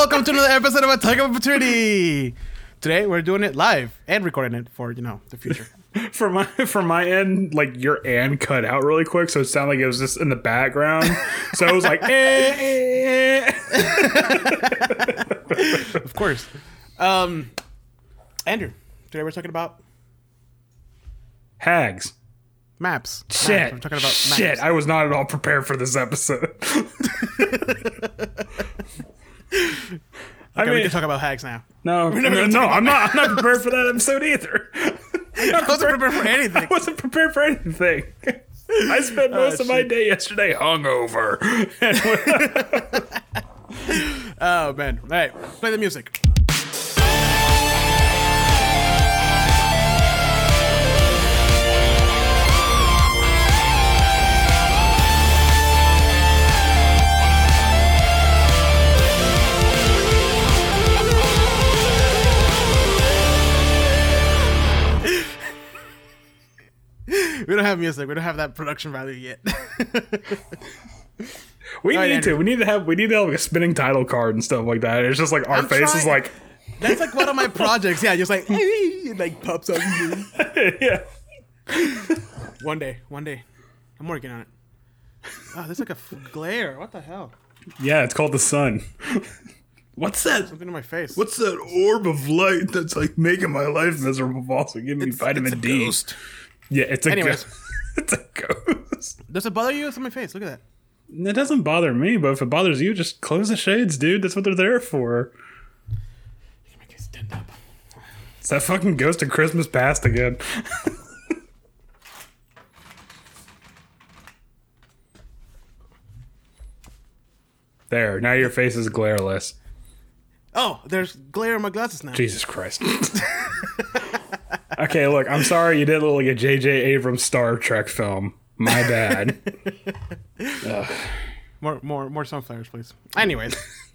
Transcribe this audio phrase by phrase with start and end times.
[0.00, 2.34] welcome to another episode of Attack of Opportunity.
[2.80, 5.66] Today we're doing it live and recording it for you know the future.
[6.12, 9.74] For my for my end, like your and cut out really quick, so it sounded
[9.74, 11.04] like it was just in the background.
[11.54, 13.82] So it was like, eh, eh, eh.
[15.98, 16.46] of course.
[16.98, 17.50] Um,
[18.46, 18.70] Andrew,
[19.10, 19.82] today we're talking about
[21.58, 22.14] hags.
[22.78, 23.24] maps.
[23.28, 23.44] Maps.
[23.46, 24.36] Shit, We're talking about maps.
[24.36, 24.58] shit.
[24.60, 26.54] I was not at all prepared for this episode.
[29.52, 31.64] I Okay, we can talk about hags now.
[31.84, 33.10] no, no, no, no, I'm not.
[33.10, 34.70] I'm not prepared for that episode either.
[35.36, 36.62] I wasn't prepared for anything.
[36.62, 38.04] I wasn't prepared for anything.
[38.68, 41.38] I spent oh, most of my day yesterday hungover.
[44.40, 45.00] Oh man!
[45.02, 46.20] All right, play the music.
[67.48, 68.08] We don't have music.
[68.08, 69.40] We don't have that production value yet.
[71.84, 72.32] We right, need Andrew.
[72.32, 72.38] to.
[72.38, 72.86] We need to have.
[72.86, 75.04] We need to have like a spinning title card and stuff like that.
[75.04, 76.32] It's just like our I'm face is like,
[76.80, 78.02] That's like one of my projects.
[78.02, 79.78] Yeah, just like it like pops up.
[80.80, 81.02] yeah.
[82.62, 83.44] One day, one day,
[84.00, 84.48] I'm working on it.
[85.56, 86.78] Oh, there's like a f- glare.
[86.78, 87.30] What the hell?
[87.80, 88.82] Yeah, it's called the sun.
[89.94, 90.48] What's that?
[90.48, 91.16] Something in my face.
[91.16, 94.44] What's that orb of light that's like making my life miserable?
[94.52, 95.84] Also giving me vitamin it's D.
[95.84, 96.16] ghost.
[96.70, 97.44] Yeah, it's a Anyways.
[97.44, 97.56] ghost.
[97.98, 99.20] it's a ghost.
[99.32, 99.88] Does it bother you?
[99.88, 100.34] It's on my face.
[100.34, 100.60] Look at that.
[101.28, 104.22] It doesn't bother me, but if it bothers you, just close the shades, dude.
[104.22, 105.32] That's what they're there for.
[106.78, 107.50] My face stand up.
[108.38, 110.36] It's that fucking ghost of Christmas past again.
[117.88, 119.54] there, now your face is glareless.
[120.54, 122.12] Oh, there's glare in my glasses now.
[122.12, 122.82] Jesus Christ.
[124.78, 126.68] okay, look, I'm sorry you didn't look like a J.J.
[126.70, 128.34] Abrams Star Trek film.
[128.56, 129.38] My bad.
[131.62, 132.94] More, more, more sunflowers, please.
[133.16, 133.54] Anyways,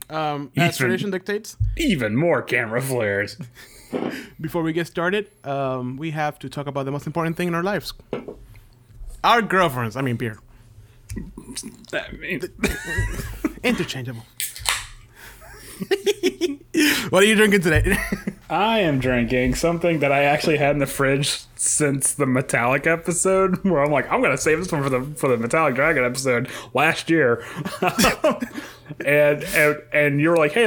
[0.10, 3.38] um, as tradition dictates, Even more camera flares.
[4.40, 7.56] before we get started, um, we have to talk about the most important thing in
[7.56, 7.94] our lives.
[9.24, 9.96] Our girlfriends.
[9.96, 10.38] I mean, beer.
[11.92, 12.42] I mean,
[13.64, 14.26] Interchangeable.
[17.10, 17.98] what are you drinking today?
[18.50, 23.64] I am drinking something that I actually had in the fridge since the Metallic episode,
[23.64, 26.48] where I'm like, I'm gonna save this one for the for the Metallic Dragon episode
[26.74, 27.44] last year,
[29.06, 30.66] and and and you were like, hey,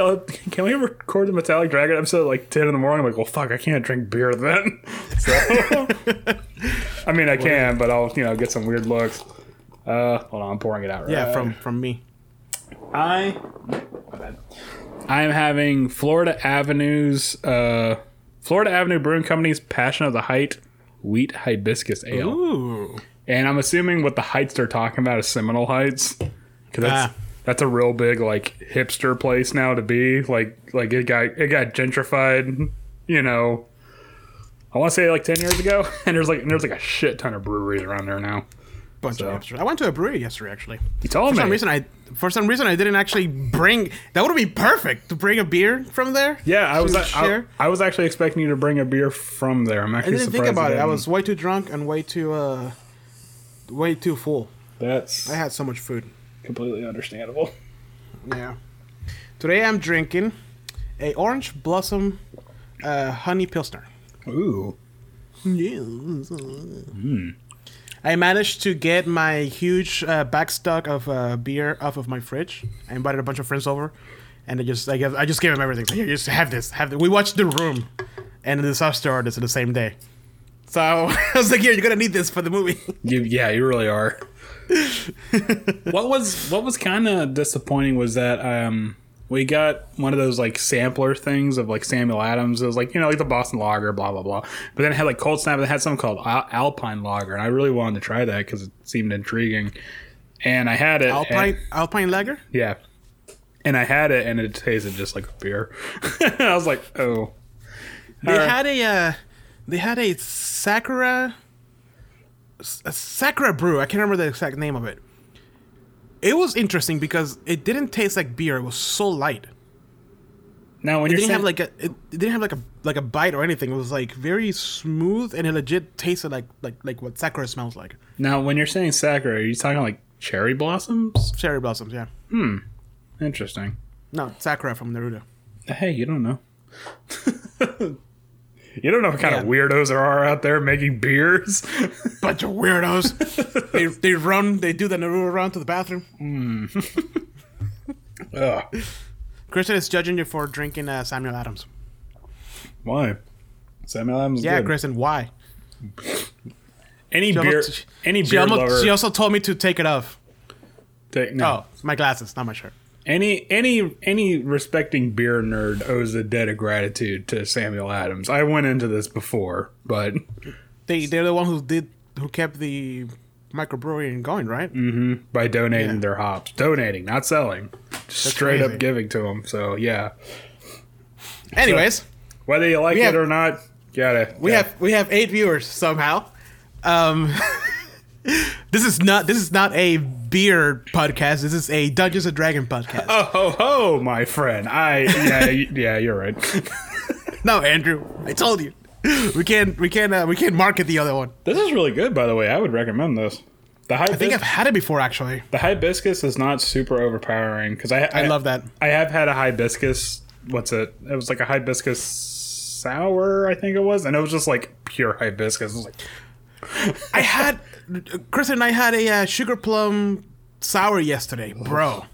[0.50, 3.06] can we record the Metallic Dragon episode at like ten in the morning?
[3.06, 4.80] I'm like, well, fuck, I can't drink beer then.
[5.18, 5.32] So,
[7.06, 9.22] I mean, I can, but I'll you know get some weird looks.
[9.86, 11.04] Uh, hold on, I'm pouring it out.
[11.04, 11.12] Right.
[11.12, 12.02] yeah, from from me.
[12.92, 13.36] I
[15.06, 17.96] I am having Florida Avenue's uh
[18.40, 20.58] Florida Avenue Brewing Company's Passion of the Height
[21.02, 22.28] Wheat Hibiscus Ale.
[22.28, 22.98] Ooh.
[23.26, 26.14] And I'm assuming what the heights they're talking about is Seminole Heights.
[26.14, 27.14] Cause that's Ah.
[27.44, 30.22] that's a real big like hipster place now to be.
[30.22, 32.70] Like like it got it got gentrified,
[33.06, 33.66] you know.
[34.72, 36.78] I want to say like ten years ago, and there's like and there's like a
[36.78, 38.44] shit ton of breweries around there now.
[39.00, 39.28] Bunch So.
[39.28, 39.58] of hipsters.
[39.60, 40.80] I went to a brewery yesterday, actually.
[41.02, 41.42] You told For me.
[41.42, 43.90] some reason, I for some reason I didn't actually bring.
[44.14, 46.38] That would be perfect to bring a beer from there.
[46.44, 47.44] yeah, I was I.
[47.60, 49.82] I was actually expecting you to bring a beer from there.
[49.84, 50.14] I'm actually.
[50.14, 50.78] I didn't think about it.
[50.78, 52.72] I was way too drunk and way too uh,
[53.70, 54.48] way too full.
[54.80, 56.04] That's I had so much food.
[56.42, 57.50] completely understandable.
[58.26, 58.54] Yeah.
[59.38, 60.32] Today I'm drinking
[61.00, 62.18] a orange blossom
[62.82, 63.86] uh, honey pilsner.
[64.26, 64.76] Ooh.
[65.44, 65.78] Yeah.
[65.80, 67.30] Hmm.
[68.04, 72.20] I managed to get my huge uh, back stock of uh, beer off of my
[72.20, 72.64] fridge.
[72.88, 73.92] I invited a bunch of friends over,
[74.46, 75.86] and I just I, gave, I just gave them everything.
[75.86, 77.00] So here, just have this, have this.
[77.00, 77.88] We watched The Room,
[78.44, 79.96] and the stuff started the same day.
[80.66, 83.66] So I was like, "Here, you're gonna need this for the movie." You, yeah, you
[83.66, 84.18] really are.
[85.90, 88.96] what was what was kind of disappointing was that um
[89.28, 92.62] we got one of those like sampler things of like Samuel Adams.
[92.62, 94.40] It was like you know like the Boston Lager, blah blah blah.
[94.74, 95.54] But then it had like Cold Snap.
[95.54, 98.38] and It had something called Al- Alpine Lager, and I really wanted to try that
[98.38, 99.72] because it seemed intriguing.
[100.44, 101.08] And I had it.
[101.08, 102.38] Alpine and- Alpine Lager.
[102.52, 102.74] yeah.
[103.64, 105.74] And I had it, and it tasted just like a beer.
[106.38, 107.32] I was like, oh.
[108.22, 108.48] They Alright.
[108.48, 109.12] had a uh,
[109.66, 111.34] they had a Sakura
[112.84, 113.78] a Sakura brew.
[113.80, 115.00] I can't remember the exact name of it.
[116.22, 118.56] It was interesting because it didn't taste like beer.
[118.56, 119.46] It was so light.
[120.82, 122.58] Now when It you're didn't saying, have like a it, it didn't have like a
[122.84, 123.70] like a bite or anything.
[123.72, 127.74] It was like very smooth and it legit tasted like like like what Sakura smells
[127.76, 127.96] like.
[128.18, 131.32] now when you're saying Sakura, are you talking like cherry blossoms?
[131.32, 132.06] Cherry blossoms, yeah.
[132.30, 132.58] Hmm.
[133.20, 133.76] Interesting.
[134.12, 135.22] No, Sakura from Naruto.
[135.66, 136.38] Hey, you don't know.
[138.82, 141.62] you don't know what kind of weirdos there are out there making beers.
[142.22, 143.70] Bunch of weirdos.
[143.72, 144.58] they they run.
[144.58, 146.04] They do the Naruto run to the bathroom.
[148.34, 148.62] Ugh.
[149.50, 151.66] Kristen is judging you for drinking uh, Samuel Adams.
[152.84, 153.16] Why?
[153.86, 154.44] Samuel Adams.
[154.44, 154.66] Yeah, good.
[154.66, 155.30] Kristen, why?
[157.10, 158.82] Any She beer, almost- any She, beer almost, lover.
[158.82, 160.18] she also told me to take it off.
[161.10, 161.64] take- no.
[161.64, 162.72] Oh, my glasses, not my shirt.
[163.08, 168.28] Any any any respecting beer nerd owes a debt of gratitude to Samuel Adams.
[168.28, 170.14] I went into this before, but
[170.86, 171.88] They they're the one who did
[172.20, 173.06] who kept the
[173.54, 174.70] microbrewery going, right?
[174.72, 175.14] Mm-hmm.
[175.32, 176.00] by donating Yeah.
[176.00, 177.70] their hops, donating, not selling,
[178.08, 178.74] just straight crazy.
[178.74, 179.42] up giving to them.
[179.46, 180.10] So yeah,
[181.54, 182.04] Anyways,
[182.44, 183.58] whether you like it have- or not,
[183.94, 184.34] gotta.
[184.38, 186.26] we have we have eight viewers somehow.
[186.84, 187.32] Um,
[188.70, 189.96] this is not this is not a
[190.28, 191.42] beer podcast.
[191.42, 193.06] This is a Dungeons and Dragon podcast.
[193.08, 194.68] Oh ho ho, my friend.
[194.68, 196.36] I yeah yeah, you're right.
[197.44, 198.72] No, Andrew, I told you.
[199.36, 201.30] We can't we can't uh, we can't market the other one.
[201.44, 202.48] This is really good, by the way.
[202.48, 203.42] I would recommend this.
[203.86, 205.42] The I think I've had it before actually.
[205.50, 208.64] the hibiscus is not super overpowering because I, I love that.
[208.82, 210.22] I have had a hibiscus.
[210.48, 210.94] What's it?
[211.08, 214.74] It was like a hibiscus sour, I think it was, and it was just like
[214.84, 215.72] pure hibiscus.
[215.72, 217.60] It was like, I had
[218.30, 220.24] Chris and I had a uh, sugar plum
[220.60, 222.04] sour yesterday, bro.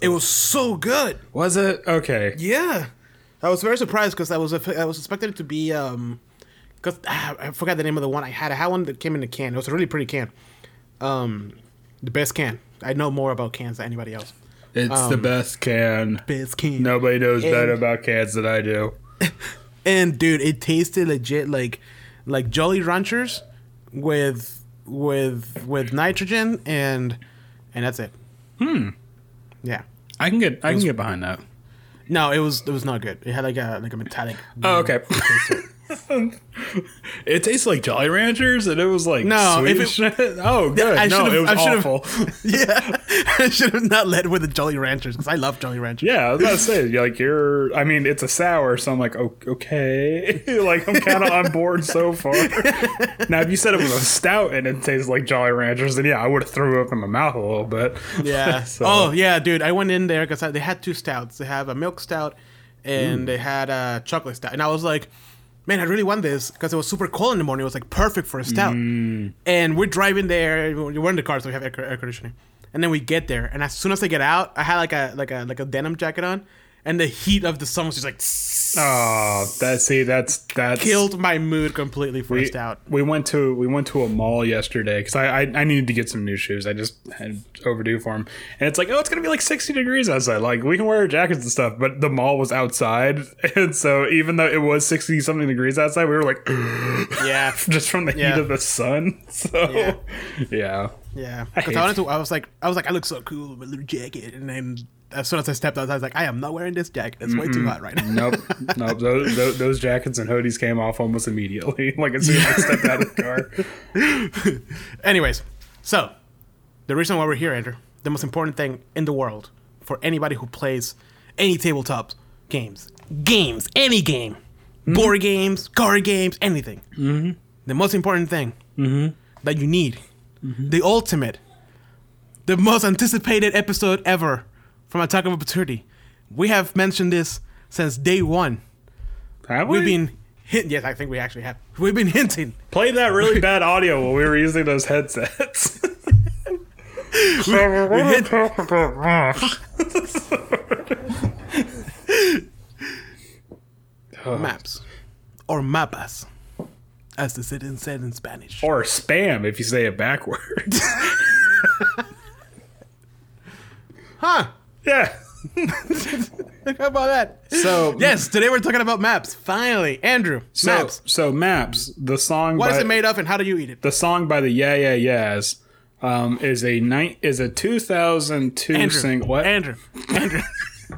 [0.00, 1.18] It was so good.
[1.32, 2.34] was it okay?
[2.38, 2.86] Yeah,
[3.42, 6.20] I was very surprised because I was I was expecting it to be um,
[6.76, 8.52] because I forgot the name of the one I had.
[8.52, 9.54] I had one that came in a can.
[9.54, 10.30] It was a really pretty can.
[11.00, 11.52] Um,
[12.02, 12.60] the best can.
[12.82, 14.32] I know more about cans than anybody else.
[14.74, 16.20] It's the best can.
[16.26, 16.82] Best can.
[16.82, 18.94] Nobody knows And- better about cans than I do.
[19.86, 21.78] And dude, it tasted legit like
[22.24, 23.42] like Jolly Ranchers
[23.92, 27.18] with with with nitrogen and
[27.74, 28.10] and that's it.
[28.58, 28.90] Hmm.
[29.62, 29.82] Yeah.
[30.20, 31.40] I can get I can get behind that.
[32.08, 33.18] No, it was it was not good.
[33.24, 34.36] It had like a like a metallic.
[34.62, 35.00] Oh, okay.
[37.26, 40.38] it tastes like Jolly Ranchers, and it was like No, sweet it-.
[40.38, 40.96] Oh, good.
[40.96, 42.04] I no, it was I awful.
[42.44, 42.96] yeah,
[43.38, 46.06] I should have not led with the Jolly Ranchers because I love Jolly Ranchers.
[46.06, 47.74] Yeah, I was about to say, like you're.
[47.74, 51.84] I mean, it's a sour, so I'm like, okay, like I'm kind of on board
[51.84, 52.32] so far.
[53.28, 56.04] now, if you said it was a stout and it tastes like Jolly Ranchers, then
[56.04, 57.96] yeah, I would have threw up in my mouth a little bit.
[58.22, 58.64] Yeah.
[58.64, 59.62] So- Oh yeah, dude.
[59.62, 61.38] I went in there because they had two stouts.
[61.38, 62.34] They have a milk stout
[62.84, 64.52] and they had a chocolate stout.
[64.52, 65.08] And I was like,
[65.66, 67.62] man, I really want this because it was super cold in the morning.
[67.62, 68.74] It was like perfect for a stout.
[68.74, 69.32] Mm.
[69.46, 70.76] And we're driving there.
[70.76, 72.34] We're in the car, so we have air, air conditioning.
[72.72, 74.92] And then we get there, and as soon as I get out, I had like
[74.92, 76.44] a like a like a denim jacket on,
[76.84, 78.20] and the heat of the sun was just like
[78.76, 83.66] Oh, that see, that's that's killed my mood completely for a We, went to we
[83.68, 86.66] went to a mall yesterday because I, I I needed to get some new shoes.
[86.66, 88.26] I just had overdue for them,
[88.58, 90.38] and it's like oh it's gonna be like sixty degrees outside.
[90.38, 93.20] Like we can wear jackets and stuff, but the mall was outside,
[93.56, 96.40] and so even though it was sixty something degrees outside, we were like
[97.24, 97.52] Yeah.
[97.68, 98.34] just from the Yeah.
[98.34, 99.20] heat of the sun.
[99.28, 99.94] So Yeah.
[100.50, 102.08] yeah, Yeah, I I, wanted to.
[102.08, 104.48] I was like, I was like, I look so cool with my little jacket, and
[104.48, 104.78] then
[105.14, 107.18] as soon as I stepped out, I was like, I am not wearing this jacket.
[107.20, 108.30] It's way too hot right now.
[108.30, 108.34] nope,
[108.76, 108.98] nope.
[108.98, 111.94] Those, those, those jackets and hoodies came off almost immediately.
[112.04, 114.60] Like as soon as I stepped out of the car.
[115.04, 115.42] Anyways,
[115.80, 116.12] so
[116.86, 119.50] the reason why we're here, Andrew, the most important thing in the world
[119.80, 120.94] for anybody who plays
[121.38, 122.12] any tabletop
[122.48, 122.90] games,
[123.22, 124.94] games, any game, mm-hmm.
[124.94, 126.80] board games, card games, anything.
[126.92, 127.32] Mm-hmm.
[127.66, 129.14] The most important thing mm-hmm.
[129.44, 129.98] that you need,
[130.44, 130.68] mm-hmm.
[130.68, 131.38] the ultimate,
[132.46, 134.44] the most anticipated episode ever
[134.94, 135.84] from Attack of Opportunity.
[136.30, 138.62] We have mentioned this since day one.
[139.48, 139.78] Have we?
[139.78, 140.70] We've been hint.
[140.70, 141.56] Yes, I think we actually have.
[141.80, 142.54] We've been hinting.
[142.70, 145.80] Play that really bad audio while we were using those headsets.
[147.12, 148.32] We hint
[154.26, 154.80] maps
[155.48, 156.26] or mapas,
[157.18, 158.62] as the citizen said in Spanish.
[158.62, 160.80] or spam if you say it backwards.
[164.18, 164.46] Huh?
[164.84, 165.16] Yeah.
[166.78, 167.42] How about that?
[167.50, 169.34] So Yes, today we're talking about maps.
[169.34, 171.02] Finally, Andrew, so, maps.
[171.04, 171.92] So maps.
[171.98, 172.56] The song.
[172.56, 173.82] What by, is it made of, and how do you eat it?
[173.82, 175.56] The song by the Yeah Yeah Yeahs
[176.02, 179.28] um, is a night is a 2002 Andrew, single.
[179.28, 179.46] What?
[179.46, 179.76] Andrew,
[180.08, 180.40] Andrew.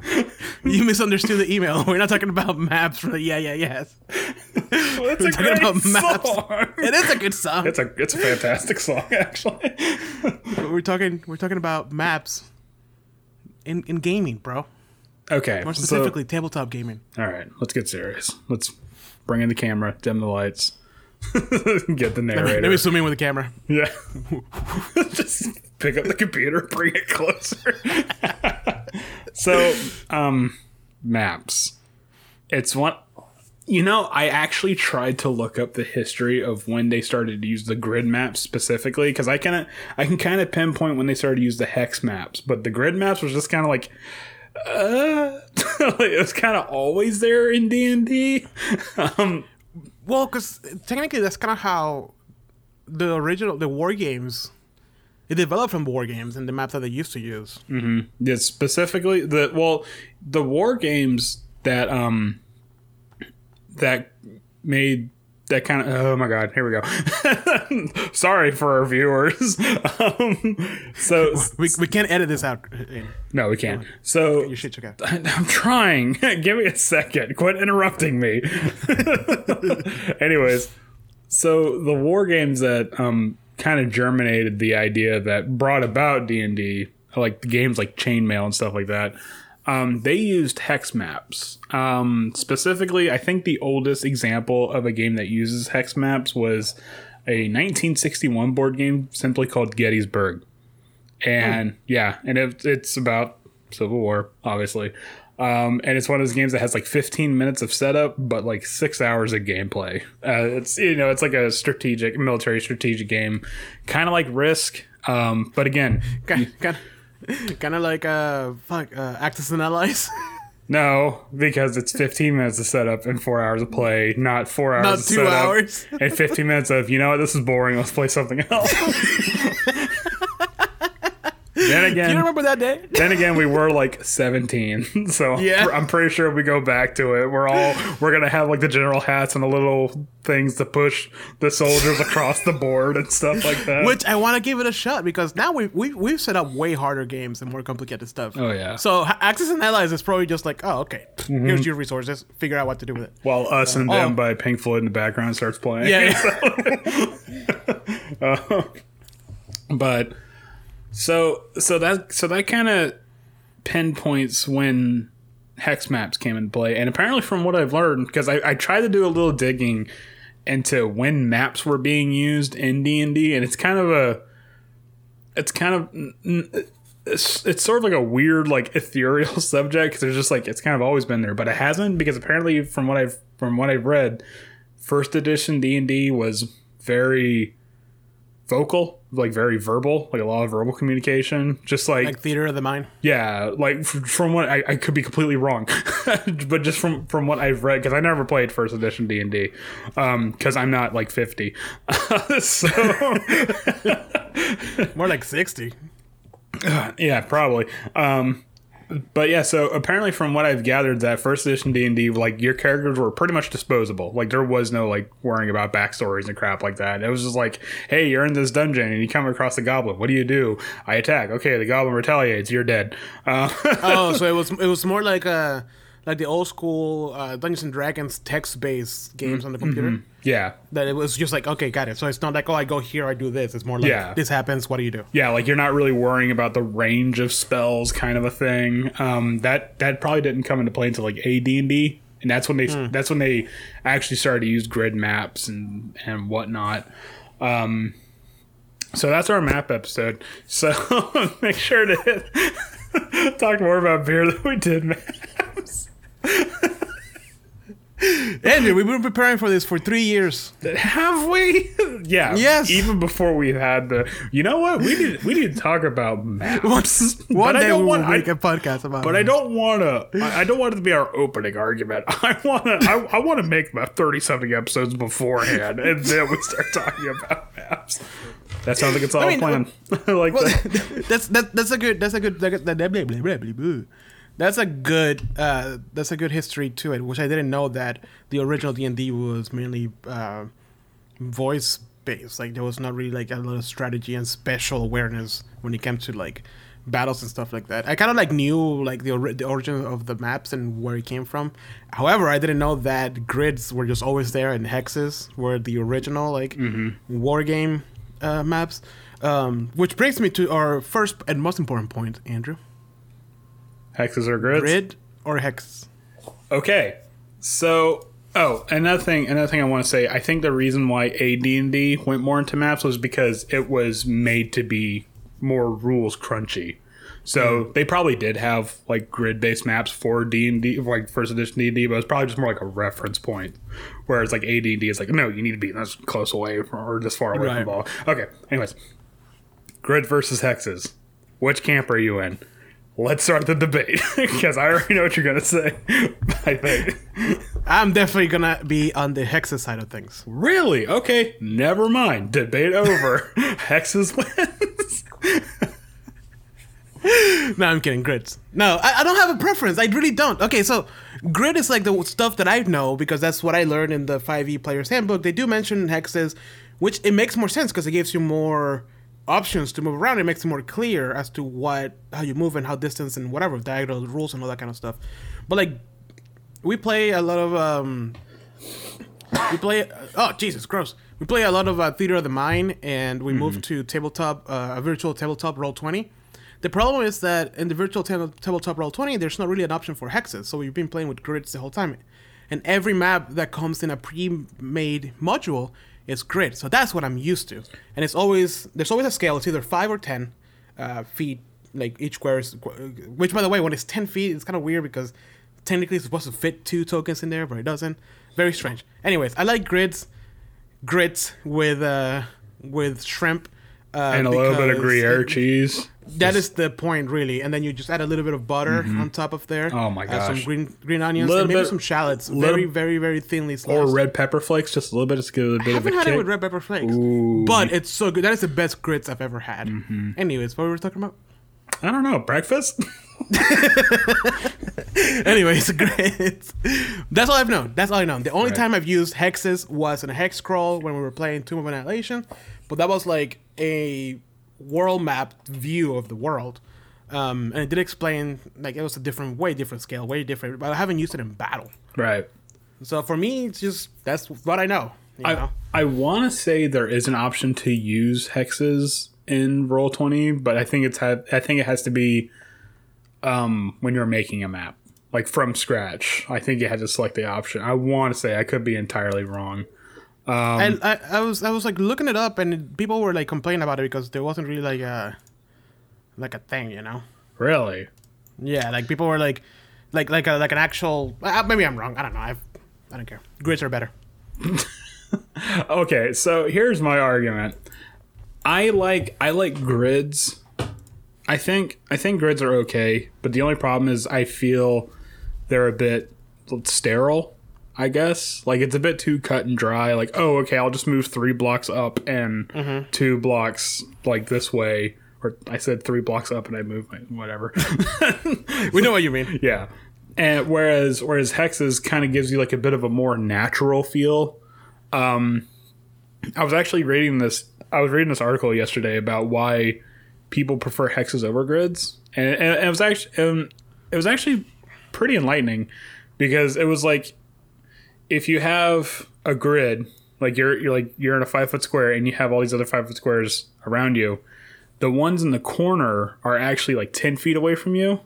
[0.64, 1.85] you misunderstood the email.
[1.85, 3.95] We're not talking about maps from the Yeah Yeah Yeahs.
[4.09, 6.31] Well, it's a talking great about maps.
[6.31, 6.66] song.
[6.78, 7.66] It is a good song.
[7.66, 9.75] It's a it's a fantastic song actually.
[10.23, 12.45] But we're talking we're talking about maps
[13.66, 14.66] in in gaming, bro.
[15.30, 15.62] Okay.
[15.64, 17.00] More so- specifically, tabletop gaming.
[17.18, 17.49] all right.
[17.61, 18.35] Let's get serious.
[18.49, 18.73] Let's
[19.26, 20.73] bring in the camera, dim the lights,
[21.96, 22.61] get the narrator.
[22.62, 23.52] Let me zoom in with the camera.
[23.68, 23.90] Yeah.
[25.12, 27.75] Just pick up the computer, bring it closer.
[29.32, 29.75] so
[30.11, 30.56] um
[31.02, 31.75] maps
[32.49, 32.94] it's one
[33.66, 37.49] you know i actually tried to look up the history of when they started to
[37.49, 39.66] use the grid maps specifically because i can
[39.99, 42.70] i can kind of pinpoint when they started to use the hex maps but the
[42.70, 43.90] grid maps was just kind of like
[44.66, 45.40] uh
[46.00, 48.46] it was kind of always there in d&d
[49.18, 49.44] um
[50.06, 52.14] Well, because technically that's kind of how
[52.87, 54.52] the original the war games
[55.28, 57.58] it developed from war games and the maps that they used to use.
[57.68, 58.00] Mm-hmm.
[58.20, 59.85] Yeah, specifically the well,
[60.25, 62.40] the war games that um
[63.76, 64.12] that
[64.62, 65.11] made
[65.49, 68.11] that kind of oh my god, here we go.
[68.12, 69.59] Sorry for our viewers.
[70.00, 70.56] um,
[70.97, 72.64] so We, we can't edit this out.
[73.33, 73.85] No, we can't.
[74.02, 74.95] So Your shit, okay.
[75.04, 76.14] I'm trying.
[76.14, 77.37] Give me a second.
[77.37, 78.42] Quit interrupting me.
[80.21, 80.71] Anyways,
[81.28, 86.40] so the war games that um kind of germinated the idea that brought about D
[86.40, 89.14] and D, like the games like Chainmail and stuff like that.
[89.66, 91.58] Um, they used hex maps.
[91.70, 96.75] Um, specifically, I think the oldest example of a game that uses hex maps was
[97.26, 100.44] a 1961 board game simply called Gettysburg
[101.25, 103.38] and yeah, and it, it's about
[103.70, 104.92] Civil War, obviously.
[105.38, 108.44] Um, and it's one of those games that has like 15 minutes of setup, but
[108.44, 110.02] like six hours of gameplay.
[110.25, 113.44] Uh, it's you know, it's like a strategic, military strategic game,
[113.87, 114.85] kind of like Risk.
[115.06, 116.76] Um, but again, Kind kind
[117.61, 120.09] kind of like uh fuck uh, Axis and Allies.
[120.68, 124.85] no, because it's 15 minutes of setup and four hours of play, not four hours.
[124.85, 125.87] Not of two setup hours.
[126.00, 127.76] and 15 minutes of you know what, this is boring.
[127.76, 128.73] Let's play something else.
[131.68, 132.87] then Do again, you remember that day?
[132.92, 135.66] then again we were like 17 so Yeah.
[135.73, 138.61] i'm pretty sure if we go back to it we're all we're gonna have like
[138.61, 141.08] the general hats and the little things to push
[141.40, 144.66] the soldiers across the board and stuff like that Which I want to give it
[144.66, 148.08] a shot because now we we we've set up way harder games and more complicated
[148.08, 148.37] stuff.
[148.37, 148.75] Oh, yeah.
[148.75, 151.46] So Axis and Allies is probably just like, oh okay, mm-hmm.
[151.46, 153.12] here's your resources, figure out what to do with it.
[153.23, 153.92] while us and oh.
[153.94, 154.14] them Oh.
[154.16, 156.12] by pink floyd in the background starts playing Yeah.
[157.28, 157.87] yeah.
[158.20, 158.62] Uh,
[159.70, 160.12] but
[160.96, 162.94] so so that so that kind of
[163.64, 165.10] pinpoints when
[165.58, 166.74] hex maps came into play.
[166.74, 169.88] And apparently from what i've learned because I, I tried to do a little digging
[170.46, 174.22] into when maps were being used in d&d and it's kind of a
[175.36, 175.88] it's kind of
[177.04, 180.62] it's, it's sort of like a weird like ethereal subject because there's just like it's
[180.62, 183.68] kind of always been there but it hasn't because apparently from what i've from what
[183.68, 184.22] i've read
[184.78, 187.54] first edition d&d was very
[188.48, 192.54] vocal like very verbal like a lot of verbal communication just like, like theater of
[192.54, 192.86] the mind.
[193.02, 195.66] yeah like f- from what I, I could be completely wrong
[196.48, 199.50] but just from from what i've read because i never played first edition d&d
[199.96, 201.54] um because i'm not like 50
[202.38, 202.68] so
[204.94, 205.72] More like sixty.
[206.98, 208.44] yeah probably um
[209.14, 212.99] but yeah so apparently from what i've gathered that first edition d&d like your characters
[212.99, 214.12] were pretty much disposable.
[214.12, 217.02] Like there was no like worrying about backstories and crap like that.
[217.02, 219.99] It was just like hey you're in this dungeon and you come across a goblin.
[219.99, 220.59] What do you do?
[220.87, 221.31] I attack.
[221.31, 222.50] Okay the goblin retaliates.
[222.50, 222.95] You're dead.
[223.25, 223.52] Uh,
[223.83, 225.62] oh, so it was it was more like uh
[226.06, 230.02] like the old school uh, Dungeons and Dragons text based games on the computer.
[230.22, 231.98] yeah That it was just like okay, got it.
[231.98, 233.54] So it's not like oh I go here I do this.
[233.54, 234.14] It's more like Yeah.
[234.14, 234.70] this happens.
[234.70, 235.04] What do you do?
[235.12, 238.90] yeah like you're not really worrying about the range of spells kind of a thing
[238.98, 242.66] um that that probably didn't come into play until like AD&D and that's when they
[242.88, 243.46] that's when they
[243.84, 246.88] actually started to use grid maps and and whatnot
[247.40, 247.92] um
[248.94, 250.72] so that's our map episode so
[251.42, 255.86] make sure to hit, talk more about beer than we did maps
[258.45, 260.52] Andrew, we've been preparing for this for three years.
[260.76, 261.71] have we
[262.04, 262.71] yeah Yes.
[262.71, 266.23] even before we had the you know what we need we need to talk about
[266.26, 266.62] maps
[267.30, 269.02] One But I day don't we will want- I- make a podcast about.
[269.02, 270.09] But I don't want to.
[270.23, 272.04] I I don't want it to be our opening argument.
[272.09, 272.78] I want to.
[272.83, 277.09] I, I want to make my thirty something episodes beforehand, and then we start talking
[277.18, 278.02] about maps.
[278.66, 279.73] That sounds like it's all mean, planned.
[280.06, 281.04] I like Well, that.
[281.09, 283.83] that's that, that's a good that's a good that- that- blah, blah, blah, blah, blah.
[284.37, 288.05] That's a good uh, that's a good history to it, which I didn't know that
[288.31, 290.47] the original D and D was mainly uh,
[291.21, 292.38] voice based.
[292.38, 295.83] Like there was not really like a lot of strategy and special awareness when it
[295.83, 296.43] came to like
[296.87, 297.88] battles and stuff like that.
[297.88, 300.97] I kind of like knew like the, ori- the origin of the maps and where
[300.97, 301.50] it came from.
[301.93, 306.31] However, I didn't know that grids were just always there and hexes were the original
[306.31, 306.57] like
[307.09, 307.83] war game
[308.23, 308.83] uh, maps.
[309.23, 312.57] Um, which brings me to our first and most important point, Andrew.
[313.98, 314.62] Hexes or grids.
[314.62, 315.88] Grid or hex?
[316.50, 316.98] Okay,
[317.40, 319.26] so oh, another thing.
[319.28, 320.06] Another thing I want to say.
[320.08, 324.52] I think the reason why AD&D went more into maps was because it was made
[324.52, 325.06] to be
[325.40, 326.76] more rules crunchy.
[327.24, 327.72] So hmm.
[327.72, 331.68] they probably did have like grid-based maps for D and D, like first edition D
[331.68, 333.56] and D, but it's probably just more like a reference point.
[334.06, 336.62] Whereas like AD and D is like, no, you need to be this close away
[336.62, 337.58] from, or this far away from Right.
[337.58, 337.86] the ball.
[338.06, 338.26] Okay.
[338.50, 338.76] Anyways,
[339.82, 340.92] grid versus hexes.
[341.40, 342.38] Which camp are you in?
[342.98, 345.76] Let's start the debate because I already know what you're gonna say.
[346.46, 346.98] I think.
[347.66, 350.24] I'm definitely gonna be on the hexes side of things.
[350.26, 350.86] Really?
[350.86, 351.36] Okay.
[351.40, 352.32] Never mind.
[352.32, 353.30] Debate over.
[353.36, 355.04] hexes wins.
[357.58, 358.02] No, I'm kidding.
[358.02, 358.38] Grids.
[358.52, 359.78] No, I, I don't have a preference.
[359.78, 360.40] I really don't.
[360.40, 360.86] Okay, so
[361.32, 364.18] grid is like the stuff that I know because that's what I learned in the
[364.18, 365.22] 5e Player's Handbook.
[365.22, 366.34] They do mention hexes,
[366.78, 368.84] which it makes more sense because it gives you more
[369.28, 370.18] options to move around.
[370.18, 373.33] It makes it more clear as to what how you move and how distance and
[373.33, 374.97] whatever diagonal rules and all that kind of stuff.
[375.49, 375.73] But like,
[376.62, 378.14] we play a lot of um,
[379.50, 379.90] we play.
[380.14, 380.95] Oh Jesus, gross.
[381.18, 384.45] We play a lot of uh, Theater of the Mind, and we move to tabletop,
[384.50, 386.11] uh, a virtual tabletop roll twenty.
[386.61, 389.73] The problem is that in the virtual tab- tabletop roll twenty, there's not really an
[389.73, 391.97] option for hexes, so we've been playing with grids the whole time.
[392.50, 395.73] And every map that comes in a pre-made module
[396.06, 397.62] is grid, so that's what I'm used to.
[397.96, 399.36] And it's always there's always a scale.
[399.36, 400.32] It's either five or ten
[400.78, 401.40] uh, feet,
[401.75, 402.56] like each square is.
[403.16, 405.12] Which, by the way, when it's ten feet, it's kind of weird because
[405.64, 407.98] technically it's supposed to fit two tokens in there, but it doesn't.
[408.36, 408.84] Very strange.
[409.02, 410.06] Anyways, I like grids,
[410.84, 412.22] grits with uh
[412.62, 413.48] with shrimp.
[413.96, 415.88] Uh, And a little bit of Gruyere it- cheese.
[416.18, 417.40] That is the point, really.
[417.42, 419.74] And then you just add a little bit of butter on top of there.
[419.74, 422.98] Oh my Add some green green onions and maybe bit- some shallots, little- very very
[422.98, 423.76] very thinly sliced.
[423.76, 425.66] Or red pepper flakes, just a little bit, just give it a I bit of
[425.68, 426.14] a haven't had kick.
[426.14, 427.44] it with red pepper flakes, Ooh.
[427.44, 428.22] but it's so good.
[428.22, 429.66] That is the best grits I've ever had.
[429.66, 430.12] Mm-hmm.
[430.16, 431.16] Anyways, what were we talking about?
[431.82, 432.80] I don't know, breakfast?
[435.26, 436.54] Anyways, grits.
[437.10, 437.72] That's all I've known.
[437.74, 438.18] That's all I know.
[438.18, 441.42] The only time I've used hexes was in a hex crawl when we were playing
[441.42, 442.26] Tomb of Annihilation,
[442.68, 444.18] but that was like a
[444.58, 446.61] world map view of the world.
[447.11, 450.58] Um, and it did explain like it was a different, way different scale, way different.
[450.58, 451.70] But I haven't used it in battle.
[451.96, 452.29] right.
[452.83, 454.92] So for me, it's just that's what I know.
[455.18, 455.50] You I, know?
[455.72, 460.57] I want to say there is an option to use hexes in roll 20 but
[460.57, 462.31] i think it's had i think it has to be
[463.22, 464.76] um when you're making a map
[465.12, 468.38] like from scratch i think you had to select the option i want to say
[468.38, 469.64] i could be entirely wrong
[470.26, 473.62] and I, I was I was like looking it up, and people were like complaining
[473.62, 475.16] about it because there wasn't really like a
[476.16, 477.02] like a thing, you know.
[477.38, 477.88] really
[478.42, 479.42] Yeah, like people were like,
[479.92, 481.16] like like a, like an actual.
[481.22, 481.96] Uh, maybe I'm wrong.
[481.96, 482.20] I don't know.
[482.20, 482.40] I've,
[482.90, 483.20] I don't care.
[483.42, 483.90] Grids are better.
[485.70, 487.54] okay so here's my argument
[488.44, 490.40] i like i like grids
[491.28, 494.90] i think i think grids are okay but the only problem is i feel
[495.48, 496.12] they're a bit
[496.64, 497.36] sterile
[497.78, 500.86] i guess like it's a bit too cut and dry like oh okay i'll just
[500.86, 506.30] move three blocks up and two blocks like this way or i said three blocks
[506.32, 507.52] up and i moved my whatever
[508.72, 509.38] We know what you mean.
[509.42, 509.68] yeah.
[510.16, 513.82] And whereas whereas hexes kind of gives you like a bit of a more natural
[513.82, 514.38] feel.
[514.92, 515.46] Um
[516.34, 519.80] I was actually reading this I was reading this article yesterday about why
[520.30, 521.98] people prefer hexes over grids.
[522.14, 523.48] And, and it was actually um,
[523.90, 524.46] it was actually
[524.92, 525.68] pretty enlightening
[526.18, 527.12] because it was like
[528.09, 529.87] if you have a grid
[530.21, 532.55] like you're you're like you're in a 5 foot square and you have all these
[532.55, 534.21] other 5 foot squares around you
[534.79, 538.01] the ones in the corner are actually like 10 feet away from you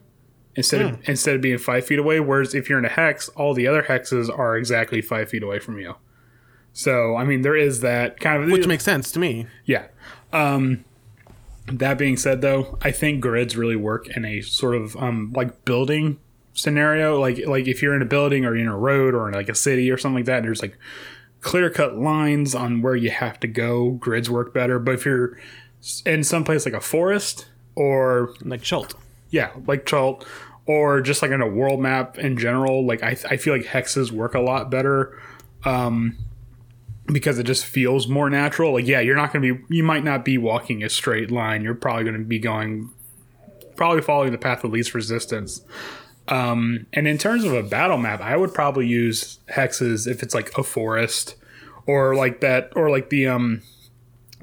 [0.55, 2.21] instead of instead of being five feet away.
[2.21, 5.59] Whereas if you're in a hex, all the other hexes are exactly five feet away
[5.59, 5.97] from you.
[6.73, 9.47] So I mean, there is that kind of Which makes sense to me.
[9.65, 9.87] yeah.
[10.33, 10.85] Um,
[11.67, 15.65] that being said, though, I think grids really work in a sort of um, like
[15.65, 16.19] building
[16.55, 17.21] scenario.
[17.21, 19.55] Like like if you're in a building or in a road or in like a
[19.55, 20.79] city or something like that, there's like
[21.41, 23.93] clear cut lines on where you have to go.
[23.93, 24.79] Grids work better.
[24.79, 25.39] But if you're
[26.05, 28.95] in some place like a forest or Like Chult.
[29.31, 30.27] yeah, like Chult,
[30.67, 32.85] or just like on a world map in general.
[32.87, 35.19] Like I, I feel like hexes work a lot better,
[35.65, 36.19] um,
[37.07, 38.75] because it just feels more natural.
[38.75, 41.63] Like yeah, you're not gonna be, you might not be walking a straight line.
[41.63, 42.91] You're probably gonna be going,
[43.77, 45.63] probably following the path of least resistance.
[46.31, 50.35] Um, and in terms of a battle map, I would probably use hexes if it's
[50.35, 51.35] like a forest,
[51.87, 53.63] or like that, or like the um,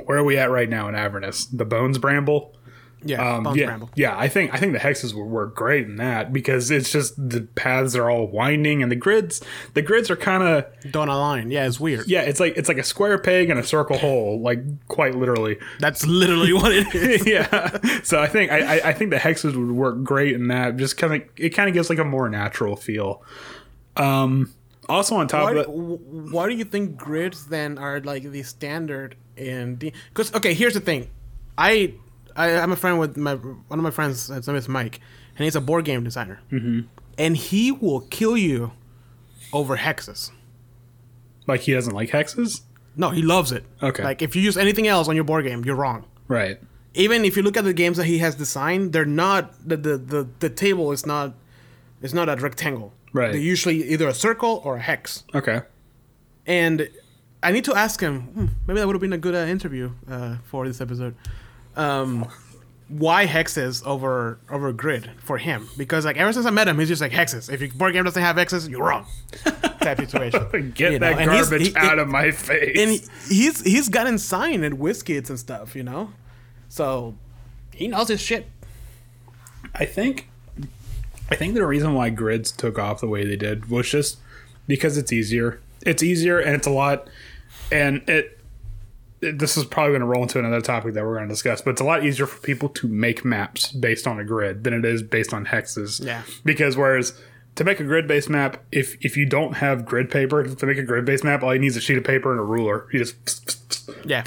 [0.06, 1.46] where are we at right now in Avernus?
[1.46, 2.54] The Bones Bramble.
[3.04, 4.18] Yeah, Um, yeah, yeah.
[4.18, 7.42] I think I think the hexes will work great in that because it's just the
[7.56, 9.42] paths are all winding and the grids
[9.76, 11.52] the grids are kind of Don't align.
[11.52, 12.08] Yeah, it's weird.
[12.08, 12.22] yeah.
[12.22, 15.58] It's like it's like a square peg and a circle hole, like quite literally.
[15.80, 17.26] That's literally what it is.
[17.28, 18.02] yeah.
[18.02, 20.78] So I think I, I I think the hexes would work great in that.
[20.78, 23.24] Just kind of it kind of gives like a more natural feel.
[23.96, 24.54] Um.
[24.90, 28.42] Also on top Why, of that, why do you think grids then are like the
[28.44, 29.92] standard in D?
[30.10, 31.10] Because okay, here's the thing,
[31.58, 31.94] I
[32.38, 34.28] I, I'm a friend with my one of my friends.
[34.28, 35.00] His name is Mike,
[35.36, 36.40] and he's a board game designer.
[36.52, 36.82] Mm-hmm.
[37.18, 38.72] And he will kill you
[39.52, 40.32] over hexes.
[41.48, 42.62] Like he doesn't like hexes.
[42.96, 43.66] No, he loves it.
[43.82, 44.04] Okay.
[44.04, 46.06] Like if you use anything else on your board game, you're wrong.
[46.28, 46.60] Right.
[46.94, 49.98] Even if you look at the games that he has designed, they're not the the,
[49.98, 51.34] the, the table is not
[52.02, 52.94] it's not a rectangle.
[53.14, 53.32] Right.
[53.32, 55.24] They're usually either a circle or a hex.
[55.34, 55.62] Okay.
[56.46, 56.90] And
[57.42, 58.22] I need to ask him.
[58.22, 61.16] Hmm, maybe that would have been a good uh, interview uh, for this episode.
[61.78, 62.28] Um,
[62.90, 65.68] why hexes over over grid for him?
[65.78, 67.52] Because like ever since I met him, he's just like hexes.
[67.52, 69.06] If your board game doesn't have hexes, you're wrong.
[69.82, 70.72] type situation.
[70.76, 72.78] Get You that he's- garbage he- out of my face.
[72.78, 73.02] and he,
[73.36, 76.12] he's he's gotten signed at WizKids and stuff, you know.
[76.70, 77.16] So
[77.74, 78.48] he knows his shit.
[79.76, 80.30] I think
[81.30, 84.18] I think the reason why grids took off the way they did was just
[84.66, 85.60] because it's easier.
[85.86, 87.08] It's easier and it's a lot
[87.72, 88.37] and it-
[89.20, 91.72] this is probably going to roll into another topic that we're going to discuss, but
[91.72, 94.86] it's a lot easier for people to make maps based on a grid than it
[94.86, 96.04] is based on hexes.
[96.04, 96.24] Yeah.
[96.46, 97.20] Because whereas
[97.56, 100.78] to make a grid based map, if if you don't have grid paper to make
[100.78, 102.88] a grid based map, all you need is a sheet of paper and a ruler.
[102.94, 104.24] You just Yeah,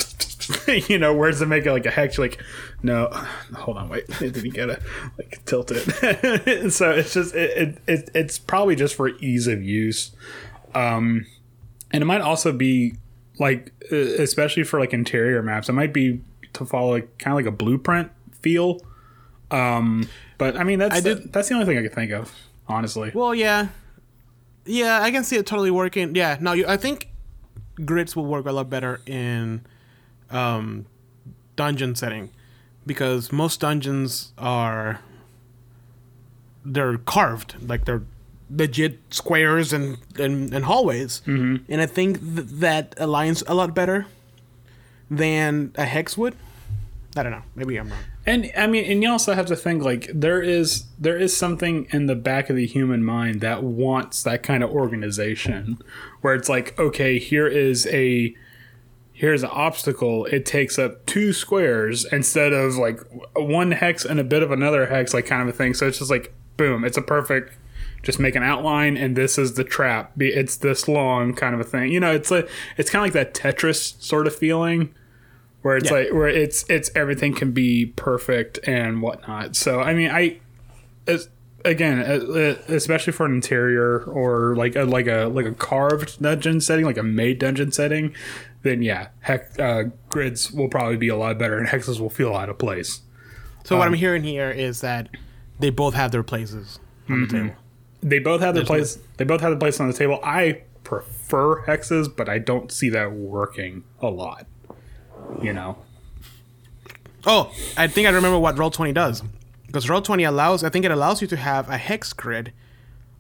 [0.89, 2.43] you know, whereas to make it like a hex, you're like,
[2.83, 3.07] no,
[3.55, 4.81] hold on, wait, then you gotta
[5.17, 6.71] like tilt it.
[6.73, 10.11] so it's just it, it, it it's probably just for ease of use,
[10.75, 11.27] um,
[11.93, 12.95] and it might also be
[13.41, 16.21] like uh, especially for like interior maps, it might be
[16.53, 18.81] to follow like, kind of like a blueprint feel.
[19.51, 22.33] Um, but I mean that's I did- that's the only thing I could think of,
[22.69, 23.11] honestly.
[23.13, 23.69] Well, yeah,
[24.65, 26.15] yeah, I can see it totally working.
[26.15, 27.09] Yeah, no, you, I think
[27.85, 29.63] grids will work a lot better in
[30.31, 30.87] um,
[31.57, 32.31] dungeon setting
[32.87, 35.01] because most dungeons are
[36.65, 38.03] they're carved, like they're
[38.51, 41.65] legit squares and and, and hallways, mm-hmm.
[41.69, 44.07] and I think th- that aligns a lot better
[45.11, 46.37] than a hex would.
[47.17, 47.43] I don't know.
[47.57, 47.99] Maybe I'm wrong.
[48.27, 51.89] And I mean, and you also have to think like there is there is something
[51.91, 55.79] in the back of the human mind that wants that kind of organization,
[56.21, 58.35] where it's like, okay, here is a
[59.13, 60.27] here's an obstacle.
[60.27, 63.01] It takes up two squares instead of like
[63.35, 65.75] one hex and a bit of another hex, like kind of a thing.
[65.75, 67.57] So it's just like boom, it's a perfect.
[68.03, 70.13] Just make an outline, and this is the trap.
[70.19, 71.93] It's this long, kind of a thing.
[71.93, 74.95] You know, it's like it's kind of like that Tetris sort of feeling
[75.63, 75.97] where it's Yeah.
[75.99, 79.55] like where it's it's everything can be perfect and whatnot.
[79.57, 80.39] So I mean, I
[81.07, 81.29] as,
[81.65, 86.23] again, uh, uh, especially for an interior or like a like a like a carved
[86.23, 88.15] dungeon setting, like a made dungeon setting,
[88.63, 92.35] then yeah, heck, uh, grids will probably be a lot better, and hexes will feel
[92.35, 93.03] out of place.
[93.65, 95.11] So what I'm hearing here is that
[95.59, 96.79] they both have their places
[97.11, 97.55] on the table.
[98.03, 98.99] They both have their place.
[99.17, 100.21] They both have their place on the table.
[100.23, 104.47] I prefer hexes, but I don't see that working a lot.
[105.43, 105.79] You know.
[107.27, 109.23] Oh, I think I remember what Roll Twenty does,
[109.67, 110.65] because Roll Twenty allows.
[110.65, 112.53] I think it allows you to have a hex grid,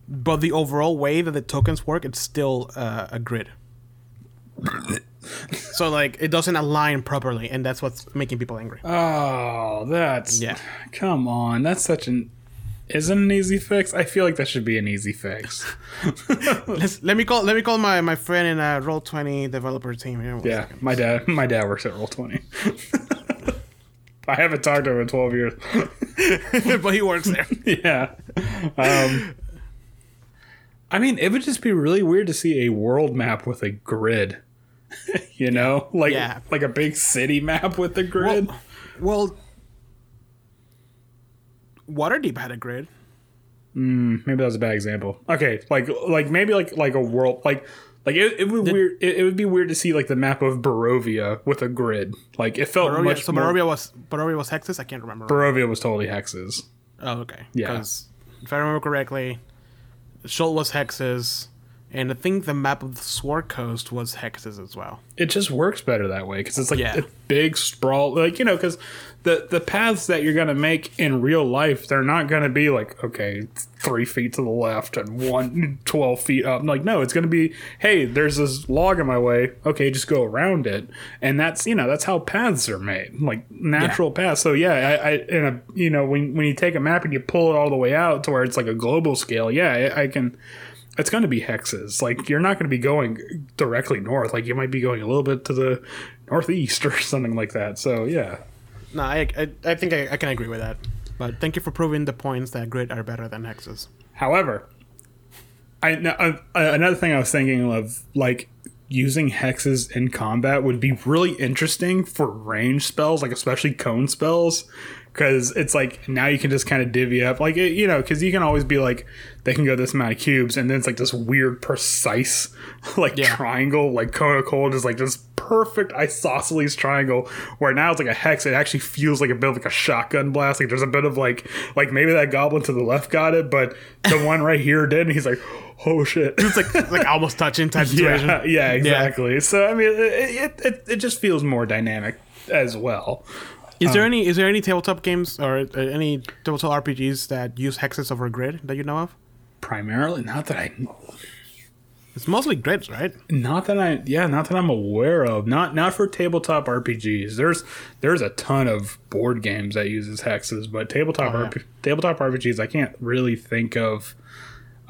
[0.08, 3.50] but the overall way that the tokens work, it's still uh, a grid.
[5.52, 8.80] so like it doesn't align properly, and that's what's making people angry.
[8.84, 10.58] Oh, that's Yeah.
[10.92, 12.30] Come on, that's such an
[12.94, 13.94] isn't an easy fix.
[13.94, 15.66] I feel like that should be an easy fix.
[16.66, 17.42] Let's, let me call.
[17.42, 20.20] Let me call my my friend in a Roll Twenty developer team.
[20.20, 20.82] Here, yeah, second.
[20.82, 22.40] my dad, my dad works at Roll Twenty.
[24.28, 25.54] I haven't talked to him in twelve years.
[26.82, 27.46] but he works there.
[27.64, 28.14] yeah.
[28.76, 29.34] Um,
[30.90, 33.70] I mean, it would just be really weird to see a world map with a
[33.70, 34.38] grid.
[35.34, 36.40] you know, like Yeah.
[36.50, 38.50] like a big city map with a grid.
[39.00, 39.36] Well,
[41.90, 42.88] Waterdeep had a grid.
[43.74, 45.18] Hmm, maybe that was a bad example.
[45.28, 47.64] Okay, like like maybe like like a world like
[48.04, 50.42] like it, it would weird it, it would be weird to see like the map
[50.42, 52.14] of Barovia with a grid.
[52.38, 53.44] Like it felt Barovia, much so more.
[53.44, 54.80] Barovia was Barovia was hexes.
[54.80, 55.26] I can't remember.
[55.26, 56.64] Barovia was totally hexes.
[57.00, 57.42] Oh, okay.
[57.54, 57.68] Yeah.
[57.72, 58.08] Because
[58.42, 59.38] if I remember correctly,
[60.26, 61.46] Chult was hexes,
[61.92, 65.00] and I think the map of the Sword Coast was hexes as well.
[65.16, 66.96] It just works better that way because it's like Yeah.
[66.98, 68.14] a big sprawl.
[68.16, 68.78] Like you know, because
[69.22, 73.02] the the paths that you're gonna make in real life, they're not gonna be like
[73.04, 73.46] okay,
[73.78, 76.62] three feet to the left and one 12 feet up.
[76.62, 79.52] Like no, it's gonna be hey, there's this log in my way.
[79.66, 80.88] Okay, just go around it,
[81.20, 84.40] and that's you know that's how paths are made, like natural paths.
[84.40, 87.12] So yeah, I, I in a you know when when you take a map and
[87.12, 89.92] you pull it all the way out to where it's like a global scale, yeah,
[89.94, 90.36] I, I can.
[90.98, 92.02] It's going to be hexes.
[92.02, 94.34] Like you're not going to be going directly north.
[94.34, 95.82] Like you might be going a little bit to the
[96.30, 97.78] northeast or something like that.
[97.78, 98.38] So yeah,
[98.94, 100.76] No, I, I, I think I, I can agree with that.
[101.18, 103.88] But thank you for proving the points that grid are better than hexes.
[104.14, 104.68] However,
[105.82, 108.48] I no, uh, another thing I was thinking of, like
[108.88, 114.64] using hexes in combat would be really interesting for range spells, like especially cone spells,
[115.12, 118.00] because it's like now you can just kind of divvy up, like it, you know,
[118.00, 119.06] because you can always be like
[119.44, 122.48] they can go this amount of cubes, and then it's like this weird precise
[122.96, 123.36] like Yeah.
[123.36, 125.16] triangle, like cone of cold is like this
[125.50, 127.28] perfect isosceles triangle.
[127.58, 129.70] Where now it's like a hex, it actually feels like a bit of like a
[129.70, 130.60] shotgun blast.
[130.60, 133.50] Like there's a bit of like like maybe that goblin to the left got it,
[133.50, 135.40] but the one right here did, and he's like,
[135.86, 136.34] oh shit.
[136.38, 138.28] It's like like almost touching type situation.
[138.28, 139.40] Yeah, yeah, exactly.
[139.40, 143.24] So I mean, it, it, it, it just feels more dynamic as well.
[143.80, 147.58] Is Um, there any is there any tabletop games or uh, any tabletop RPGs that
[147.58, 149.16] use hexes over a grid that you know of?
[149.60, 150.72] Primarily, not that I,
[152.20, 153.14] It's mostly grids, right?
[153.30, 155.46] not that I, yeah, not that I'm aware of.
[155.46, 157.36] Not not for tabletop RPGs.
[157.36, 157.64] There's
[158.02, 161.48] there's a ton of board games that uses hexes, but tabletop Oh, yeah.
[161.48, 164.14] RP, tabletop RPGs, I can't really think of.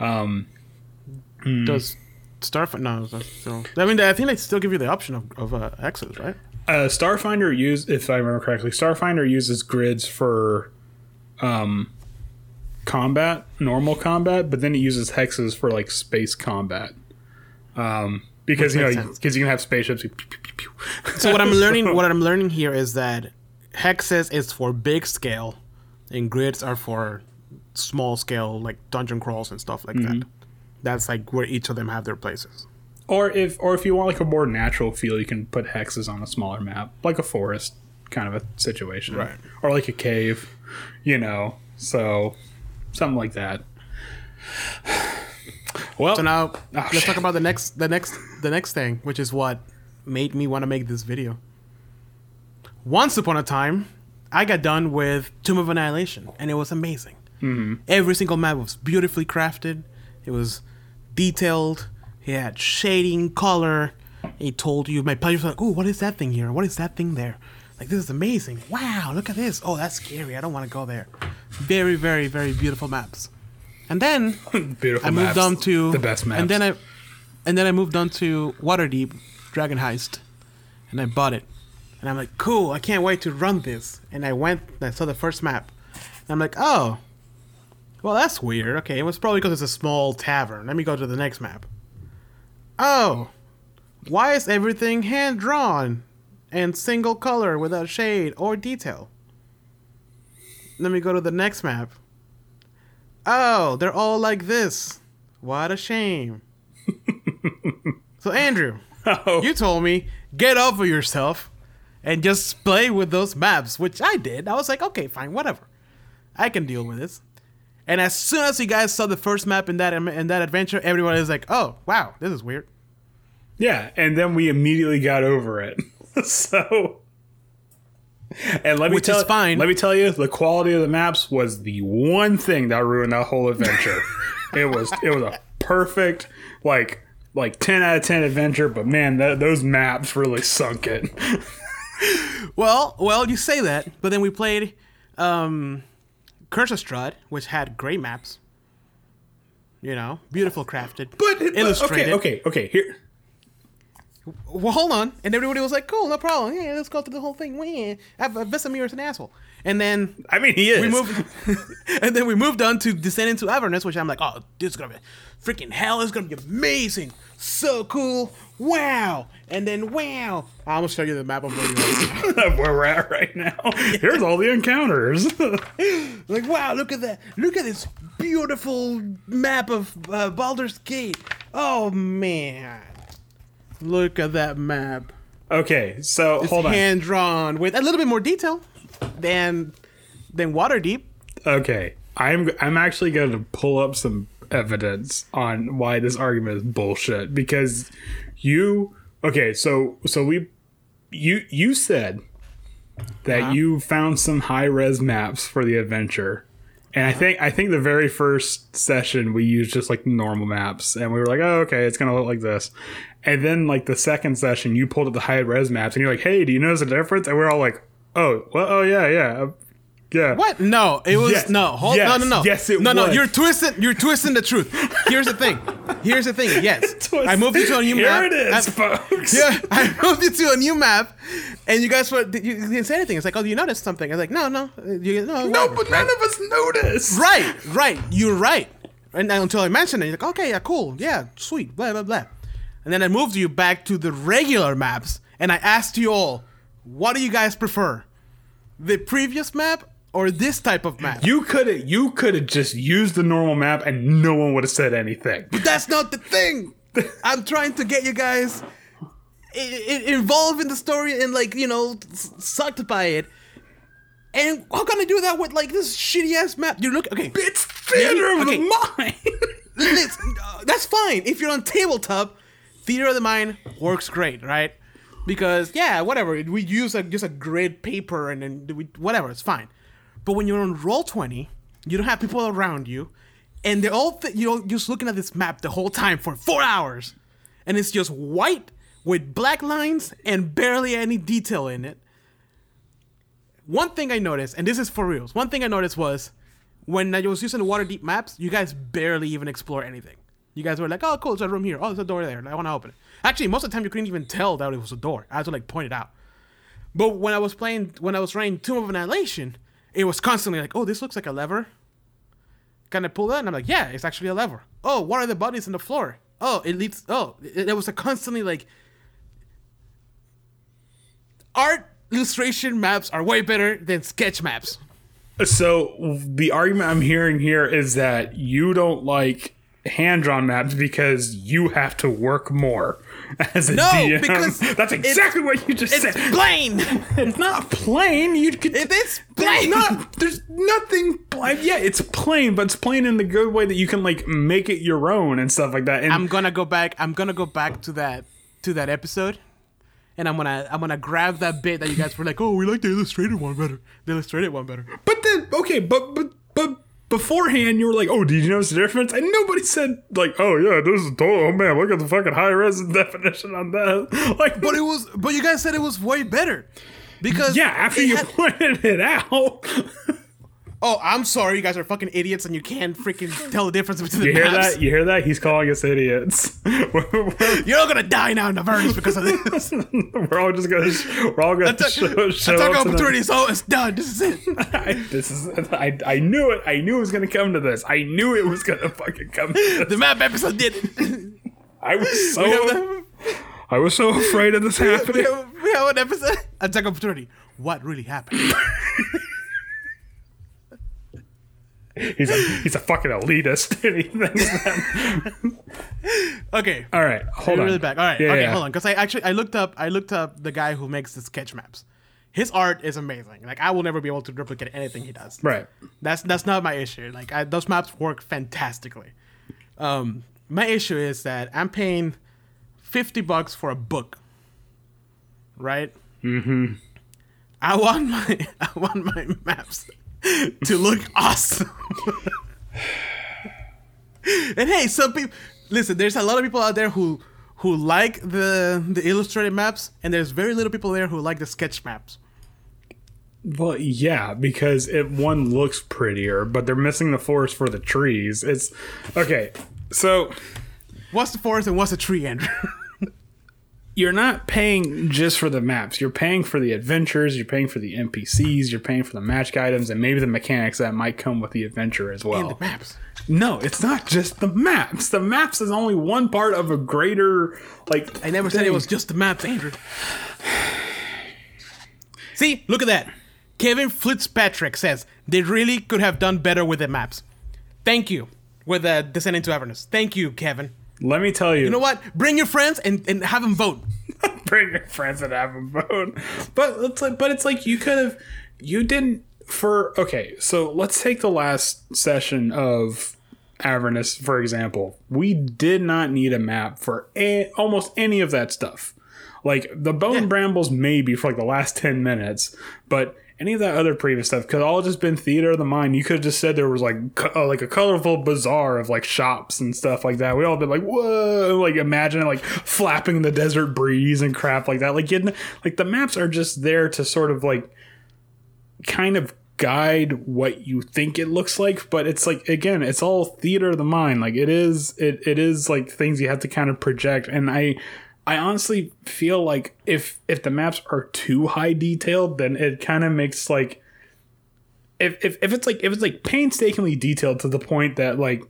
[0.01, 1.65] Hmm.
[1.65, 1.97] Does
[2.41, 2.81] Starfinder?
[2.81, 3.65] No, still.
[3.77, 6.35] I mean, I think they still give you the option of, of uh, hexes, right?
[6.67, 10.73] Uh, Starfinder use, if I remember correctly, Starfinder uses grids for
[11.41, 11.93] um,
[12.87, 16.93] combat, normal combat, but then it uses hexes for like space combat.
[17.81, 20.03] Um, because Which you know, because you can have spaceships.
[20.03, 21.13] pew, pew, pew, pew.
[21.19, 23.33] So what I'm learning, what I'm learning here is that
[23.75, 25.57] hexes is for big scale,
[26.11, 27.23] and grids are for
[27.75, 30.21] small scale, like dungeon crawls and stuff like Mm-hmm.
[30.21, 30.27] that.
[30.83, 32.67] That's like where each of them have their places.
[33.07, 36.09] Or if, or if you want like a more natural feel, you can put hexes
[36.09, 37.75] on a smaller map, like a forest
[38.11, 39.37] kind of a situation, Right.
[39.63, 40.49] Or like a cave,
[41.05, 41.57] you know.
[41.77, 42.35] So
[42.93, 43.63] something like that.
[45.99, 47.05] Well, So now let's shit.
[47.05, 49.61] talk about the next, the next, the next thing, which is what
[50.07, 51.39] made me want to make this video.
[52.85, 53.87] Once upon a time,
[54.33, 57.17] I got done with Tomb of Annihilation, and it was amazing.
[57.43, 57.83] Mm-hmm.
[57.89, 59.83] Every single map was beautifully crafted.
[60.25, 60.61] It was
[61.15, 61.89] detailed.
[62.25, 63.93] It had shading, color.
[64.39, 66.53] It told you my players were like, "Oh, what is that thing here?
[66.53, 67.39] What is that thing there?"
[67.79, 68.61] Like this is amazing.
[68.69, 69.61] Wow, look at this.
[69.65, 70.37] Oh, that's scary.
[70.37, 71.07] I don't want to go there.
[71.51, 73.31] Very, very, very beautiful maps.
[73.91, 74.39] And then
[74.81, 75.07] beautiful.
[75.07, 75.39] I moved maps.
[75.39, 76.41] on to the best maps.
[76.41, 76.75] and then I,
[77.45, 79.15] and then I moved on to Waterdeep
[79.53, 80.21] Dragon Heist,
[80.91, 81.43] and I bought it,
[82.01, 84.01] and I'm like, cool, I can't wait to run this.
[84.13, 86.99] And I went, and I saw the first map, and I'm like, oh,
[88.03, 88.77] well that's weird.
[88.79, 90.67] Okay, it was probably because it's a small tavern.
[90.69, 91.67] Let me go to the next map.
[92.79, 93.31] Oh,
[94.09, 96.05] why is everything hand drawn,
[96.53, 99.11] and single color without shade or detail?
[100.79, 101.91] Let me go to the next map.
[103.33, 104.99] Oh, they're all like this.
[105.41, 106.43] What a shame.
[108.19, 109.41] so, Andrew, Oh.
[109.41, 111.49] you told me get over yourself
[112.03, 114.49] and just play with those maps, which I did.
[114.49, 115.61] I was like, okay, fine, whatever.
[116.35, 117.21] I can deal with this.
[117.87, 120.81] And as soon as you guys saw the first map in that in that adventure,
[120.83, 122.69] everybody was like, "Oh, wow, this is weird."
[123.59, 125.81] Yeah, and then we immediately got over it.
[126.25, 126.99] so,
[128.65, 129.59] and let me Which tell, fine.
[129.59, 133.13] Let me tell you, the quality of the maps was the one thing that ruined
[133.13, 134.01] that whole adventure.
[134.55, 136.29] it was it was a perfect
[136.65, 137.01] like
[137.35, 141.11] like ten out of ten adventure, but man, those maps really sunk it.
[142.57, 144.75] Well, well, you say that, but then we played
[145.19, 145.83] um,
[146.51, 148.39] Curse of Strahd, which had great maps.
[149.83, 152.13] You know, beautiful crafted, But illustrated.
[152.13, 152.69] Okay, okay, okay.
[152.69, 152.97] Here,
[154.47, 156.55] Well, hold on, and everybody was like, "Cool, no problem.
[156.55, 157.59] Yeah, let's go through the whole thing."
[158.19, 159.33] Uh, Vesemir is an asshole,
[159.65, 160.81] and then I mean, he is.
[160.81, 161.25] we moved,
[162.03, 164.77] and then we moved on to Descent into Avernus, which I'm like, "Oh, this is
[164.77, 165.01] gonna be
[165.45, 166.01] freaking hell!
[166.01, 171.25] It's gonna be amazing, so cool, wow!" And then wow, I almost show you the
[171.25, 173.57] map of where where we're at right now.
[174.01, 175.27] Here's all the encounters.
[176.29, 177.21] like, wow, look at that!
[177.37, 177.87] Look at this
[178.19, 181.17] beautiful map of uh, Baldur's Gate.
[181.53, 182.81] Oh man,
[183.81, 185.13] look at that map.
[185.51, 186.73] okay, so It's hold on.
[186.73, 188.61] hand drawn with a little bit more detail
[189.19, 189.73] than
[190.33, 191.03] than Waterdeep.
[191.47, 196.63] Okay, I'm I'm actually going to pull up some evidence on why this argument is
[196.65, 197.91] bullshit because
[198.39, 200.49] you okay, so so we
[201.11, 202.21] you you said
[203.25, 203.53] that Uh-huh.
[203.53, 206.45] you found some high res maps for the adventure.
[206.93, 210.97] And I think I think the very first session we used just like normal maps
[210.97, 212.73] and we were like, "Oh, okay, it's to look like this."
[213.23, 216.13] And then like the second session you pulled up the high res maps and you're
[216.13, 217.83] like, "Hey, do you notice a difference?" And we're all like,
[218.17, 219.47] "Oh, well, oh yeah, yeah."
[220.13, 220.35] Yeah.
[220.35, 220.59] What?
[220.59, 221.49] No, it was Yes.
[221.49, 221.69] no.
[221.77, 222.09] Hold, Yes.
[222.09, 222.45] no, no, no.
[222.45, 222.85] Yes, it was.
[222.85, 223.11] no, no.
[223.13, 223.81] You're twisting.
[223.81, 224.69] You're twisting the truth.
[225.07, 225.59] Here's the thing.
[226.03, 226.65] Here's the thing.
[226.65, 228.25] Yes, I moved you to a new Here map.
[228.25, 229.35] it is, I- folks.
[229.39, 231.17] yeah, I moved you to a new map,
[231.69, 233.17] and you guys were you didn't say anything.
[233.19, 234.11] It's like, oh, you noticed something?
[234.11, 237.19] I was like, no, no, you, no, No, whatever, but none of us noticed.
[237.19, 237.99] Right, right.
[238.11, 238.69] You're right.
[239.13, 242.25] And until I mentioned it, you're like, okay, yeah, cool, yeah, sweet, blah blah blah.
[242.85, 246.43] And then I moved you back to the regular maps, and I asked you all,
[246.85, 248.05] what do you guys prefer?
[248.79, 251.25] The previous map or this type of map?
[251.25, 254.65] You could have you could have just used the normal map and no one would
[254.65, 255.47] have said anything.
[255.51, 256.75] But that's not the thing.
[257.25, 258.63] I'm trying to get you guys
[259.55, 263.27] i- i- involved in the story and like you know s- sucked by it.
[264.33, 266.77] And how can I do that with like this shitty ass map?
[266.81, 267.33] You look okay.
[267.35, 268.57] It's theater of Okay.
[268.59, 269.15] the mind.
[269.83, 272.37] Uh, that's fine if you're on tabletop.
[272.85, 274.73] Theater of the mind works great, right?
[275.27, 279.41] Because yeah, whatever we use a, just a grid paper and then we, whatever, it's
[279.41, 279.69] fine.
[280.25, 281.49] But when you're on roll twenty,
[281.87, 283.11] you don't have people around you,
[283.65, 286.63] and they're all th- you're just looking at this map the whole time for four
[286.63, 287.15] hours,
[287.67, 288.71] and it's just white
[289.05, 291.99] with black lines and barely any detail in it.
[293.67, 296.33] One thing I noticed, and this is for reals, one thing I noticed was
[296.87, 300.17] when I was using the Waterdeep maps, you guys barely even explore anything.
[300.55, 301.79] You guys were like, "Oh, cool, there's a room here.
[301.81, 302.43] Oh, there's a door there.
[302.47, 304.73] I want to open it." Actually, most of the time you couldn't even tell that
[304.75, 305.27] it was a door.
[305.31, 306.11] I had to like point it out.
[306.95, 309.57] But when I was playing, when I was running Tomb of Annihilation,
[309.95, 311.67] it was constantly like, "Oh, this looks like a lever."
[312.91, 313.41] Can I pull that?
[313.41, 315.79] And I'm like, "Yeah, it's actually a lever." Oh, what are the bodies in the
[315.79, 316.19] floor?
[316.41, 317.05] Oh, it leads.
[317.09, 318.67] Oh, it was a constantly like
[321.55, 324.79] art illustration maps are way better than sketch maps.
[325.45, 329.55] So the argument I'm hearing here is that you don't like
[329.87, 332.99] hand drawn maps because you have to work more
[333.55, 334.21] as a No, DM.
[334.21, 336.15] because that's exactly what you just It's said.
[336.33, 336.81] plain.
[337.17, 338.37] It's not plain.
[338.37, 338.75] You could.
[338.77, 339.71] It is There's plain.
[339.71, 340.13] not.
[340.15, 341.19] There's nothing.
[341.31, 341.59] Plain.
[341.63, 344.69] Yeah, it's plain, but it's plain in the good way that you can like make
[344.69, 346.03] it your own and stuff like that.
[346.05, 346.95] And I'm gonna go back.
[346.99, 348.25] I'm gonna go back to that
[348.63, 349.39] to that episode,
[350.19, 352.67] and I'm gonna I'm gonna grab that bit that you guys were like, oh, we
[352.67, 353.81] like the illustrated one better.
[354.05, 354.85] The illustrated one better.
[355.05, 358.77] But then, okay, but but but beforehand, you were like, "Oh, did you notice the
[358.81, 362.09] difference?" And nobody said like, "Oh yeah, this is total." Oh man, look at the
[362.09, 364.37] fucking high res definition on that.
[364.39, 365.07] Like, But it was.
[365.15, 366.67] But you guys said it was way better,
[367.21, 369.67] because yeah, after you had- pointed it out,
[370.83, 374.01] oh, I'm sorry, you guys are fucking idiots, and you can't freaking tell the difference
[374.01, 374.75] between the you hear maps.
[374.75, 374.81] that?
[374.81, 375.25] You hear that?
[375.27, 376.59] He's calling us idiots.
[376.65, 377.35] we're,
[377.67, 379.73] You're all gonna die now in the furnace because of this.
[380.31, 380.91] we're all just gonna,
[381.37, 382.95] we're all gonna Attack, show, show attack up to them.
[382.95, 383.23] opportunity.
[383.23, 383.95] So it's done.
[383.95, 384.41] This is it.
[384.75, 386.63] I, this is I, I knew it.
[386.67, 387.85] I knew it was gonna come to this.
[387.89, 389.89] I knew it was gonna fucking come to this.
[389.89, 391.41] The map episode did it.
[391.83, 393.05] I was so we, have,
[393.71, 395.25] I was so afraid of this we, happening.
[395.25, 396.37] have, we have an episode.
[396.61, 397.29] Attack opportunity.
[397.57, 398.53] What really happened?
[402.01, 403.85] He's a he's a fucking elitist.
[403.89, 405.33] and he thinks that.
[406.55, 406.87] Okay.
[406.93, 407.67] All right, hold on.
[407.67, 407.99] really back.
[407.99, 408.19] All right.
[408.19, 408.53] Yeah, okay, yeah.
[408.53, 408.71] hold on.
[408.71, 411.55] Because I actually I looked up I looked up the guy who makes the sketch
[411.55, 411.85] maps.
[412.33, 413.43] His art is amazing.
[413.45, 415.43] Like I will never be able to replicate anything he does.
[415.43, 415.67] Right.
[416.01, 417.11] That's that's not my issue.
[417.13, 419.11] Like I, those maps work fantastically.
[419.79, 422.15] Um, my issue is that I'm paying
[422.83, 424.19] fifty bucks for a book.
[425.57, 425.93] Right.
[426.23, 426.75] Mm-hmm.
[427.63, 429.91] I want my I want my maps
[430.65, 431.71] to look awesome.
[434.57, 435.37] and hey, some people
[435.71, 435.97] listen.
[435.97, 437.21] There's a lot of people out there who
[437.57, 441.47] who like the the illustrated maps, and there's very little people there who like the
[441.47, 442.19] sketch maps.
[443.43, 448.43] Well, yeah, because it one looks prettier, but they're missing the forest for the trees.
[448.45, 448.71] It's
[449.17, 449.53] okay.
[449.91, 450.31] So
[451.13, 452.49] What's the forest and what's a tree, Andrew?
[453.95, 456.01] you're not paying just for the maps.
[456.01, 457.37] You're paying for the adventures.
[457.37, 458.71] You're paying for the NPCs.
[458.71, 461.65] You're paying for the match items and maybe the mechanics that might come with the
[461.65, 462.49] adventure as well.
[462.51, 462.97] the maps.
[463.29, 465.11] No, it's not just the maps.
[465.11, 468.25] The maps is only one part of a greater like.
[468.25, 469.73] I never said it was just the maps, Andrew.
[472.35, 473.13] See, look at that.
[473.59, 477.23] Kevin Fitzpatrick says they really could have done better with the maps.
[477.85, 478.29] Thank you.
[478.65, 479.87] With uh, Descent into Avernus.
[479.91, 480.71] Thank you, Kevin.
[481.01, 481.65] Let me tell you.
[481.65, 482.03] You know what?
[482.15, 483.83] Bring your friends and, and have them vote.
[484.45, 486.19] bring your friends and have them vote.
[486.55, 488.19] But it's like, but it's like you could have,
[488.59, 490.35] you didn't for okay.
[490.39, 493.17] So let's take the last session of
[493.61, 494.99] Avernus for example.
[495.09, 498.95] We did not need a map for a, almost any of that stuff.
[499.43, 502.55] Like the bone brambles maybe for like the last ten minutes,
[502.89, 505.97] but any of that other previous stuff could all just been theater of the mind.
[505.97, 508.91] You could have just said there was like co- uh, like a colorful bazaar of
[508.91, 510.37] like shops and stuff like that.
[510.37, 514.81] We all been like whoa, like imagine like flapping the desert breeze and crap like
[514.81, 514.95] that.
[514.95, 515.33] Like you
[515.65, 517.75] like the maps are just there to sort of like
[518.87, 523.27] kind of guide what you think it looks like but it's like again it's all
[523.27, 526.49] theater of the mind like it is it, it is like things you have to
[526.49, 527.75] kind of project and i
[528.27, 533.05] i honestly feel like if if the maps are too high detailed then it kind
[533.05, 533.83] of makes like
[534.99, 538.45] if, if if it's like if it's like painstakingly detailed to the point that like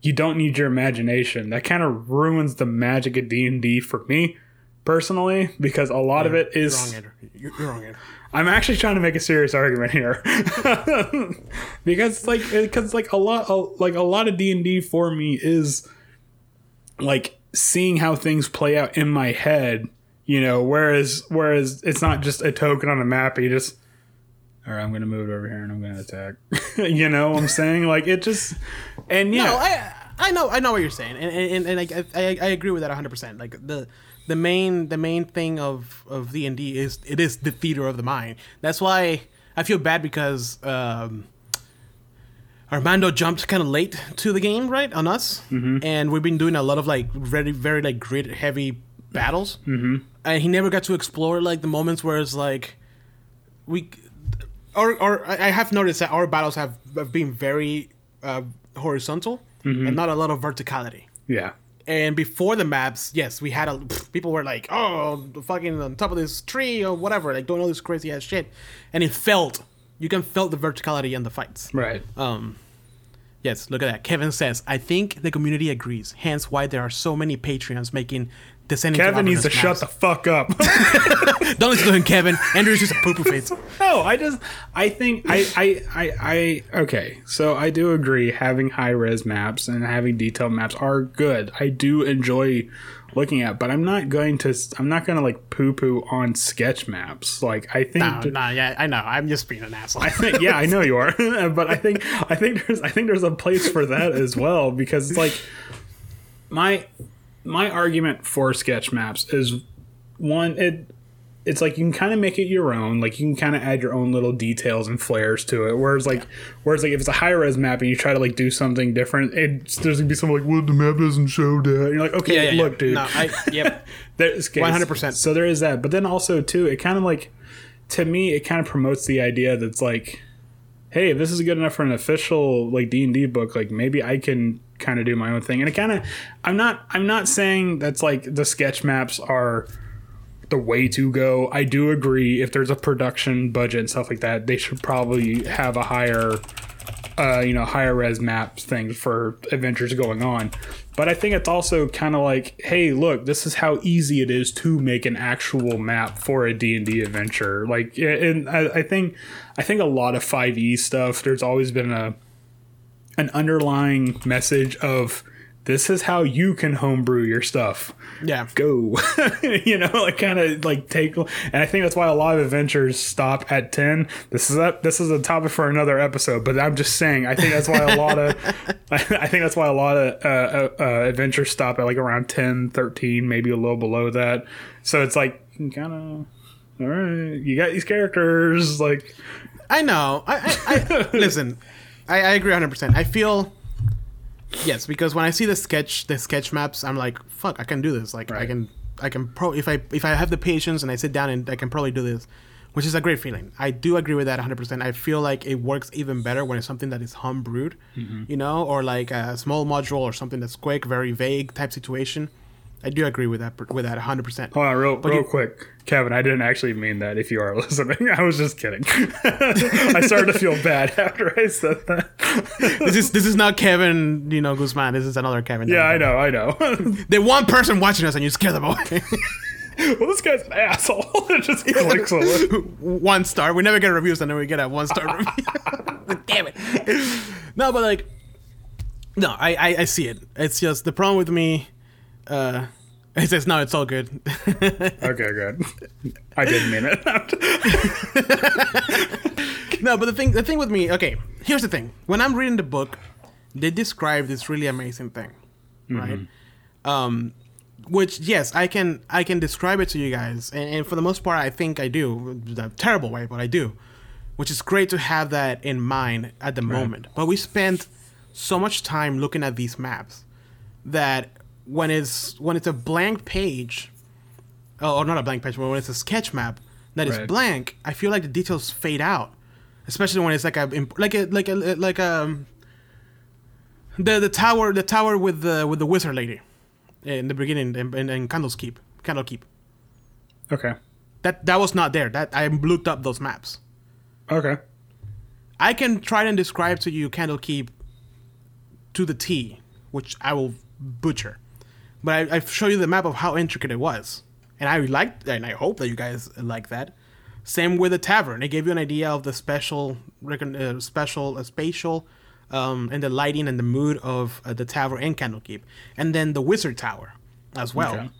[0.00, 1.50] you don't need your imagination.
[1.50, 4.36] That kind of ruins the magic of D and D for me
[4.84, 7.30] personally, because a lot of it is You're wrong, Andrew.
[7.34, 8.00] You're, you're wrong, Andrew.
[8.32, 10.22] I'm actually trying to make a serious argument here,
[11.84, 15.38] because like because like a lot like a lot of D and D for me
[15.42, 15.88] is
[17.00, 19.88] like seeing how things play out in my head.
[20.24, 23.38] You know, whereas whereas it's not just a token on a map.
[23.38, 23.76] You just
[24.66, 26.34] all right, I'm gonna move it over here and I'm gonna attack.
[26.76, 27.84] you know what I'm saying?
[27.86, 28.54] Like it just
[29.08, 32.04] and yeah, No, I I know I know what you're saying, and and, and I,
[32.14, 33.08] I I agree with that 100.
[33.08, 33.88] percent Like the
[34.26, 37.88] the main the main thing of of D and D is it is the theater
[37.88, 38.36] of the mind.
[38.60, 39.22] That's why
[39.56, 41.26] I feel bad because um,
[42.70, 45.78] Armando jumped kind of late to the game, right on us, Mm-hmm.
[45.82, 48.78] and we've been doing a lot of like very very like grid heavy
[49.12, 49.96] battles, mm-hmm.
[50.24, 52.74] and he never got to explore like the moments where it's like
[53.66, 53.88] we
[54.76, 57.88] or or I have noticed that our battles have, have been very
[58.22, 58.42] uh,
[58.76, 61.04] horizontal and not a lot of verticality.
[61.26, 61.50] yeah,
[61.86, 65.94] And before the maps, yes, we had a pff, people were like, "Oh, fucking on
[65.96, 68.46] top of this tree or whatever," like doing all this crazy ass shit,
[68.92, 69.62] and it felt
[69.98, 71.72] you can felt the verticality in the fights.
[71.74, 72.02] right.
[72.16, 72.56] Um,
[73.42, 74.04] yes, look at that.
[74.04, 76.12] Kevin says, "I think the community agrees.
[76.18, 78.30] Hence, why there are so many Patreons making."
[78.68, 80.48] Descending Kevin needs to shut the fuck up.
[81.58, 82.36] Don't listen to him, Kevin.
[82.54, 83.50] Andrew's just a poo poo face.
[83.80, 84.42] no, I just
[84.74, 87.22] I think I, I I I okay.
[87.24, 91.50] So I do agree having high res maps and having detailed maps are good.
[91.58, 92.68] I do enjoy
[93.14, 96.34] looking at, but I'm not going to I'm not going to like poo poo on
[96.34, 97.42] sketch maps.
[97.42, 98.98] Like I think No, no, yeah, I know.
[98.98, 100.04] I'm just being an asshole.
[100.40, 101.12] yeah, I know you are,
[101.50, 104.70] but I think I think there's I think there's a place for that as well
[104.70, 105.40] because it's like
[106.50, 106.86] my
[107.44, 109.62] my argument for sketch maps is
[110.18, 110.94] one it
[111.44, 113.62] it's like you can kind of make it your own like you can kind of
[113.62, 116.26] add your own little details and flares to it whereas like
[116.64, 118.92] whereas like if it's a high res map and you try to like do something
[118.92, 122.02] different it's there's gonna be something like well the map doesn't show that and you're
[122.02, 122.78] like okay yeah, yeah, look yeah.
[122.78, 123.86] dude No, I, yep.
[124.18, 125.14] there's 100%.
[125.14, 127.30] So there is that, but then also too, it kind of like
[127.90, 130.22] to me, it kind of promotes the idea that's like,
[130.90, 133.70] hey, if this is good enough for an official like D and D book, like
[133.70, 135.60] maybe I can kind of do my own thing.
[135.60, 136.04] And it kind of,
[136.44, 139.66] I'm not, I'm not saying that's like the sketch maps are
[140.50, 141.48] the way to go.
[141.52, 145.44] I do agree if there's a production budget and stuff like that, they should probably
[145.44, 146.38] have a higher
[147.18, 150.52] uh, you know, higher res map thing for adventures going on.
[150.96, 154.30] But I think it's also kind of like, hey, look, this is how easy it
[154.30, 157.66] is to make an actual map for a D&D adventure.
[157.66, 159.16] Like, and I, I think,
[159.56, 162.14] I think a lot of 5e stuff, there's always been a,
[163.16, 165.24] an underlying message of
[165.68, 167.92] this is how you can homebrew your stuff
[168.24, 168.48] Yeah.
[168.56, 168.96] go
[169.42, 172.44] you know like kind of like take and i think that's why a lot of
[172.44, 176.58] adventures stop at 10 this is a, this is a topic for another episode but
[176.58, 178.34] i'm just saying i think that's why a lot of
[178.90, 182.28] i think that's why a lot of uh, uh, uh, adventures stop at like around
[182.28, 184.44] 10 13 maybe a little below that
[184.82, 185.40] so it's like
[185.74, 186.26] kind of
[186.80, 189.14] all right you got these characters like
[189.70, 190.24] I know.
[190.26, 191.58] I, I, I listen.
[192.08, 192.70] I, I agree 100.
[192.70, 193.52] percent I feel
[194.64, 197.80] yes because when I see the sketch the sketch maps, I'm like, fuck, I can
[197.80, 198.14] do this.
[198.14, 198.68] Like I can
[199.00, 201.48] I can pro if I if I have the patience and I sit down and
[201.48, 202.26] I can probably do this,
[202.72, 203.52] which is a great feeling.
[203.58, 204.56] I do agree with that 100.
[204.56, 208.24] percent I feel like it works even better when it's something that is homebrewed, mm-hmm.
[208.28, 212.30] you know, or like a small module or something that's quick, very vague type situation.
[212.82, 214.24] I do agree with that with that 100.
[214.24, 217.40] percent hold on real real you- quick kevin i didn't actually mean that if you
[217.40, 218.84] are listening i was just kidding
[219.24, 222.07] i started to feel bad after i said that
[222.58, 224.94] This is this is not Kevin, you know, Guzman.
[224.94, 225.68] This is another Kevin.
[225.68, 226.52] yeah i know i know
[227.08, 228.76] The one person watching us and you scare them away.
[229.78, 231.04] well, this guy's an asshole.
[231.30, 232.22] it just clicks on
[232.80, 233.52] one star.
[233.54, 235.44] We never get reviews and then we get a one star review.
[236.26, 236.56] Damn it.
[237.56, 238.06] No, but like,
[239.16, 240.18] no, I, I I see it.
[240.36, 241.68] It's just the problem with me.
[242.26, 242.66] Uh,
[243.16, 244.08] it says no, it's all good.
[244.46, 245.62] Okay, good.
[246.36, 247.00] I didn't mean it.
[249.82, 250.90] No, but the thing the thing with me.
[250.90, 251.92] Okay, here's the thing.
[252.06, 252.98] When I'm reading the book,
[253.54, 255.32] they describe this really amazing thing,
[255.88, 256.20] right?
[256.84, 257.34] Um,
[257.88, 261.02] which yes, I can I can describe it to you guys, and, and for the
[261.02, 262.40] most part, I think I do.
[262.44, 263.72] The terrible way, but I do.
[264.36, 267.08] Which is great to have that in mind at the moment.
[267.16, 267.88] But we spent
[268.32, 270.24] so much time looking at these maps
[270.84, 271.30] that
[271.66, 273.90] when it's when it's a blank page,
[274.80, 276.60] or not a blank page, but when it's a sketch map
[276.94, 277.26] that is Right.
[277.28, 279.32] blank, I feel like the details fade out,
[279.88, 280.66] especially when it's like a
[280.96, 282.38] like a like a like a
[283.98, 286.40] the the tower the tower with the with the wizard lady
[287.04, 289.40] in the beginning and in, in Candle's Keep Candlekeep
[290.52, 290.74] okay.
[291.22, 293.58] that that was not there that I looked up those maps.
[294.30, 294.58] Okay.
[295.58, 297.70] I can try and describe to you Candlekeep
[298.94, 299.60] to the T
[299.90, 301.38] which I will butcher.
[302.02, 304.22] But I, I show you the map of how intricate it was,
[304.60, 306.94] and I liked, and I hope that you guys like that.
[307.44, 309.96] Same with the tavern; it gave you an idea of the special,
[310.28, 312.06] uh, special, uh, spatial,
[312.50, 315.62] um, and the lighting and the mood of uh, the tavern and Candlekeep,
[315.96, 317.14] and then the wizard tower
[317.56, 317.94] as well.
[317.94, 318.10] Okay.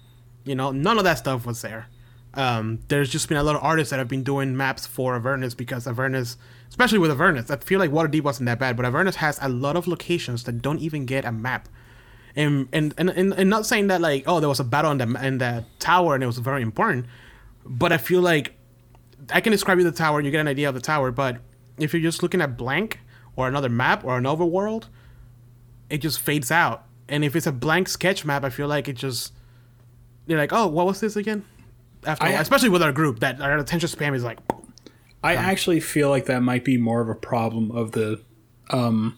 [0.45, 1.87] You know, none of that stuff was there.
[2.35, 5.55] Um, there's just been a lot of artists that have been doing maps for Avernus
[5.55, 6.37] because Avernus,
[6.69, 9.77] especially with Avernus, I feel like Waterdeep wasn't that bad, but Avernus has a lot
[9.77, 11.69] of locations that don't even get a map.
[12.37, 14.99] And and, and, and, and not saying that like oh there was a battle in
[14.99, 17.07] the in the tower and it was very important,
[17.65, 18.55] but I feel like
[19.31, 21.39] I can describe you the tower and you get an idea of the tower, but
[21.79, 23.01] if you're just looking at blank
[23.37, 24.85] or another map or an overworld,
[25.91, 26.85] it just fades out.
[27.09, 29.33] And if it's a blank sketch map, I feel like it just
[30.27, 31.45] you're like, oh, what was this again?
[32.05, 34.39] After, I- especially with our group, that our attention spam is like,
[35.23, 38.23] I actually feel like that might be more of a problem of the
[38.71, 39.17] um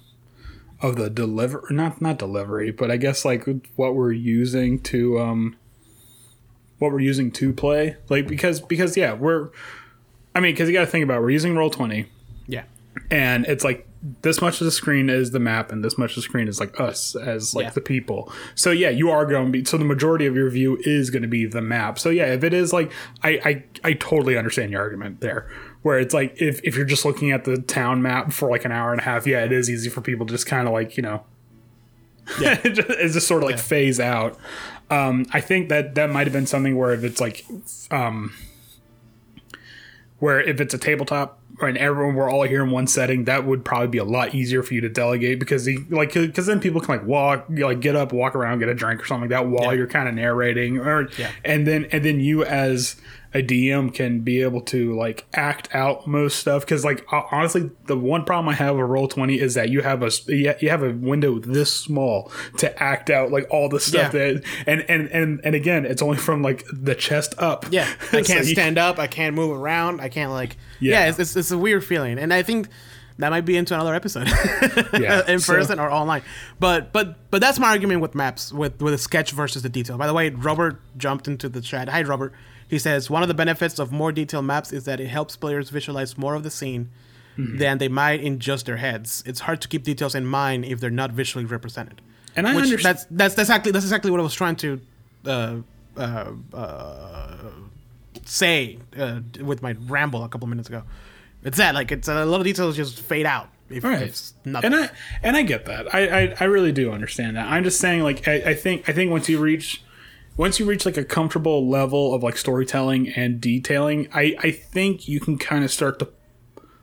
[0.81, 3.47] of the deliver not not delivery, but I guess like
[3.77, 5.57] what we're using to um
[6.79, 7.97] what we're using to play.
[8.09, 9.51] Like because because yeah, we're
[10.35, 12.07] I mean, because you got to think about it, we're using roll twenty,
[12.47, 12.65] yeah,
[13.11, 13.87] and it's like
[14.23, 16.59] this much of the screen is the map, and this much of the screen is
[16.59, 17.71] like us as like Yeah.
[17.71, 18.33] the people.
[18.55, 19.65] So yeah, you are going to be.
[19.65, 21.99] So the majority of your view is going to be the map.
[21.99, 22.91] So yeah, if it is like,
[23.23, 25.49] I I, I totally understand your argument there.
[25.83, 28.73] Where it's like if, if you're just looking at the town map for like an
[28.73, 30.97] hour and a half, yeah, it is easy for people to just kind of like
[30.97, 31.25] you know,
[32.41, 34.39] yeah, it's just sort of like phase out.
[34.91, 37.45] Um, I think that that might have been something where if it's like,
[37.91, 38.33] um,
[40.21, 43.65] where if it's a tabletop and everyone we're all here in one setting, that would
[43.65, 46.81] probably be a lot easier for you to delegate because he, like because then people
[46.81, 49.47] can like walk like get up, walk around, get a drink or something like that
[49.49, 49.79] while Yeah.
[49.79, 51.31] you're kind of narrating or Yeah.
[51.45, 52.97] and then and then you as
[53.33, 57.97] a DM can be able to like act out most stuff because like honestly the
[57.97, 60.91] one problem I have with roll twenty is that you have a you have a
[60.93, 64.33] window this small to act out like all the stuff Yeah.
[64.33, 67.89] that and and and and again it's only from like the chest up yeah.
[68.13, 68.99] I can't stand up.
[68.99, 70.01] I can't move around.
[70.01, 70.57] I can't like.
[70.81, 71.01] Yeah.
[71.05, 72.69] Yeah, it's, it's, it's a weird feeling, and I think
[73.19, 74.27] that might be into another episode,
[74.99, 76.23] Yeah, in so- person or online.
[76.59, 79.99] But but but that's my argument with maps, with with the sketch versus the detail.
[79.99, 81.89] By the way, Robert jumped into the chat.
[81.91, 82.33] Hi, Robert.
[82.71, 85.69] He says one of the benefits of more detailed maps is that it helps players
[85.71, 86.91] visualize more of the scene
[87.39, 87.59] Mm-hmm.
[87.59, 89.23] than they might in just their heads.
[89.25, 92.01] It's hard to keep details in mind if they're not visually represented.
[92.37, 92.83] And I understand.
[92.83, 94.81] that's that's that's exactly that's exactly what I was trying to
[95.25, 95.57] uh,
[95.97, 97.37] uh, uh,
[98.25, 100.83] say uh, with my ramble a couple minutes ago.
[101.45, 103.49] It's that like it's a lot of details just fade out.
[103.71, 104.03] If Right.
[104.03, 104.73] it's nothing.
[104.75, 104.91] And I
[105.23, 105.95] and I get that.
[105.95, 107.47] I, I I really do understand that.
[107.47, 109.83] I'm just saying like I, I think I think once you reach
[110.37, 115.09] once you reach like a comfortable level of like storytelling and detailing, I I think
[115.09, 116.09] you can kind of start to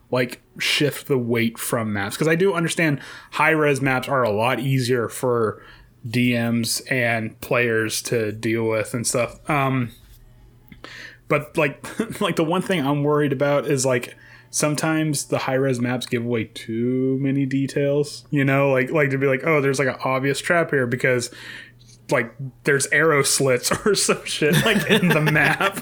[0.10, 4.32] like shift the weight from maps because I do understand high res maps are a
[4.32, 5.62] lot easier for
[6.08, 9.38] DMs and players to deal with and stuff.
[9.50, 9.92] Um,
[11.28, 11.86] but like
[12.22, 14.16] like the one thing I'm worried about is like
[14.50, 18.26] sometimes the high res maps give away too many details.
[18.30, 21.32] You know, like like to be like, oh, there's like an obvious trap here because
[22.10, 22.34] like
[22.64, 25.78] there's arrow slits or some shit like in the map.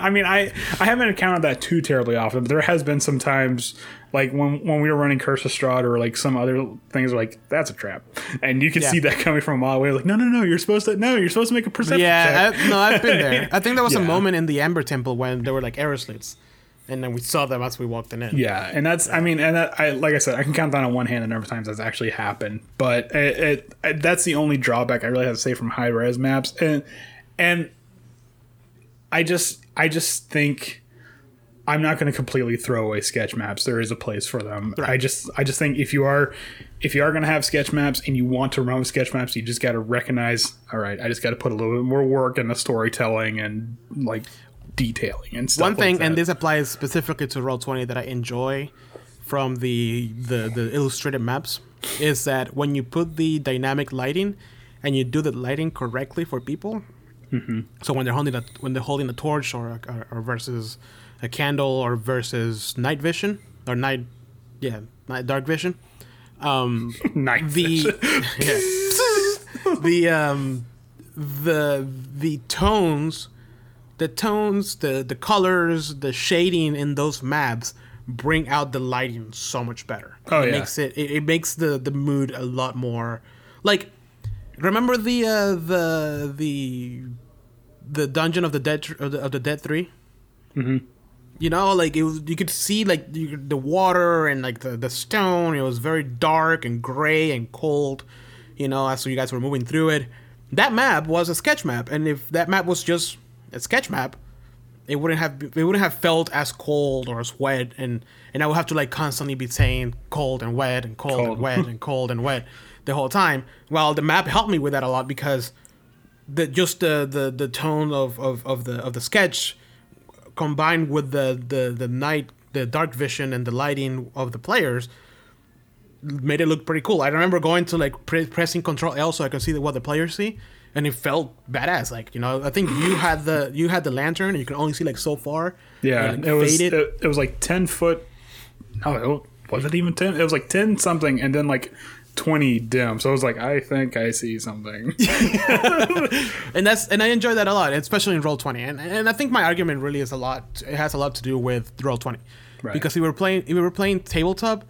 [0.00, 3.18] I mean, I I haven't encountered that too terribly often, but there has been some
[3.18, 3.74] times
[4.12, 7.38] like when when we were running Curse of Strahd or like some other things like
[7.48, 8.02] that's a trap,
[8.42, 8.90] and you can Yeah.
[8.90, 9.90] see that coming from a mile away.
[9.92, 12.50] Like no no no, you're supposed to no, you're supposed to make a perception yeah,
[12.52, 12.60] check.
[12.60, 13.48] I, no, I've been there.
[13.52, 15.96] I think there was a moment in the Amber Temple when there were like arrow
[15.96, 16.36] slits,
[16.88, 18.30] and then we saw them as we walked in.
[18.36, 20.84] Yeah, and that's I mean, and that, I like I said, I can count down
[20.84, 22.60] on one hand the number of times that's actually happened.
[22.78, 25.88] But it, it, it that's the only drawback I really have to say from high
[25.88, 26.82] res maps, and
[27.38, 27.70] and
[29.10, 30.82] I just I just think
[31.68, 33.64] I'm not going to completely throw away sketch maps.
[33.64, 34.74] There is a place for them.
[34.78, 36.32] I just I just think if you are
[36.80, 39.12] if you are going to have sketch maps and you want to run with sketch
[39.12, 41.74] maps, you just got to recognize, all right, I just got to put a little
[41.74, 44.24] bit more work in the storytelling and like
[44.76, 45.62] detailing and stuff.
[45.62, 46.04] One thing, that.
[46.04, 48.70] and this applies specifically to Roll Twenty that I enjoy
[49.22, 51.60] from the, the the illustrated maps,
[52.00, 54.36] is that when you put the dynamic lighting
[54.82, 56.82] and you do the lighting correctly for people,
[57.32, 57.62] Mm-hmm.
[57.82, 60.78] so when they're holding a, when they're holding a torch or, or, or versus
[61.20, 64.04] a candle or versus night vision or night,
[64.60, 65.76] yeah, night dark vision,
[66.40, 67.64] um, Night the
[68.38, 69.74] yeah.
[69.80, 70.66] the um
[71.16, 71.84] the
[72.16, 73.28] the tones
[73.98, 77.74] the tones the the colors the shading in those maps
[78.08, 80.58] bring out the lighting so much better Oh, it yeah.
[80.58, 83.22] makes it, it it makes the the mood a lot more
[83.62, 83.90] like
[84.58, 87.02] remember the uh the the
[87.90, 89.90] the dungeon of the dead of the, of the dead 3
[90.56, 90.82] Mhm.
[91.38, 94.76] you know like it was you could see like you, the water and like the,
[94.76, 98.04] the stone it was very dark and gray and cold
[98.56, 100.06] you know, as you guys were moving through it.
[100.50, 103.18] That map was a sketch map, and if that map was just
[103.52, 104.16] a sketch map,
[104.86, 108.46] it wouldn't have it wouldn't have felt as cold or as wet, and and I
[108.46, 111.28] would have to like constantly be saying cold and wet and cold, Cold.
[111.30, 112.46] and wet and cold and wet
[112.84, 113.44] the whole time.
[113.70, 115.52] Well, the map helped me with that a lot because
[116.28, 119.56] the just the the, the tone of, of, of the of the sketch
[120.36, 124.88] combined with the, the the night the dark vision and the lighting of the players
[126.02, 127.02] made it look pretty cool.
[127.02, 129.74] I remember going to like pre- pressing Control L so I could see the, what
[129.74, 130.38] the players see,
[130.76, 131.90] and it felt badass.
[131.90, 134.56] Like you know, I think you had the you had the lantern, and you can
[134.56, 135.56] only see like so far.
[135.82, 138.06] Yeah, and it was it, it was like ten foot.
[138.84, 140.14] No, it, was it even ten?
[140.20, 141.72] It was like ten something, and then like
[142.14, 143.00] twenty dim.
[143.00, 144.92] So I was like, I think I see something.
[146.54, 148.62] and that's and I enjoy that a lot, especially in roll twenty.
[148.62, 150.62] And and I think my argument really is a lot.
[150.66, 152.20] It has a lot to do with roll twenty,
[152.62, 152.74] Right.
[152.74, 154.64] because if we were playing if we were playing tabletop,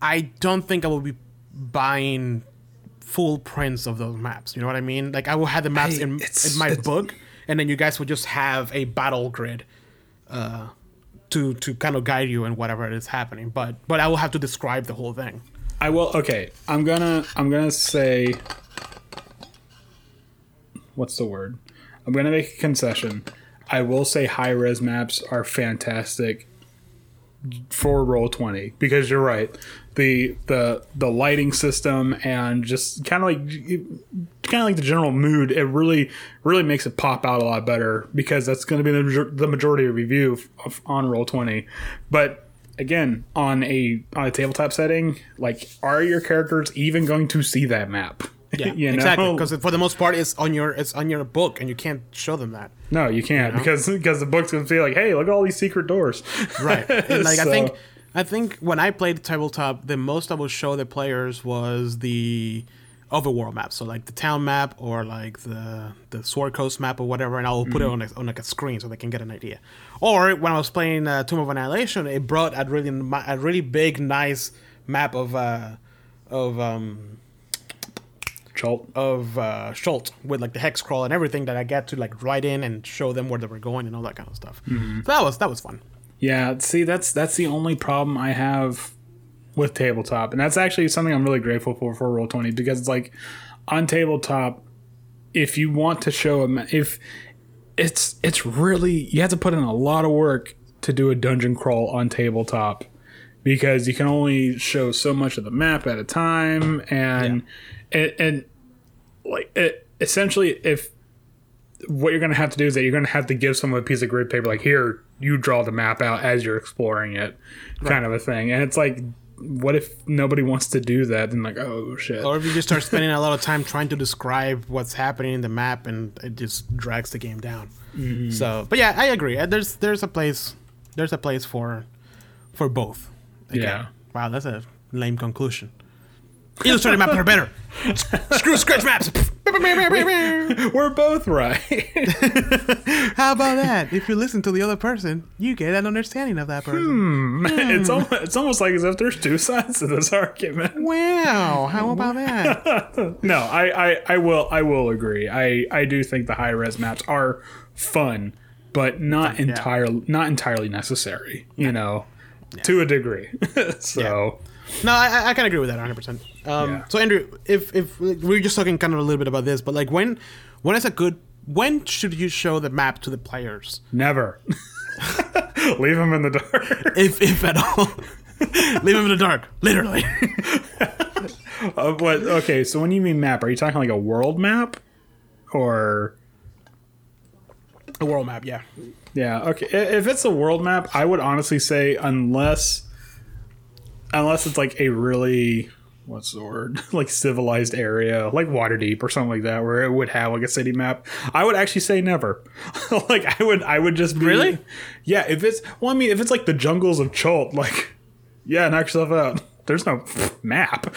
[0.00, 1.14] I don't think I would be
[1.52, 2.42] buying
[3.06, 4.54] full prints of those maps.
[4.56, 5.12] You know what I mean?
[5.12, 7.14] Like I will have the maps I- in, in my book,
[7.48, 9.64] and then you guys would just have a battle grid.
[10.28, 10.68] Uh,
[11.30, 14.30] to, to kind of guide you in whatever is happening, but but I will have
[14.32, 15.42] to describe the whole thing.
[15.80, 16.10] I will.
[16.14, 17.24] Okay, I'm gonna.
[17.36, 18.34] I'm gonna say.
[20.94, 21.58] What's the word?
[22.06, 23.24] I'm gonna make a concession.
[23.70, 26.46] I will say high res maps are fantastic
[27.70, 29.54] for roll 20 because you're right.
[29.96, 33.48] The the the lighting system and just kind of like
[34.42, 35.50] kind of like the general mood.
[35.50, 36.10] It really
[36.44, 39.48] really makes it pop out a lot better because that's going to be the, the
[39.48, 41.66] majority of review of, on roll 20.
[42.10, 42.42] But
[42.78, 47.64] again on a on a tabletop setting like are your characters even going to see
[47.64, 48.22] that map
[48.52, 48.94] Yeah, You know?
[48.96, 49.32] exactly.
[49.32, 52.02] Because for the most part, it's on your it's on your book, and you can't
[52.10, 52.70] show them that.
[52.90, 55.42] no you can't because because the book's going to be like hey look at all
[55.42, 56.22] these secret doors
[56.62, 57.72] right and like i think
[58.16, 62.64] i think when i played tabletop the most i would show the players was the
[63.12, 67.06] overworld map so like the town map or like the the sword coast map or
[67.06, 69.22] whatever and i'll put it on, a, on like a screen so they can get
[69.22, 69.60] an idea
[70.00, 72.90] or when i was playing uh, tomb of annihilation it brought a really
[73.28, 74.50] a really big nice
[74.88, 75.70] map of uh
[76.30, 77.18] of um
[78.56, 78.88] Chult.
[78.94, 82.22] of uh, Chult with like the hex crawl and everything that I get to like
[82.22, 84.62] write in and show them where they were going and all that kind of stuff.
[85.04, 85.82] So that was that was fun.
[86.18, 88.92] Yeah, see, that's that's the only problem I have
[89.54, 92.88] with tabletop, and that's actually something I'm really grateful for for Roll Twenty because it's
[92.88, 93.12] like
[93.68, 94.64] on tabletop,
[95.34, 96.98] if you want to show a if
[97.76, 101.14] it's it's really you have to put in a lot of work to do a
[101.14, 102.84] dungeon crawl on tabletop
[103.42, 107.42] because you can only show so much of the map at a time and
[107.92, 108.44] and, and
[109.24, 110.90] like it, essentially if
[111.88, 113.56] what you're going to have to do is that you're going to have to give
[113.56, 116.56] someone a piece of grid paper like here you draw the map out as you're
[116.56, 117.38] exploring it
[117.84, 119.02] kind of a thing and it's like
[119.38, 122.68] what if nobody wants to do that and like oh shit Or if you just
[122.68, 126.18] start spending a lot of time trying to describe what's happening in the map, and
[126.24, 127.68] it just drags the game down.
[128.30, 129.36] So, but yeah, I agree.
[129.38, 130.54] Uh, There's there's a place
[130.96, 131.84] there's a place for
[132.54, 133.10] for both.
[133.50, 133.62] Again.
[133.62, 133.86] Yeah.
[134.14, 134.62] Wow, that's a
[134.92, 135.70] lame conclusion.
[136.64, 137.50] Illustrated maps are better.
[138.38, 139.10] Screw scratch maps.
[140.74, 141.56] we're both right.
[143.16, 143.92] How about that?
[143.92, 146.84] If you listen to the other person, you get an understanding of that person.
[146.84, 147.46] Hmm.
[147.48, 150.74] it's almost, it's almost like as if there's two sides to this argument.
[150.82, 153.22] Wow, how about that?
[153.22, 155.28] no I, I i will i will agree.
[155.28, 157.42] I i do think the high res maps are
[157.74, 158.34] fun
[158.72, 162.04] but not entirely not entirely necessary you know
[162.62, 163.30] to a degree.
[163.80, 164.38] So
[164.84, 165.94] No, I, I can agree with that 100.
[165.94, 166.84] percent Um, Yeah.
[166.88, 169.60] so Andrew, if if we we're just talking kind of a little bit about this,
[169.60, 170.18] but like when
[170.62, 174.40] when is a good when should you show the map to the players, never
[175.78, 177.88] leave them in the dark if if at all?
[178.82, 180.04] Leave them in the dark, literally.
[181.76, 184.76] uh, what okay so when you mean map are you talking like a world map
[185.52, 186.16] or
[188.00, 188.60] a world map, yeah.
[189.14, 189.66] Yeah, okay.
[189.96, 192.82] If it's a world map, I would honestly say unless
[194.20, 195.70] unless it's like a really
[196.06, 196.80] what's the word?
[196.92, 200.48] like civilized area, like Waterdeep or something like that where it would have like a
[200.48, 201.06] city map.
[201.34, 202.42] I would actually say never.
[203.08, 204.58] like I would I would just be Really?
[205.04, 207.94] Yeah, if it's well I mean if it's like the jungles of Chult, like
[208.44, 209.42] yeah, knock yourself out.
[209.66, 210.04] There's no
[210.42, 210.94] map.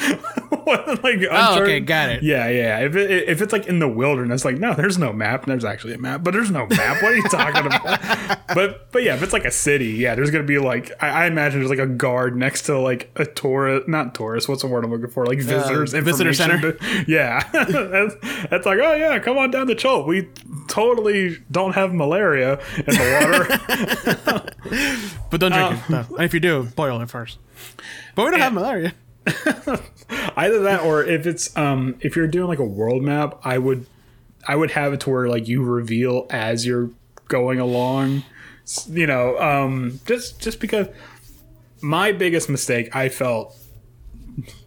[1.03, 2.23] like, Oh, okay, got it.
[2.23, 2.79] yeah, yeah.
[2.79, 5.45] If it, if it's like in the wilderness, like no, there's no map.
[5.45, 7.01] There's actually a map, but there's no map.
[7.01, 8.47] What are you talking about?
[8.55, 11.25] but but yeah, if it's like a city, yeah, there's gonna be like I, I
[11.27, 14.47] imagine there's like a guard next to like a tourist, not tourist.
[14.49, 15.25] What's the word I'm looking for?
[15.25, 16.77] Like visitors, Uh, visitor center?
[17.07, 18.15] yeah, that's,
[18.49, 20.07] that's like oh yeah, come on down the Chult.
[20.07, 20.27] We
[20.67, 24.45] totally don't have malaria in the water.
[25.31, 25.89] But don't drink it.
[25.89, 26.05] No.
[26.15, 27.37] And if you do, boil it first.
[28.15, 28.93] But we don't have malaria.
[30.35, 33.85] Either that, or if it's um, if you're doing like a world map, I would,
[34.47, 36.89] I would have it to where like you reveal as you're
[37.27, 38.23] going along.
[38.87, 40.87] You know, um, just just because
[41.81, 43.55] my biggest mistake I felt.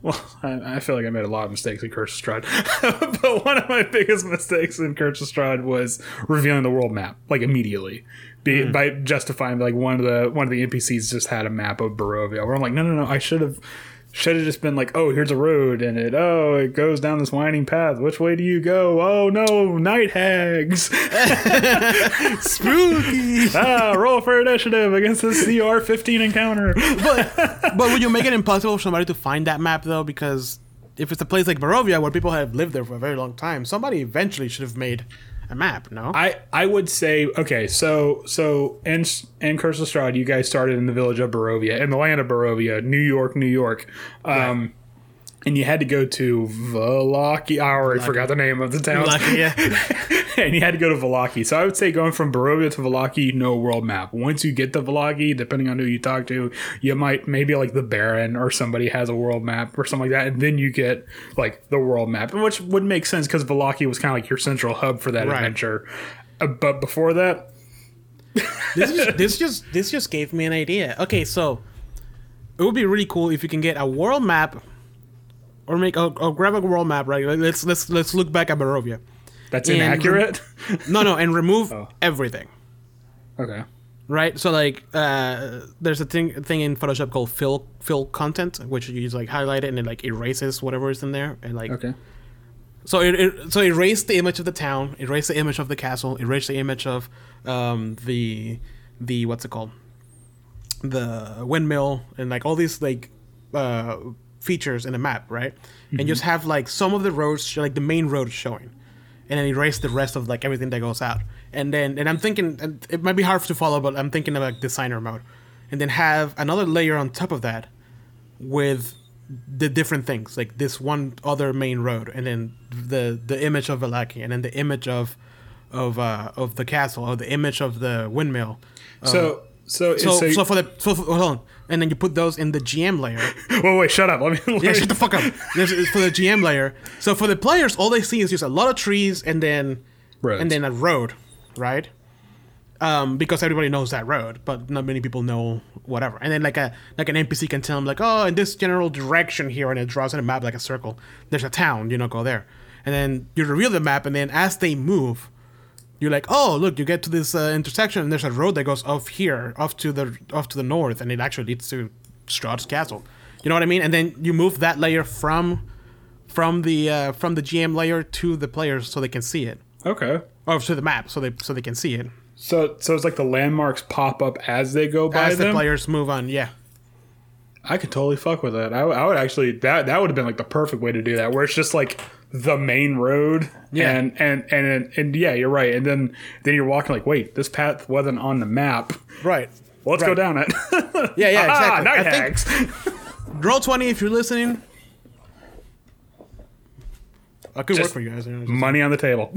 [0.03, 3.23] Well, I, I feel like I made a lot of mistakes in Curse of Strahd,
[3.23, 7.17] but one of my biggest mistakes in Curse of Strahd was revealing the world map
[7.31, 8.05] like immediately,
[8.45, 11.81] be, by justifying like one of the one of the NPCs just had a map
[11.81, 12.45] of Barovia.
[12.45, 13.59] Where I'm like, no, no, no, I should have
[14.13, 17.19] should have just been like, oh, here's a road, and it oh, it goes down
[17.19, 17.99] this winding path.
[17.99, 19.01] Which way do you go?
[19.01, 20.83] Oh no, night hags!
[22.41, 23.49] Spooky.
[23.57, 26.75] ah, roll for initiative against this CR 15 encounter.
[26.75, 27.33] but
[27.77, 30.05] but would you make it impossible for somebody to find that map though?
[30.05, 30.59] Because
[30.99, 33.35] if it's a place like Barovia where people have lived there for a very long
[33.35, 35.07] time, somebody eventually should have made
[35.55, 35.91] map.
[35.91, 36.13] No.
[36.15, 40.79] I, I would say okay so so and and Curse of Strahd you guys started
[40.79, 43.91] in the village of Barovia in the land of Barovia New York New York
[44.25, 44.73] um
[45.45, 49.07] and you had to go to Valaki I already forgot the name of the town
[49.07, 49.55] Lucky, yeah.
[50.37, 52.81] and you had to go to Valaki so I would say going from Barovia to
[52.83, 56.51] Valaki no world map once you get to Valaki depending on who you talk to
[56.81, 60.19] you might maybe like the Baron or somebody has a world map or something like
[60.19, 61.05] that and then you get
[61.37, 64.39] like the world map which would make sense because Valaki was kind of like your
[64.39, 65.37] central hub for that Right.
[65.37, 65.89] adventure
[66.41, 67.51] uh, but before that
[68.75, 70.97] this is this just this just gave me an idea.
[70.99, 71.61] Okay, so
[72.59, 74.63] it would be really cool if you can get a world map,
[75.67, 77.07] or make or, or grab a world map.
[77.07, 77.25] Right?
[77.27, 79.01] Let's let's let's look back at Barovia.
[79.51, 80.41] That's And inaccurate.
[80.89, 81.89] No, no, and remove Oh.
[82.01, 82.49] everything.
[83.39, 83.65] okay.
[84.09, 84.39] Right?
[84.39, 89.01] So like, uh, there's a thing thing in Photoshop called fill fill content, which you
[89.01, 91.95] just like highlight it and it like erases whatever is in there, and like Okay.
[92.85, 95.77] So it, it so erase the image of the town, erase the image of the
[95.77, 97.09] castle, erase the image of
[97.47, 98.59] um, the
[99.01, 99.71] the what's it called,
[100.83, 103.09] the windmill, and like all these like
[103.55, 103.97] uh,
[104.43, 105.55] features in the map, right?
[105.99, 108.71] And just have like some of the roads, like the main road showing,
[109.29, 111.21] and then erase the rest of like everything that goes out.
[111.53, 114.37] And then and I'm thinking, and it might be hard to follow, but I'm thinking
[114.37, 115.23] about designer mode,
[115.71, 117.69] and then have another layer on top of that
[118.41, 118.95] with
[119.59, 123.81] the different things like this one other main road and then the the image of
[123.81, 125.17] Valaki and then the image of
[125.71, 128.59] of uh of the castle or the image of the windmill
[129.05, 132.15] So so so so, so, for the so for, hold on and then you put
[132.15, 133.21] those in the GM layer
[133.63, 135.23] wait wait shut up let me, let yeah shut the fuck up
[135.57, 138.43] this is for the GM layer so for the players all they see is just
[138.43, 139.85] a lot of trees and then
[140.21, 140.43] Roads.
[140.43, 141.15] and then a road
[141.57, 141.89] right
[142.83, 146.19] um, because everybody knows that road, but not many people know whatever.
[146.21, 148.91] And then like a like an NPC can tell them like, oh, in this general
[148.91, 150.99] direction here, and it draws on a map like a circle.
[151.31, 152.45] There's a town, you know, go there.
[152.85, 155.31] And then you reveal the map, and then as they move,
[156.03, 158.65] you're like, oh, look, you get to this uh, intersection, and there's a road that
[158.65, 161.89] goes off here, off to the off to the north, and it actually leads to
[162.27, 163.05] Strahd's castle.
[163.45, 163.83] You know what I mean?
[163.83, 165.69] And then you move that layer from
[166.27, 169.59] from the uh, from the GM layer to the players so they can see it,
[169.87, 172.07] okay or to the map so they so they can see it.
[172.35, 175.87] so so it's like the landmarks pop up as they go by as the players
[175.87, 176.29] move on.
[176.29, 176.49] Yeah,
[177.65, 180.17] I could totally fuck with that I, would- I would actually that that would have
[180.17, 182.01] been like the perfect way to do that where it's just like
[182.33, 183.91] the main road Yeah.
[183.93, 187.49] and and and and yeah you're right and then then you're walking like wait this
[187.49, 189.51] path wasn't on the map right.
[189.85, 190.47] let's go down it
[191.17, 191.85] Yeah, yeah, ah, exactly.
[191.85, 194.63] night I think roll twenty if you're listening.
[197.55, 198.27] I could work for you guys.
[198.27, 199.25] you know, just- money on the table.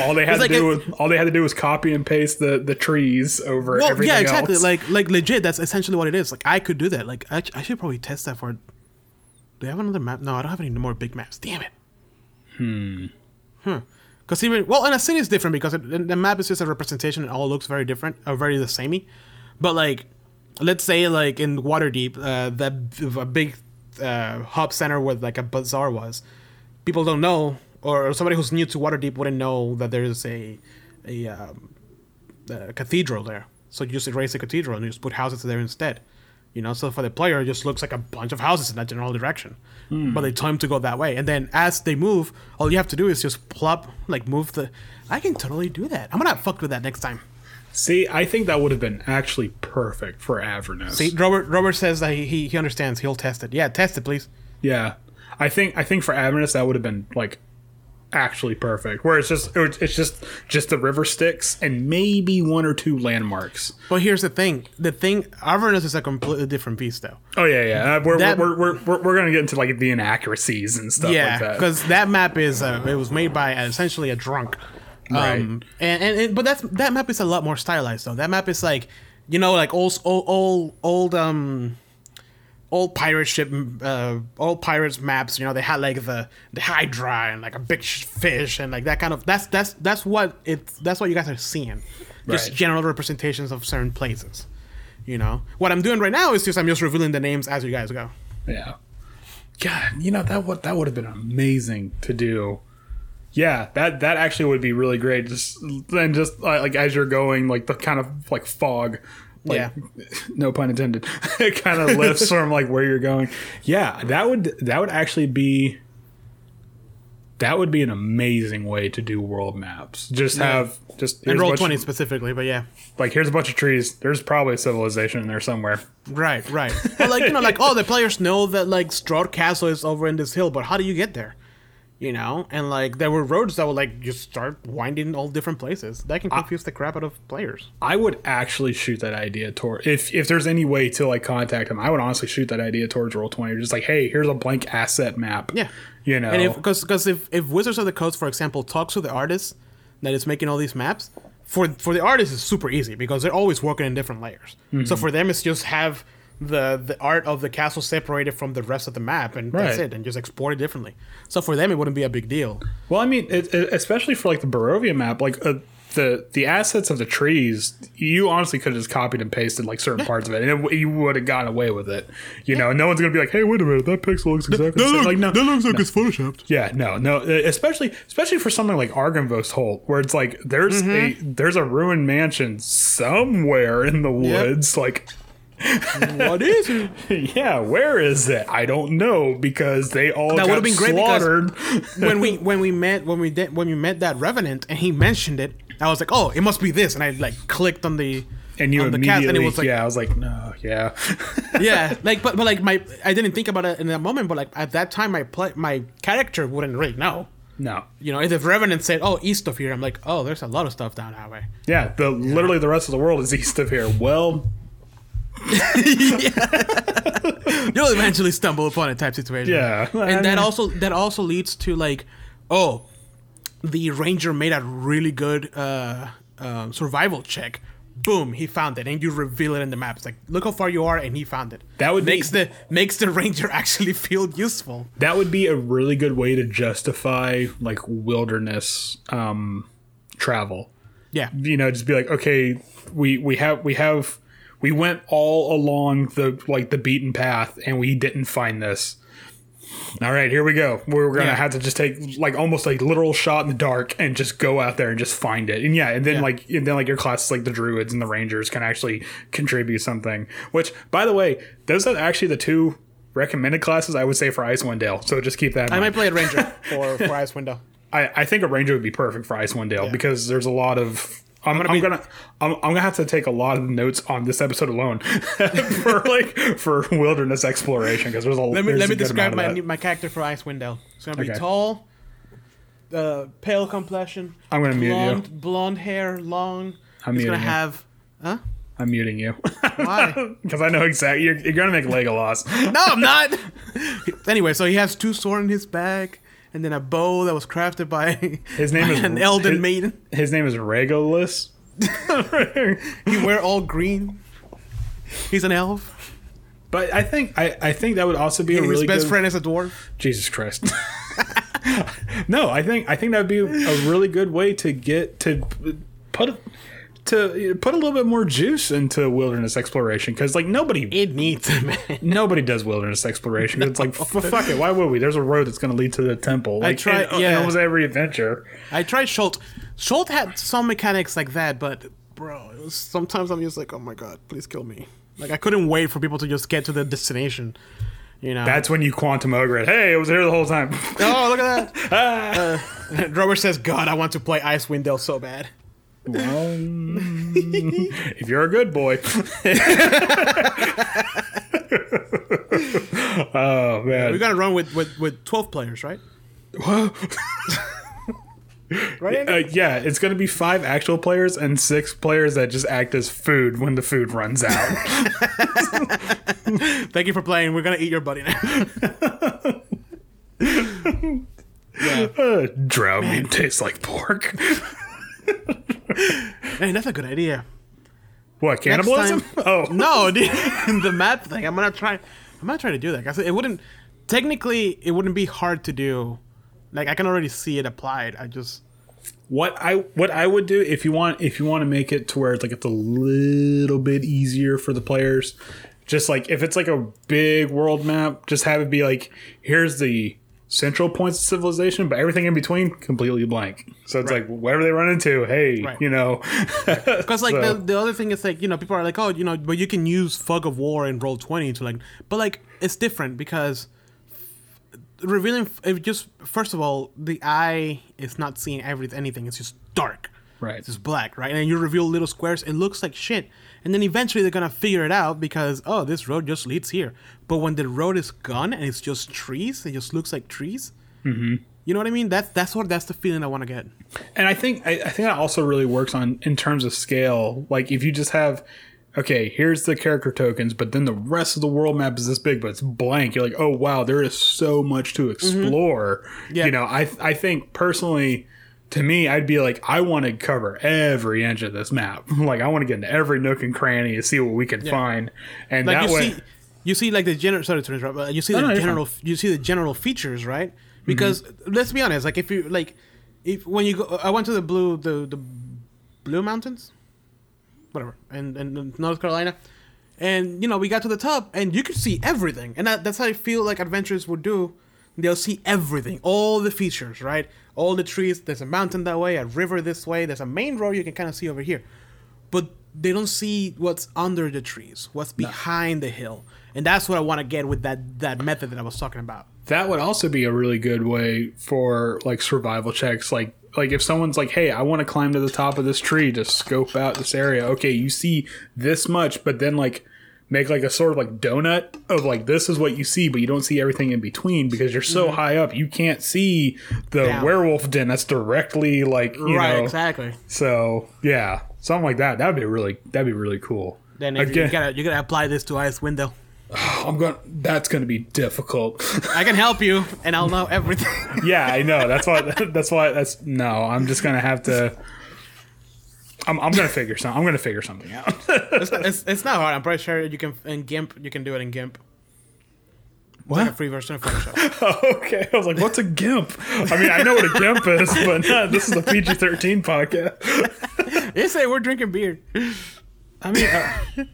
[0.00, 1.52] all they had It's like to do it- was all they had to do was
[1.52, 4.54] copy and paste the the trees over Well, everything yeah, exactly.
[4.54, 4.62] else.
[4.62, 5.42] Like, like legit.
[5.42, 6.32] That's essentially what it is.
[6.32, 7.06] Like, I could do that.
[7.06, 8.56] Like, I, I should probably test that for.
[9.58, 10.20] Do I have another map?
[10.20, 11.38] No, I don't have any more big maps.
[11.38, 11.72] Damn it.
[12.56, 13.06] Hmm.
[13.62, 13.78] Hmm.
[14.20, 16.66] Because even well, in a city is different because it, the map is just a
[16.66, 17.24] representation.
[17.24, 19.06] It all looks very different or very the samey.
[19.60, 20.06] But like,
[20.60, 22.72] let's say like in Waterdeep, uh, that
[23.16, 23.56] a big
[24.02, 26.22] uh, hub center where like a bazaar was,
[26.84, 30.58] people don't know, or somebody who's new to Waterdeep wouldn't know that there's a
[31.06, 31.74] a um,
[32.50, 33.46] uh, cathedral there.
[33.70, 36.00] So you just erase the cathedral and you just put houses there instead.
[36.56, 38.76] You know, so for the player, it just looks like a bunch of houses in
[38.76, 39.56] that general direction.
[39.90, 40.14] Hmm.
[40.14, 41.14] But they tell him to go that way.
[41.14, 44.52] And then as they move, all you have to do is just plop, like move
[44.52, 44.70] the.
[45.10, 46.08] I can totally do that.
[46.10, 47.20] I'm gonna fuck with that next time.
[47.72, 50.96] See, I think that would have been actually perfect for Avernus.
[50.96, 51.46] See, Robert.
[51.46, 53.00] Robert says that he, he he understands.
[53.00, 53.52] He'll test it.
[53.52, 54.26] Yeah, test it, please.
[54.62, 54.94] Yeah,
[55.38, 57.36] I think I think for Avernus that would have been like
[58.12, 59.04] actually perfect.
[59.04, 63.72] Where it's just it's just just the River Styx and maybe one or two landmarks.
[63.88, 64.66] But here's the thing.
[64.78, 67.16] The thing, Avernus is a completely different beast, though.
[67.36, 67.96] Oh yeah, yeah.
[67.96, 71.10] Uh, we're, That- we're, we're, we're, we're gonna get into like the inaccuracies and stuff
[71.10, 71.52] yeah, like that.
[71.54, 74.56] because that map is uh, it was made by essentially a drunk.
[75.10, 75.40] Right.
[75.40, 78.14] Um, and, and, and but that's that map is a lot more stylized though.
[78.14, 78.88] That map is like,
[79.28, 81.76] you know, like old old old, old um
[82.76, 83.50] old pirate ship,
[83.82, 85.38] uh, old pirates maps.
[85.38, 88.84] You know, they had like the the Hydra and like a big fish and like
[88.84, 89.24] that kind of.
[89.24, 90.78] That's that's that's what it's.
[90.78, 91.82] That's what you guys are seeing.
[92.28, 92.56] Just Right.
[92.56, 94.46] general representations of certain places.
[95.04, 97.62] You know, what I'm doing right now is just I'm just revealing the names as
[97.64, 98.10] you guys go.
[98.46, 98.74] Yeah.
[99.60, 102.60] God, you know that would that would have been amazing to do.
[103.32, 105.26] Yeah, that that actually would be really great.
[105.28, 105.58] Just
[105.88, 108.98] then, just like as you're going, like the kind of like fog.
[109.46, 109.70] Like, Yeah.
[110.34, 111.06] No pun intended.
[111.40, 113.28] it kind of lifts from like where you're going.
[113.62, 115.78] Yeah, that would that would actually be.
[117.38, 120.08] That would be an amazing way to do world maps.
[120.08, 122.62] Just have just And roll twenty of- specifically, but yeah.
[122.98, 123.96] like here's a bunch of trees.
[123.96, 125.80] There's probably a civilization in there somewhere.
[126.08, 126.72] Right, right.
[126.96, 130.06] But like you know, like oh, the players know that like Strahd Castle is over
[130.06, 131.36] in this hill, but how do you get there?
[131.98, 135.58] You know, and like there were roads that would like just start winding all different
[135.58, 136.00] places.
[136.00, 137.70] That can confuse the crap out of players.
[137.80, 141.70] I would actually shoot that idea toward if if there's any way to like contact
[141.70, 141.80] him.
[141.80, 143.58] I would honestly shoot that idea towards roll twenty.
[143.58, 145.52] Just like, hey, here's a blank asset map.
[145.54, 145.68] Yeah.
[146.04, 146.30] you know.
[146.30, 149.10] And if because because if if Wizards of the Coast, for example, talks to the
[149.10, 149.56] artist
[150.02, 151.10] that is making all these maps,
[151.44, 154.56] for for the artist it's super easy because they're always working in different layers.
[154.70, 154.84] Mm-hmm.
[154.84, 156.04] So for them, it's just have
[156.40, 159.78] the the art of the castle separated from the rest of the map, and that's
[159.78, 160.94] it, and just export it differently.
[161.28, 162.60] So for them, it wouldn't be a big deal.
[162.88, 165.54] well, I mean, it, it- especially for like the Barovia map, like uh,
[165.94, 169.80] the the assets of the trees, you honestly could have just copied and pasted like
[169.80, 172.06] certain parts of it, and it, you would have gotten away with it.
[172.44, 174.84] You know, no one's gonna be like, hey, wait a minute, that pixel looks exactly
[174.84, 175.04] the same.
[175.04, 176.42] Like, no, that looks like it's photoshopped.
[176.48, 177.20] Yeah, no, no.
[177.20, 182.06] Especially, especially for something like Argynvost Holt, where it's like there's a there's a ruined
[182.06, 184.76] mansion somewhere in the woods.
[184.76, 185.08] Like,
[185.60, 186.90] what is it?
[187.36, 188.46] yeah, where is it?
[188.48, 192.60] I don't know because they all That got would've been great because- when we when
[192.60, 195.88] we met when we did when we met that revenant and he mentioned it, I
[195.88, 198.24] was like, oh, it must be this, and I like clicked on the
[198.58, 200.54] and you on the immediately, cast, and it was like, yeah, I was like, no,
[200.62, 200.94] yeah,
[201.60, 204.36] yeah, like but but like my I didn't think about it in that moment, but
[204.36, 207.28] like at that time my play my character wouldn't really know.
[207.58, 210.42] no, You know, if the revenant said, "Oh, east of here," I'm like, "Oh, there's
[210.42, 211.92] a lot of stuff down that way." yeah.
[211.96, 213.88] The literally the rest of the world is east of here.
[213.98, 214.50] Well,
[217.74, 219.54] You'll eventually stumble upon a type situation.
[219.54, 219.88] Yeah.
[219.94, 222.06] and that also that also leads to like,
[222.50, 222.86] oh,
[223.62, 227.60] the ranger made a really good uh, uh, survival check.
[227.98, 229.96] Boom, he found it, and you reveal it in the map.
[229.96, 231.62] It's like, look how far you are, and he found it.
[231.78, 234.86] That would be- makes the makes the ranger actually feel useful.
[234.98, 239.68] that would be a really good way to justify like wilderness um,
[240.18, 240.70] travel.
[241.12, 242.60] Yeah, you know just be like okay
[242.92, 244.18] we we have we have
[244.60, 248.96] we went all along the like the beaten path and we didn't find this.
[250.00, 250.80] All right here we go.
[250.86, 251.34] We're gonna Yeah.
[251.34, 254.60] have to just take like almost like literal shot in the dark and just go
[254.60, 255.64] out there and just find it.
[255.64, 256.20] And yeah and then Yeah.
[256.20, 259.02] like and then like your classes like the druids and the rangers can actually
[259.32, 260.26] contribute something.
[260.52, 262.78] Which by the way those are actually the two
[263.14, 265.94] recommended classes i would say for icewind dale so just keep that in I might
[265.94, 269.24] play a ranger for for Icewind dale I, I think a ranger would be perfect
[269.24, 272.02] for Icewind Dale because there's a lot of I'm, gonna, I'm, gonna
[272.40, 274.98] I'm, I'm gonna have to take a lot of notes on this episode alone
[275.82, 279.76] for like for wilderness exploration because there's a Let me let me describe my my
[279.76, 280.78] character for Icewind Dale.
[280.96, 281.38] It's gonna be Okay.
[281.38, 281.86] tall,
[282.92, 284.34] uh, pale complexion.
[284.50, 284.94] I'm gonna mute you.
[284.94, 286.74] blonde, blonde hair, long.
[287.04, 287.44] I'm He's gonna you.
[287.44, 287.84] have.
[288.22, 288.38] Huh?
[288.78, 289.32] I'm muting you
[289.76, 290.34] Why?
[290.42, 292.44] because I know exactly you're, you're gonna make Legolas.
[292.72, 293.32] no, I'm not.
[294.28, 296.18] anyway, so he has two swords in his bag,
[296.56, 298.12] and then a bow that was crafted by
[298.56, 299.92] His name by is an elden his- maiden.
[300.10, 301.50] His name is Regulus.
[303.06, 304.18] He wear all green.
[305.30, 306.14] He's an elf.
[306.70, 309.26] But I think I, I think that would also be a His best good, friend
[309.26, 309.72] is a dwarf.
[309.98, 310.64] Jesus Christ.
[312.28, 315.46] no, I think I think that would be a really good way to get to
[316.12, 316.38] put a-
[317.06, 321.48] to put a little bit more juice into wilderness exploration because like nobody It needs
[321.50, 323.60] it, nobody does wilderness exploration.
[323.60, 324.98] 'cause It's like fuck it, why would we?
[324.98, 326.60] There's a road that's going to lead to the temple.
[326.60, 327.38] Like tried- in, in yeah.
[327.38, 328.44] almost every adventure.
[328.70, 329.38] I tried Chult.
[329.76, 333.78] Chult had some mechanics like that, but bro, it was, sometimes I'm just like, oh
[333.78, 334.86] my god, please kill me.
[335.18, 337.56] Like I couldn't wait for people to just get to the destination.
[338.20, 338.44] You know.
[338.46, 339.68] That's when you quantum ogre it.
[339.68, 340.70] Hey, it was here the whole time.
[341.00, 341.92] oh, look at that.
[342.90, 345.48] uh, Robert says, "God, I want to play Icewind Dale so bad."
[346.06, 346.56] Well,
[347.36, 348.98] if you're a good boy.
[353.34, 354.12] oh man.
[354.12, 356.00] We're gonna run with with, with twelve players, right?
[359.00, 359.28] right?
[359.28, 362.94] Uh, yeah, it's going to be five actual players and six players that just act
[362.94, 364.50] as food when the food runs out.
[366.92, 367.54] Thank you for playing.
[367.54, 368.40] We're gonna eat your buddy now.
[371.80, 372.08] yeah.
[372.18, 374.34] uh, drow meat tastes like pork.
[376.60, 377.44] Man, that's a good idea.
[378.40, 379.22] What, cannibalism?
[379.38, 380.30] Oh, No, dude,
[380.82, 381.46] the map thing.
[381.46, 381.94] I'm gonna try.
[381.94, 383.02] I might try to do that.
[383.04, 383.60] 'cause it wouldn't
[384.06, 386.18] technically it wouldn't be hard to do.
[386.72, 388.14] Like I can already see it applied.
[388.16, 388.62] I just
[389.28, 392.08] What I what I would do if you want if you want to make it
[392.08, 395.34] to where it's like it's a little bit easier for the players,
[395.86, 399.78] just like if it's like a big world map, just have it be like here's
[399.78, 400.16] the
[400.48, 403.72] central points of civilization, but everything in between completely blank.
[403.86, 404.22] So it's Right.
[404.28, 405.76] like whatever they run into, hey, Right.
[405.80, 406.20] you know,
[406.66, 409.08] because like So- the, the other thing is like you know people are like oh
[409.08, 411.76] you know but you can use fog of war and roll 20 to like
[412.08, 413.66] but like it's different because
[415.02, 419.54] revealing it just first of all the eye is not seeing everything anything it's just
[419.74, 420.56] dark Right.
[420.58, 423.28] it's just black right and you reveal little squares it looks like shit
[423.66, 426.94] and then eventually they're gonna figure it out because oh this road just leads here
[427.26, 430.72] but when the road is gone and it's just trees it just looks like trees
[431.04, 431.34] mm-hmm.
[431.64, 433.66] you know what i mean that's that's what that's the feeling i want to get
[434.14, 437.46] And I think I, I think that also really works on in terms of scale.
[437.50, 438.44] Like if you just have
[438.98, 442.18] okay, here's the character tokens, but then the rest of the world map is this
[442.18, 443.14] big, but it's blank.
[443.14, 446.02] You're like, oh wow, there is so much to explore.
[446.30, 446.46] Yeah.
[446.46, 448.26] You know, I I think personally.
[448.70, 452.04] To me, I'd be like, I want to cover every inch of this map.
[452.18, 454.60] Like, I want to get into every nook and cranny and see what we can
[454.66, 455.10] find.
[455.50, 456.20] And like that you way, see
[456.64, 458.88] you see like the general sorry to interrupt but you see No, the no, general
[459.02, 460.52] you see the general features right
[460.84, 461.52] because Mm-hmm.
[461.52, 462.74] let's be honest like if you like
[463.24, 465.16] if when you go i went to the blue the the
[466.02, 466.72] blue mountains
[467.70, 469.36] whatever and in north carolina
[470.00, 472.82] and you know we got to the top and you could see everything and that,
[472.82, 474.52] that's how i feel like adventurers would do
[474.96, 477.28] they'll see everything all the features right?
[477.54, 480.56] All the trees there's a mountain that way a river this way there's a main
[480.58, 481.62] road you can kind of see over here.
[482.30, 486.24] But they don't see what's under the trees, what's behind the hill,
[486.54, 489.00] and that's what I want to get with that that method that I was talking
[489.00, 489.26] about.
[489.46, 493.12] that would also be a really good way for like survival checks.
[493.12, 495.80] Like like if someone's like hey i want to climb to the top of this
[495.80, 497.44] tree to scope out this area.
[497.46, 499.86] Okay you see this much but then like
[500.28, 503.20] make like a sort of like donut of like this is what you see but
[503.20, 506.58] you don't see everything in between because you're so high up you can't see
[506.90, 507.08] the Mm-hmm.
[507.08, 507.22] Yeah.
[507.22, 510.14] werewolf den that's directly like you right, know exactly.
[510.26, 514.46] so yeah something like that that'd be really that'd be really cool Then if Again-
[514.46, 516.12] you gotta you gotta apply this to Ice Window.
[516.84, 518.82] i'm going that's gonna be difficult
[519.14, 520.88] I can help you, and I'll know everything.
[521.24, 521.88] Yeah, I know.
[521.88, 522.20] That's why.
[522.52, 522.90] That's why.
[522.92, 523.46] That's no.
[523.64, 524.76] I'm just gonna have to.
[526.26, 527.16] I'm, I'm gonna figure some.
[527.16, 528.08] I'm gonna figure something out.
[528.28, 529.54] it's, it's, it's not hard.
[529.54, 530.98] I'm pretty sure you can in GIMP.
[531.00, 531.78] You can do it in GIMP.
[533.28, 534.94] Like a free version of Photoshop.
[534.96, 537.92] okay, I was like, "What's a gimp?" I mean, I know what a gimp is,
[537.92, 541.16] but no, this is a PG-13 podcast.
[541.16, 542.20] you say we're drinking beer.
[543.22, 544.04] I mean, uh,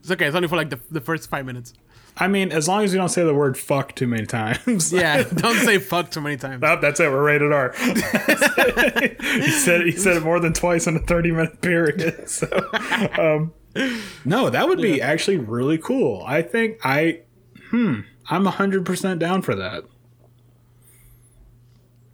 [0.00, 0.26] It's okay.
[0.26, 1.72] It's only for like the, the first five minutes.
[2.20, 4.92] I mean, as long as you don't say the word "fuck" too many times.
[5.00, 6.62] Yeah, don't say fuck too many times.
[6.64, 7.10] Oh, that's it.
[7.10, 7.72] We're rated R.
[7.78, 12.28] he said he said it more than twice in a thirty minute period.
[12.28, 12.46] So,
[13.18, 13.52] um,
[14.24, 16.22] no, that would be actually really cool.
[16.26, 17.20] I think I,
[17.70, 19.84] hmm, I'm hundred percent down for that.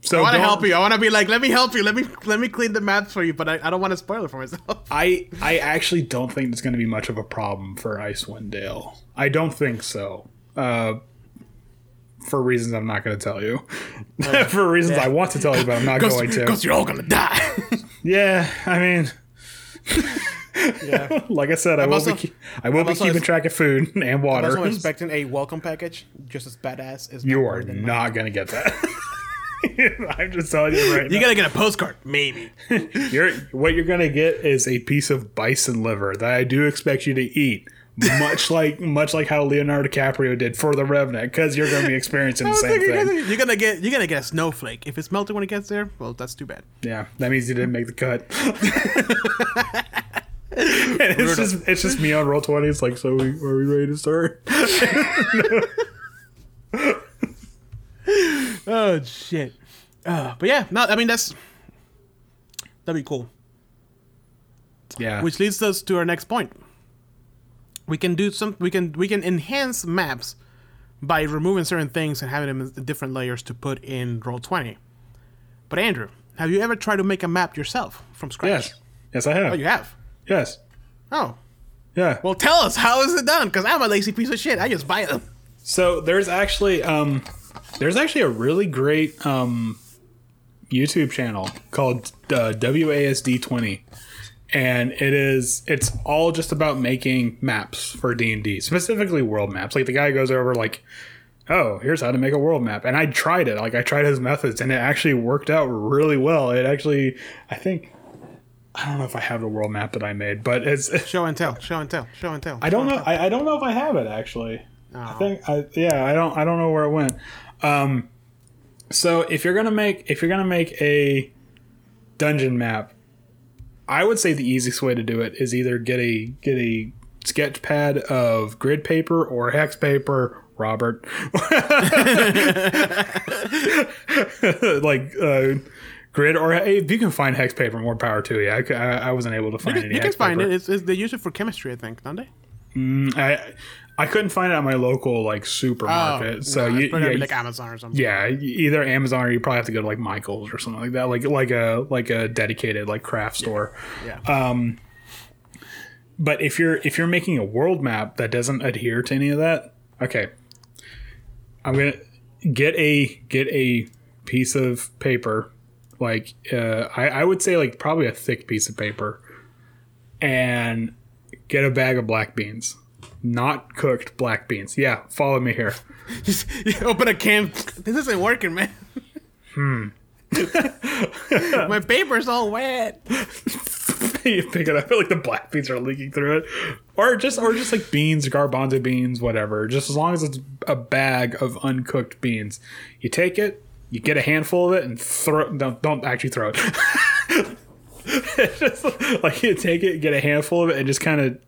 [0.06, 0.72] So I want to help you.
[0.74, 1.82] I want to be like, let me help you.
[1.82, 3.34] Let me let me clean the maps for you.
[3.34, 4.62] But I, I don't want to spoil it for myself.
[4.90, 8.50] I I actually don't think it's going to be much of a problem for Icewind
[8.50, 8.98] Dale.
[9.16, 10.28] I don't think so.
[10.56, 10.94] Uh,
[12.28, 13.62] for reasons I'm not going to tell you.
[14.48, 16.40] for reasons I want to tell you, but I'm not going to.
[16.40, 17.38] Because you're all gonna die.
[18.02, 19.10] Yeah, I mean,
[20.84, 21.24] yeah.
[21.28, 22.32] like I said, I will also- be
[22.62, 24.46] I will be keeping track of food and I'm water.
[24.56, 28.46] also expecting a welcome package, just as badass as you are not going to get
[28.48, 28.72] that.
[30.18, 31.14] I'm just telling you right now.
[31.14, 31.26] You now.
[31.26, 32.50] gotta get a postcard, maybe.
[33.10, 36.66] You're, what you're going to get is a piece of bison liver that I do
[36.66, 37.68] expect you to eat.
[38.18, 41.88] much like much like how Leonardo DiCaprio did for the Revenant, because you're going to
[41.88, 43.06] be experiencing the same you're thing.
[43.06, 44.86] gonna, you're gonna get you're gonna get a snowflake.
[44.86, 46.62] If it's melted when it gets there, well, that's too bad.
[46.82, 48.26] Yeah, that means you didn't make the cut.
[50.50, 52.68] it's just it's just me on roll twenty.
[52.68, 54.42] It's like, so we, are we ready to start?
[58.66, 59.52] Oh shit.
[60.04, 61.34] Uh, but yeah, no, I mean that's
[62.84, 63.28] that'd be cool.
[64.98, 66.52] Yeah, Which leads us to our next point.
[67.86, 68.56] We can do some.
[68.58, 70.36] We can we can enhance maps
[71.02, 74.78] by removing certain things and having them in different layers to put in roll twenty.
[75.68, 76.08] But Andrew,
[76.38, 78.50] have you ever tried to make a map yourself from scratch?
[78.70, 78.74] yes,
[79.12, 79.52] yes, I have.
[79.52, 79.94] Oh, you have.
[80.28, 80.58] Yes,
[81.12, 81.36] Oh,
[81.94, 82.18] yeah.
[82.24, 83.48] well, tell us how is it done?
[83.48, 84.58] Because I'm a lazy piece of shit.
[84.58, 85.22] I just buy them.
[85.58, 87.22] So there's actually um
[87.78, 89.78] there's actually a really great um
[90.70, 93.82] YouTube channel called uh, WASD20
[94.52, 99.74] and it is it's all just about making maps for D&D, specifically world maps.
[99.74, 100.84] Like the guy goes over like
[101.48, 102.84] oh, here's how to make a world map.
[102.84, 103.56] And I tried it.
[103.56, 106.50] Like I tried his methods and it actually worked out really well.
[106.50, 107.16] It actually
[107.50, 107.92] I think
[108.74, 111.24] I don't know if I have the world map that I made, but it's Show
[111.24, 111.58] and tell.
[111.60, 112.06] Show and tell.
[112.18, 112.58] Show and tell.
[112.62, 114.62] I don't know I, I don't know if I have it actually.
[114.94, 117.16] I think I yeah, I don't I don't know where it went.
[117.62, 118.08] Um
[118.90, 121.30] so if you're gonna make if you're gonna make a
[122.18, 122.92] dungeon map,
[123.88, 126.92] I would say the easiest way to do it is either get a get a
[127.24, 131.04] sketch pad of grid paper or hex paper, Robert.
[134.82, 135.54] like uh,
[136.12, 138.50] grid or if you can find hex paper, more power to you.
[138.50, 138.62] I
[139.08, 139.94] I wasn't able to find You, any.
[139.96, 140.50] you can find paper.
[140.50, 140.54] it.
[140.54, 142.28] It's, it's, they use it for chemistry, I think, don't they?
[143.20, 143.52] I
[143.98, 146.44] I couldn't find it at my local like supermarket.
[146.44, 147.98] so Oh, no, you, yeah, like Amazon or something.
[148.00, 150.92] yeah, either Amazon or you probably have to go to like Michaels or something like
[150.92, 153.74] that, like like a like a dedicated like craft store.
[154.04, 154.18] Yeah.
[154.26, 154.76] Uh,
[156.18, 159.38] But if you're if you're making a world map that doesn't adhere to any of
[159.38, 160.28] that, okay,
[161.64, 161.92] I'm gonna
[162.52, 163.86] get a get a
[164.24, 165.52] piece of paper,
[166.00, 169.20] like uh, I I would say like probably a thick piece of paper,
[170.20, 170.94] and
[171.48, 172.76] get a bag of black beans,
[173.22, 174.76] not cooked black beans.
[174.76, 175.74] Yeah, follow me here.
[176.22, 177.52] Just you open a can.
[177.76, 178.70] This isn't working, man.
[179.54, 179.88] Hmm.
[181.68, 183.00] My paper's all wet.
[184.24, 186.44] you pick it up, like the black beans are leaking through it,
[186.96, 189.66] or just or just like beans, garbanzo beans, whatever.
[189.66, 192.60] Just as long as it's a bag of uncooked beans,
[193.00, 195.50] you take it, you get a handful of it, and throw.
[195.52, 197.56] Don't don't actually throw it.
[198.58, 198.84] Just
[199.22, 201.38] like you take it, get a handful of it, and just kind of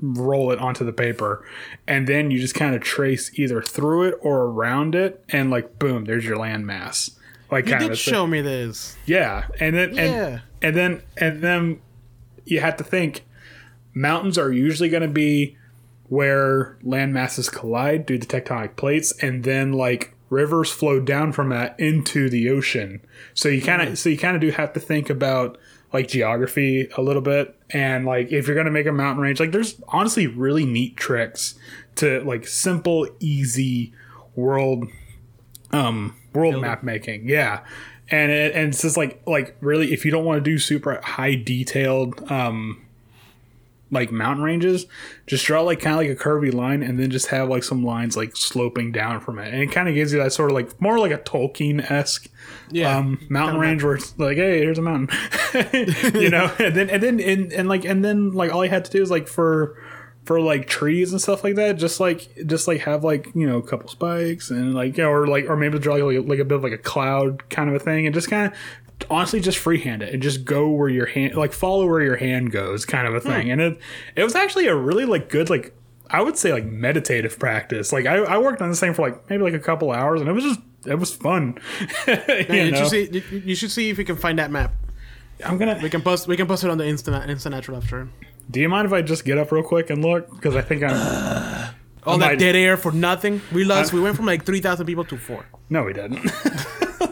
[0.00, 1.44] roll it onto the paper,
[1.86, 5.78] and then you just kind of trace either through it or around it, and like
[5.78, 7.16] boom, there's your landmass.
[7.50, 8.96] Like You kind did of show me this.
[9.06, 10.02] yeah, and then Yeah.
[10.02, 11.80] and and then and then
[12.44, 13.24] you have to think
[13.94, 15.56] mountains are usually going to be
[16.08, 21.48] where land masses collide due to tectonic plates, and then like rivers flow down from
[21.50, 23.00] that into the ocean.
[23.34, 25.56] So you kind of so you kind of do have to think about
[25.96, 29.52] like geography a little bit, and like if you're to make a mountain range, like
[29.52, 31.54] there's honestly really neat tricks
[31.96, 33.92] to like simple, easy
[34.34, 34.84] world
[35.72, 37.28] um world map making.
[37.28, 37.64] Yeah.
[38.08, 41.00] And it, and it's just like like really if you don't want to do super
[41.02, 42.85] high detailed um
[43.90, 44.86] like mountain ranges
[45.28, 47.84] just draw like kind of like a curvy line and then just have like some
[47.84, 49.52] lines like sloping down from it.
[49.54, 52.28] And it kind of gives you that sort of like more like a tolkien-esque
[52.70, 52.96] Yeah.
[52.96, 55.08] um mountain range where it's like hey here's a mountain.
[56.20, 56.50] You know?
[56.58, 59.02] And then and then and, and like and then like all you had to do
[59.02, 59.76] is like for
[60.26, 63.58] for like trees and stuff like that just like just like have like you know
[63.58, 66.44] a couple spikes and like you know, or like or maybe draw like, like a
[66.44, 68.58] bit of like a cloud kind of a thing and just kind of
[69.08, 72.50] honestly just freehand it and just go where your hand like follow where your hand
[72.50, 73.52] goes kind of a thing hmm.
[73.52, 73.78] and it
[74.16, 75.72] it was actually a really like good like
[76.10, 79.30] i would say like meditative practice like i, I worked on this thing for like
[79.30, 81.56] maybe like a couple hours and it was just it was fun
[82.08, 82.16] you
[82.48, 82.78] you, know?
[82.78, 84.72] should see, you, you should see if you can find that map.
[85.44, 86.26] i'm gonna We can post.
[86.26, 88.08] We can post it on the instant instant natural after.
[88.50, 90.82] Do you mind if i just get up real quick and look because i think
[90.82, 91.70] i'm
[92.04, 93.40] All might- that dead air for nothing.
[93.52, 93.92] We lost.
[93.92, 95.44] we went from like three thousand people to four.
[95.68, 96.20] No, we didn't.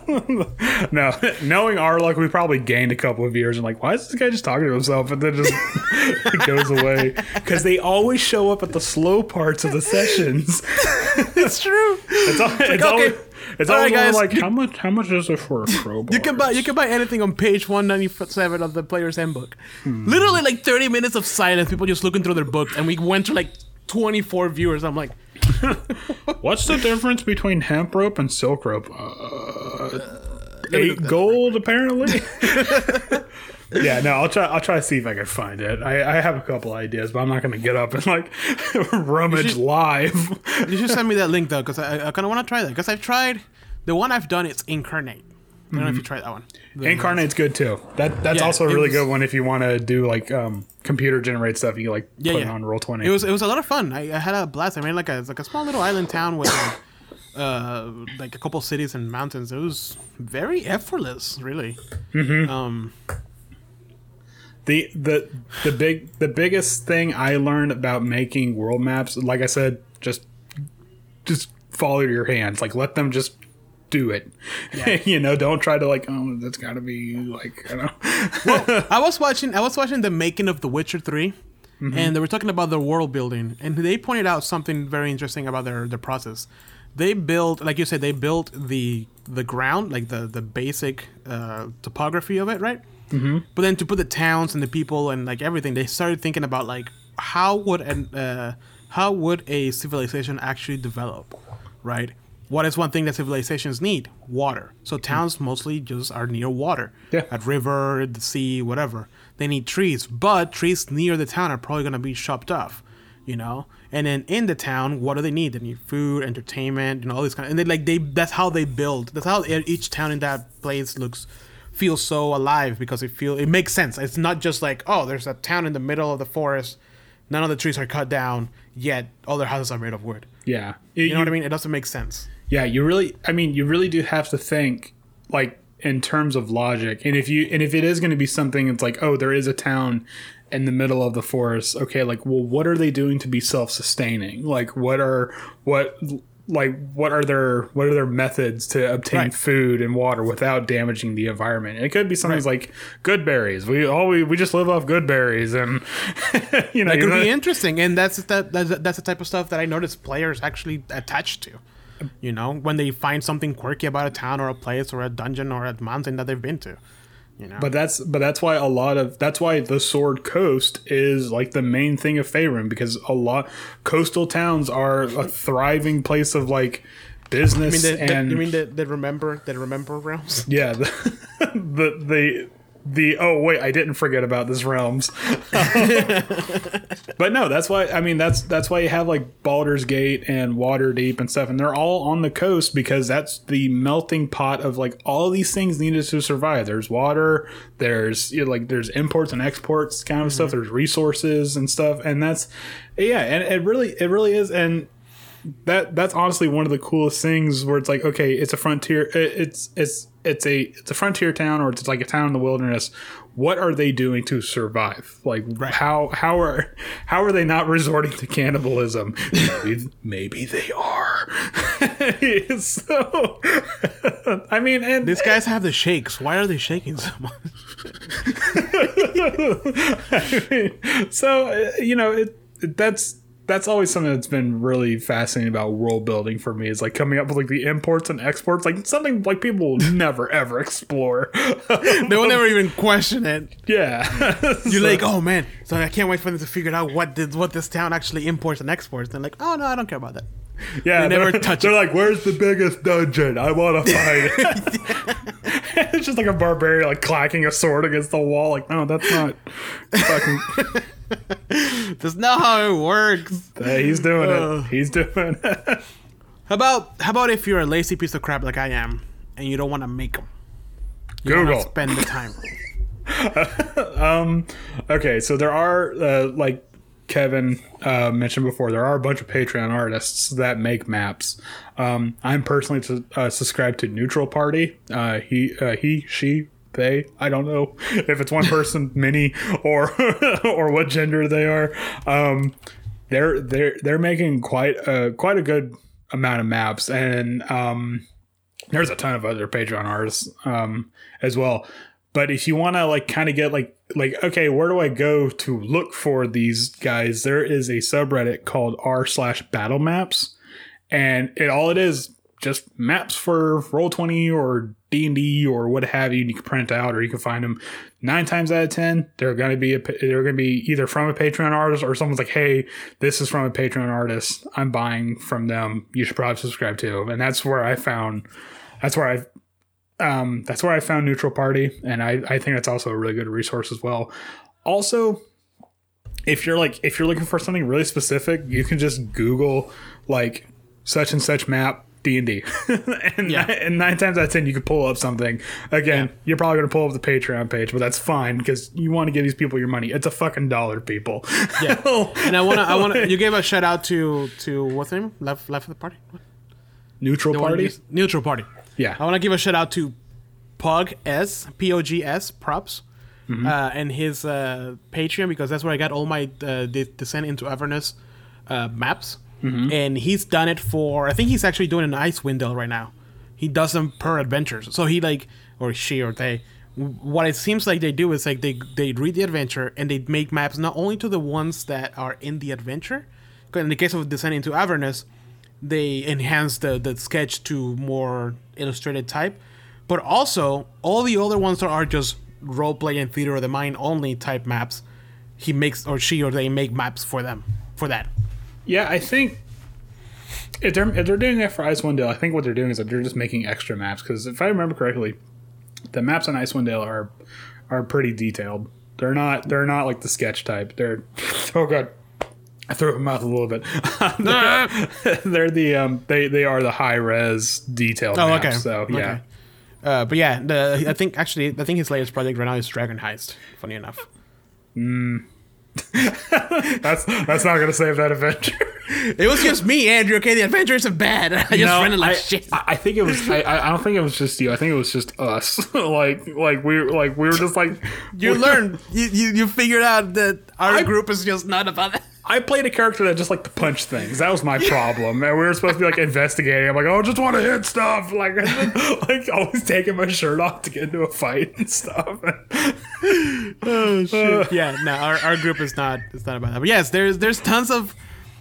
[0.93, 1.13] no,
[1.43, 4.15] knowing our luck, we probably gained a couple of viewers and like, why is this
[4.19, 5.11] guy just talking to himself?
[5.11, 5.53] And then just
[5.93, 10.63] it goes away because they always show up at the slow parts of the sessions.
[11.35, 11.99] it's true.
[12.09, 12.83] It's, al- it's okay.
[12.85, 13.15] always,
[13.59, 14.77] it's All always guys, like, you- how much?
[14.79, 16.15] How much is it for a crowbar?
[16.15, 16.51] You can buy.
[16.51, 19.57] You can buy anything on page one ninety seven of the player's handbook.
[19.83, 20.07] Hmm.
[20.09, 21.71] Literally, like thirty minutes of silence.
[21.71, 23.51] People just looking through their book, and we went to like
[23.87, 24.83] twenty four viewers.
[24.85, 25.11] I'm like,
[26.41, 28.89] What's the difference between hemp rope and silk rope?
[28.97, 29.99] Uh,
[30.73, 32.21] eight gold, apparently.
[33.83, 34.45] yeah, no, I'll try.
[34.47, 35.83] I'll try to see if I can find it.
[35.83, 38.31] I, I have a couple ideas, but I'm not going to get up and like
[38.93, 40.15] rummage live.
[40.69, 42.63] you should send me that link though, because I, I kind of want to try
[42.63, 42.69] that.
[42.69, 43.41] Because I've tried
[43.85, 44.47] the one I've done.
[44.47, 45.23] It's Inkarnate.
[45.73, 46.45] I don't know if you tried that one.
[46.77, 47.81] The- Inkarnate's good too.
[47.97, 50.31] That that's Yeah, also a really was- good one if you want to do like
[50.31, 51.77] um, computer generate stuff.
[51.79, 52.47] You like Yeah, put yeah.
[52.47, 53.07] it on roll twenty.
[53.07, 53.93] It was it was a lot of fun.
[53.93, 54.79] I, I had a blast.
[54.79, 56.49] I made like a like a small little island town with
[57.37, 59.51] uh, uh, like a couple cities and mountains.
[59.51, 61.77] It was very effortless, really.
[62.13, 62.49] Mm-hmm.
[62.49, 62.93] Um,
[64.67, 65.29] the the
[65.63, 70.27] the big the biggest thing I learned about making world maps, like I said, just
[71.25, 72.61] just follow your hands.
[72.61, 73.37] Like let them just
[73.91, 74.31] do it.
[75.07, 78.87] you know, don't try to like, oh, that's got to be like, I don't know.
[78.91, 81.33] I was watching I was watching the making of The Witcher 3
[81.93, 85.47] and they were talking about the world building and they pointed out something very interesting
[85.47, 86.47] about their their process.
[86.97, 91.69] They built like you said they built the the ground like the the basic uh,
[91.83, 92.81] topography of it, right?
[93.15, 93.39] Mm-hmm.
[93.55, 96.45] But then to put the towns and the people and like everything, they started thinking
[96.45, 96.89] about like
[97.19, 98.55] how would an uh,
[98.91, 101.35] how would a civilization actually develop,
[101.83, 102.11] right?
[102.49, 104.11] What is one thing that civilizations need?
[104.29, 104.73] Water.
[104.85, 107.25] So towns mostly just are near water, Yeah.
[107.31, 109.09] at river, the sea, whatever.
[109.39, 112.83] They need trees, but trees near the town are probably going to be chopped off.
[113.27, 113.65] you know.
[113.91, 115.55] And then in the town, what do they need?
[115.55, 117.47] They need food, entertainment, and you know, all this kind.
[117.47, 119.09] Of, and they like they that's how they build.
[119.15, 121.27] That's how each town in that place looks
[121.75, 123.99] feels so alive because it feel it makes sense.
[123.99, 126.79] It's not just like oh, there's a town in the middle of the forest,
[127.31, 130.27] none of the trees are cut down, yet all their houses are made of wood.
[130.45, 130.75] Yeah.
[130.95, 131.43] You know what I mean?
[131.43, 132.29] It doesn't make sense.
[132.49, 134.95] Yeah, you really I mean, you really do have to think
[135.31, 137.05] like in terms of logic.
[137.05, 139.33] And if you and if it is going to be something it's like, oh, there
[139.33, 140.07] is a town
[140.53, 141.77] in the middle of the forest.
[141.77, 144.45] Okay, like well, what are they doing to be self-sustaining?
[144.45, 145.35] Like what are
[145.65, 145.99] what
[146.47, 149.35] like what are their what are their methods to obtain Right.
[149.35, 151.79] food and water without damaging the environment?
[151.79, 152.71] It could be something like
[153.03, 153.67] good berries.
[153.67, 155.81] We all we, we just live off good berries and
[156.75, 159.27] you know, It could know- be interesting, and that's that, that's that's the type of
[159.27, 161.53] stuff that I notice players actually attach to.
[162.21, 165.09] You know, when they find something quirky about a town or a place or a
[165.09, 166.77] dungeon or a mountain that they've been to.
[167.39, 170.81] You know, But that's but that's why a lot of that's why the Sword Coast
[170.87, 173.49] is like the main thing of Faerun because a lot
[173.83, 176.85] coastal towns are a thriving place of like
[177.31, 180.45] business mean, the, the, and you mean the, the remember the remember realms?
[180.47, 180.93] yeah the,
[181.41, 182.51] the the
[182.87, 185.11] the oh wait I didn't forget about this realms.
[187.17, 190.55] But no that's why I mean that's that's why you have like Baldur's Gate and
[190.55, 194.77] Waterdeep and stuff and they're all on the coast because that's the melting pot of
[194.77, 196.67] like all these things needed to survive.
[196.67, 197.49] There's water
[197.79, 200.59] there's you know, like there's imports and exports kind of stuff mm-hmm.
[200.59, 202.49] there's resources and stuff and that's
[202.97, 204.89] yeah and it really it really is and
[205.65, 209.03] that that's honestly one of the coolest things where it's like okay it's a frontier
[209.15, 212.33] it- it's it's it's a it's a frontier town or it's like a town in
[212.33, 212.91] the wilderness
[213.35, 215.75] what are they doing to survive like right.
[215.75, 216.75] how how are
[217.07, 219.15] how are they not resorting to cannibalism
[219.65, 221.29] maybe, maybe they are
[222.59, 223.41] so
[224.51, 226.21] i mean and These guys have the shakes.
[226.21, 227.33] Why are they shaking so much?
[230.11, 234.99] I mean, so uh, you know it, it- that's that's always something that's been really
[234.99, 238.21] fascinating about world building for me is like coming up with like the imports and
[238.21, 241.31] exports like something like people will never ever explore
[241.69, 243.55] They will never even question it.
[243.67, 247.15] yeah You're like, oh man, so I can't wait for them to figure out what
[247.15, 249.11] did what this town actually imports and exports.
[249.11, 250.25] They're like, oh no, I don't care about that.
[250.85, 251.75] yeah they never touch they're it.
[251.75, 255.17] like where's the biggest dungeon i want to find it
[255.95, 259.11] it's just like a barbarian like clacking a sword against the wall like no that's
[259.11, 259.35] not
[259.91, 260.39] fucking
[261.99, 263.51] That's not how it works.
[263.57, 264.59] Hey, he's doing Uh.
[264.59, 265.83] it he's doing it
[266.47, 269.03] How about how about if you're a lazy piece of crap like I am,
[269.37, 270.29] and you don't want to make them?
[271.23, 271.61] You Google.
[271.63, 272.33] spend the time.
[273.97, 274.47] um,
[274.91, 276.63] Okay, so there are uh, like
[277.07, 281.41] Kevin uh, mentioned before, there are a bunch of Patreon artists that make maps.
[281.79, 284.79] Um, I'm personally uh, subscribed to Neutral Party.
[284.91, 287.07] Uh, he, uh, he, she, they.
[287.19, 289.91] I don't know if it's one person, many, or
[290.45, 291.75] or what gender they are.
[292.07, 292.55] Um,
[293.09, 295.75] they're they're they're making quite a quite a good
[296.13, 298.07] amount of maps, and um,
[298.71, 300.91] there's a ton of other Patreon artists um,
[301.23, 301.67] as well.
[302.13, 304.89] But if you want to like kind of get like like okay, where do I
[304.89, 307.25] go to look for these guys?
[307.25, 310.37] There is a subreddit called r slash battle maps,
[310.91, 312.11] and it all it is
[312.41, 316.21] just maps for roll twenty or D and D or what have you.
[316.21, 317.61] And you can print out or you can find them.
[318.01, 320.87] Nine times out of ten, they're going to be a, they're going to be either
[320.87, 322.67] from a Patreon artist or someone's like, hey,
[323.01, 324.47] this is from a Patreon artist.
[324.57, 325.87] I'm buying from them.
[325.95, 327.03] You should probably subscribe to.
[327.03, 328.27] And that's where I found.
[328.83, 329.25] That's where I
[330.01, 333.15] um, that's where I found Neutral Party, and I, I think that's also a really
[333.15, 334.13] good resource as well.
[334.65, 335.23] Also,
[336.27, 339.71] if you're like if you're looking for something really specific, you can just Google
[340.09, 340.47] like
[340.85, 342.45] such and such map D and D,
[343.17, 343.51] and Yeah.
[343.51, 345.41] and nine times out of ten you can pull up something.
[345.73, 349.09] Again, you're probably gonna pull up the Patreon page, but that's fine because you want
[349.09, 349.91] to give these people your money.
[349.91, 351.25] It's a fucking dollar, people.
[351.61, 351.81] Yeah.
[352.27, 353.07] And I wanna, I wanna.
[353.07, 355.13] You gave a shout out to to what's the name?
[355.19, 355.97] Left, left of the party.
[356.11, 356.23] What?
[357.01, 357.71] Neutral The Party.
[357.91, 358.45] Neutral party.
[358.77, 358.97] Yeah.
[358.99, 359.93] I want to give a shout out to
[360.59, 362.83] Pog S P O G S props.
[363.27, 367.47] Uh, and his uh, Patreon because that's where I got all my uh, Descent into
[367.49, 367.95] Avernus
[368.49, 368.69] uh,
[369.45, 371.09] maps, and he's done it for.
[371.09, 372.93] I think he's actually doing an ice Dale right now.
[373.37, 375.27] He does them per adventures, so he like
[375.59, 376.43] or she or they.
[376.77, 380.05] What it seems like they do is like they they read the adventure and they
[380.09, 383.07] make maps not only to the ones that are in the adventure.
[383.55, 385.05] In the case of Descent into Avernus,
[385.63, 389.41] they enhance the, the sketch to more illustrated type
[389.89, 393.77] but also all the other ones that are just roleplay and theater of the mind
[393.79, 394.83] only type maps
[395.37, 397.45] he makes or she or they make maps for them
[397.77, 398.09] for that
[398.67, 399.39] Yeah, I think
[400.63, 402.79] if they're if they're doing that for Icewind Dale, I think what they're doing is
[402.79, 404.03] that they're just making extra maps.
[404.03, 405.15] Because if I remember correctly,
[405.93, 407.11] the maps on Icewind Dale are
[407.71, 408.71] are pretty detailed.
[408.99, 410.77] They're not they're not like the sketch type.
[410.77, 411.03] They're
[411.55, 411.89] oh god,
[412.69, 413.65] I threw my mouth a little bit.
[414.19, 418.47] they're, they're the um they they are the high res detailed Oh, maps.
[418.47, 418.57] okay.
[418.57, 418.97] So yeah.
[418.99, 419.21] Okay.
[419.83, 422.67] Uh, but yeah, the I think actually I think his latest project right now is
[422.69, 423.35] Dragon Heist.
[423.59, 423.99] Funny enough.
[425.93, 428.55] That's that's not gonna save that adventure.
[428.89, 430.17] It was just me, Andrew.
[430.17, 431.33] Okay, the adventures isn't bad.
[431.33, 432.49] I just No, ran it like I, shit.
[432.53, 433.29] I think it was.
[433.29, 434.53] I, I don't think it was just you.
[434.53, 435.73] I think it was just us.
[435.75, 437.73] like, like we were like we were just like
[438.17, 438.79] You learned.
[438.93, 442.03] You, you you figured out that our I- group is just not about that.
[442.27, 444.19] I played a character that just liked to punch things.
[444.19, 445.23] That was my problem.
[445.23, 446.69] And we were supposed to be like investigating.
[446.71, 448.13] I'm like, oh, I just want to hit stuff.
[448.13, 448.37] Like,
[449.09, 452.21] like always taking my shirt off to get into a fight and stuff.
[453.63, 454.51] Oh shit!
[454.51, 456.61] yeah, no, our, our group is not it's not about that.
[456.61, 457.95] But yes, there's there's tons of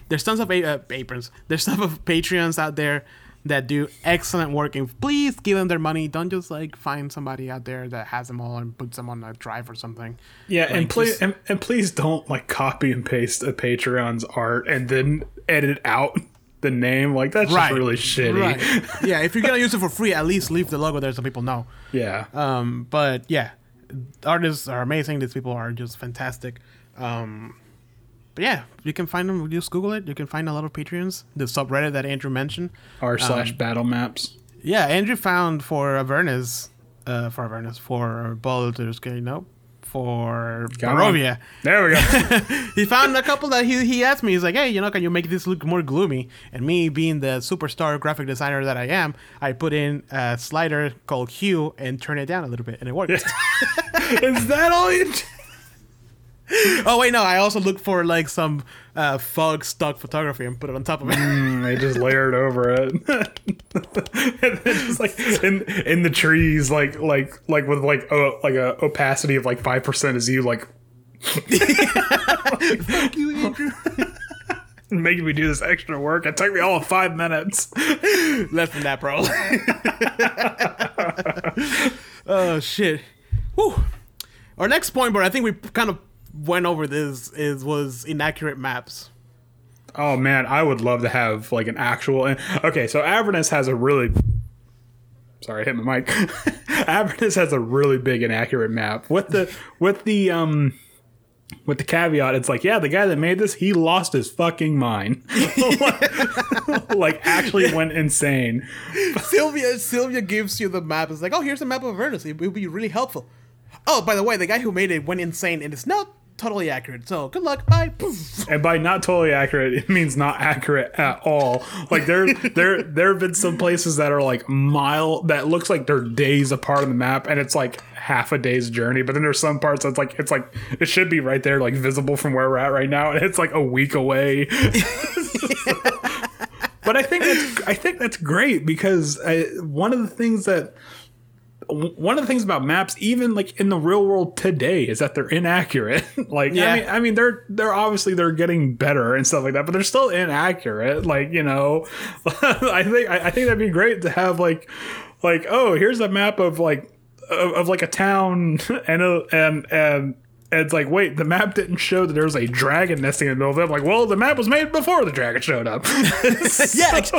[0.07, 1.31] there's tons of uh, aprons.
[1.49, 3.03] There's tons of Patreons out there
[3.45, 4.76] that do excellent work.
[4.76, 6.07] And please give them their money.
[6.07, 9.24] Don't just like find somebody out there that has them all and puts them on
[9.24, 10.18] a drive or something.
[10.48, 14.68] Yeah, and please just- and, and please don't like copy and paste a Patreon's art
[14.68, 16.18] and then edit out
[16.61, 17.14] the name.
[17.14, 17.70] Like that's Right.
[17.70, 18.40] just really shitty.
[18.40, 19.03] Right.
[19.03, 21.22] yeah, if you're gonna use it for free, at least leave the logo there so
[21.22, 21.65] people know.
[21.91, 22.26] Yeah.
[22.34, 23.52] Um, but yeah,
[24.26, 25.20] artists are amazing.
[25.20, 26.61] These people are just fantastic.
[26.98, 27.56] Um,
[28.35, 29.49] but yeah, you can find them.
[29.49, 30.07] Just Google it.
[30.07, 31.23] You can find a lot of Patreons.
[31.35, 32.72] The subreddit that Andrew mentioned.
[33.01, 34.38] R slash um, battle maps.
[34.61, 36.69] Yeah, Andrew found for Avernus,
[37.05, 39.45] uh, for Avernus, for Baldur's Gate, no,
[39.81, 40.68] for.
[40.80, 41.38] Barovia.
[41.64, 42.69] There we go.
[42.76, 45.03] He found a couple that he, he asked me, he's like, hey, you know, can
[45.03, 46.30] you make this look more gloomy?
[46.51, 50.93] And me being the superstar graphic designer that I am, I put in a slider
[51.05, 53.11] called hue and turn it down a little bit, and it worked.
[53.11, 55.14] Is that all you?
[56.86, 58.64] oh, wait, no, I also looked for like some
[58.95, 61.15] uh, fog stock photography and put it on top of it.
[61.15, 62.91] Mm, they just layered over it.
[63.74, 68.56] and then just like in in the trees, like like like with like oh, like
[68.56, 70.68] a opacity of like five percent is you like
[71.24, 71.49] Fuck
[73.15, 73.72] you, Andrew.
[74.91, 76.26] making me do this extra work.
[76.26, 77.72] It took me all of five minutes.
[78.52, 79.24] Less than that, bro.
[82.28, 82.99] oh shit.
[83.56, 83.86] Whew.
[84.57, 85.98] Our next point, but I think we kind of
[86.45, 89.10] went over this, is was inaccurate maps.
[89.95, 92.36] Oh man, I would love to have like an actual.
[92.64, 94.14] Okay, so Avernus has a really.
[95.41, 96.10] Sorry, I hit my mic.
[96.88, 100.74] Avernus has a really big inaccurate map with the with the um
[101.65, 102.36] with the caveat.
[102.36, 105.24] It's like, yeah, the guy that made this, he lost his fucking mind.
[106.95, 108.68] like, actually went insane.
[109.22, 111.11] Sylvia Sylvia gives you the map.
[111.11, 112.26] It's like, oh, here's a map of Avernus.
[112.26, 113.28] It would be really helpful.
[113.86, 116.69] Oh, by the way, the guy who made it went insane, and it's not totally
[116.69, 117.07] accurate.
[117.07, 117.65] So good luck.
[117.65, 117.89] Bye.
[117.89, 118.47] Poof.
[118.47, 121.64] And by not totally accurate, it means not accurate at all.
[121.91, 125.88] Like there, there, there have been some places that are like mile that looks like
[125.88, 129.01] they're days apart on the map, and it's like half a day's journey.
[129.01, 131.73] But then there's some parts that's like it's like it should be right there, like
[131.73, 134.45] visible from where we're at right now, and it's like a week away.
[136.84, 140.76] but I think that's I think that's great because I, one of the things that
[141.74, 145.16] one of the things about maps, even like in the real world today, is that
[145.16, 146.04] they're inaccurate.
[146.30, 146.72] like, Yeah.
[146.72, 149.72] I mean, I mean, they're they're obviously they're getting better and stuff like that, but
[149.72, 151.06] they're still inaccurate.
[151.06, 151.88] Like, you know,
[152.26, 154.70] I think I, I think that'd be great to have like,
[155.22, 156.91] like, oh, here's a map of like
[157.30, 160.16] of, of like a town and a, and and.
[160.53, 163.34] And It's like, wait, the map didn't show that there was a dragon nesting in
[163.34, 163.63] the middle of it.
[163.63, 165.85] I'm like, well, the map was made before the dragon showed up.
[166.73, 167.11] yeah, ex-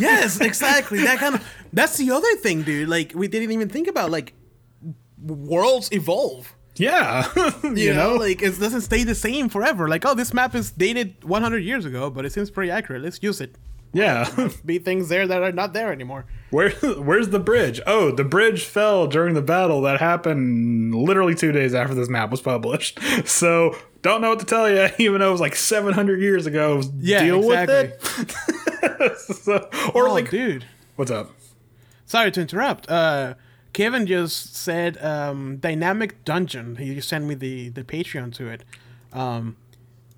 [0.00, 1.00] yes, exactly.
[1.02, 2.88] That kind of that's the other thing, dude.
[2.88, 4.32] Like we didn't even think about like
[5.20, 6.54] worlds evolve.
[6.76, 7.26] yeah,
[7.62, 8.10] you, You, know?
[8.12, 9.88] know, like it doesn't stay the same forever.
[9.88, 13.02] Like, oh, this map is dated 100 years ago, but it seems pretty accurate.
[13.02, 13.56] Let's use it.
[13.92, 14.50] Yeah.
[14.64, 16.26] Be things there that are not there anymore.
[16.50, 17.80] Where where's the bridge?
[17.86, 22.30] Oh, the bridge fell during the battle that happened literally two days after this map
[22.30, 22.98] was published.
[23.28, 26.82] So don't know what to tell you, even though it was like 700 years ago.
[26.98, 27.92] Yeah, Deal exactly.
[28.18, 29.18] with it.
[29.18, 30.64] so, or oh, like, dude.
[30.96, 31.32] what's up?
[32.06, 32.88] Sorry to interrupt.
[32.88, 33.34] Uh,
[33.72, 36.76] Kevin just said um, dynamic dungeon.
[36.76, 38.64] He just sent me the the Patreon to it.
[39.12, 39.56] Um,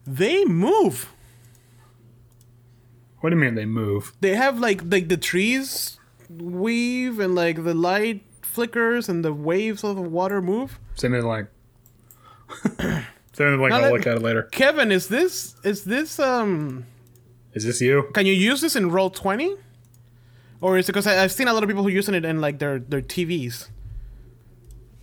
[0.06, 1.12] they move.
[3.20, 4.12] What do you mean they move?
[4.20, 5.98] They have like like the trees
[6.28, 10.78] weave and like the light flickers and the waves of the water move.
[10.94, 11.48] Send me the link.
[13.32, 13.70] Send me the link.
[13.70, 14.44] Now I'll look at it later.
[14.44, 16.86] Kevin, is this is this um?
[17.52, 18.08] Is this you?
[18.14, 19.54] Can you use this in roll twenty?
[20.60, 22.58] Or is it because I've seen a lot of people who using it in like
[22.58, 23.68] their their TVs.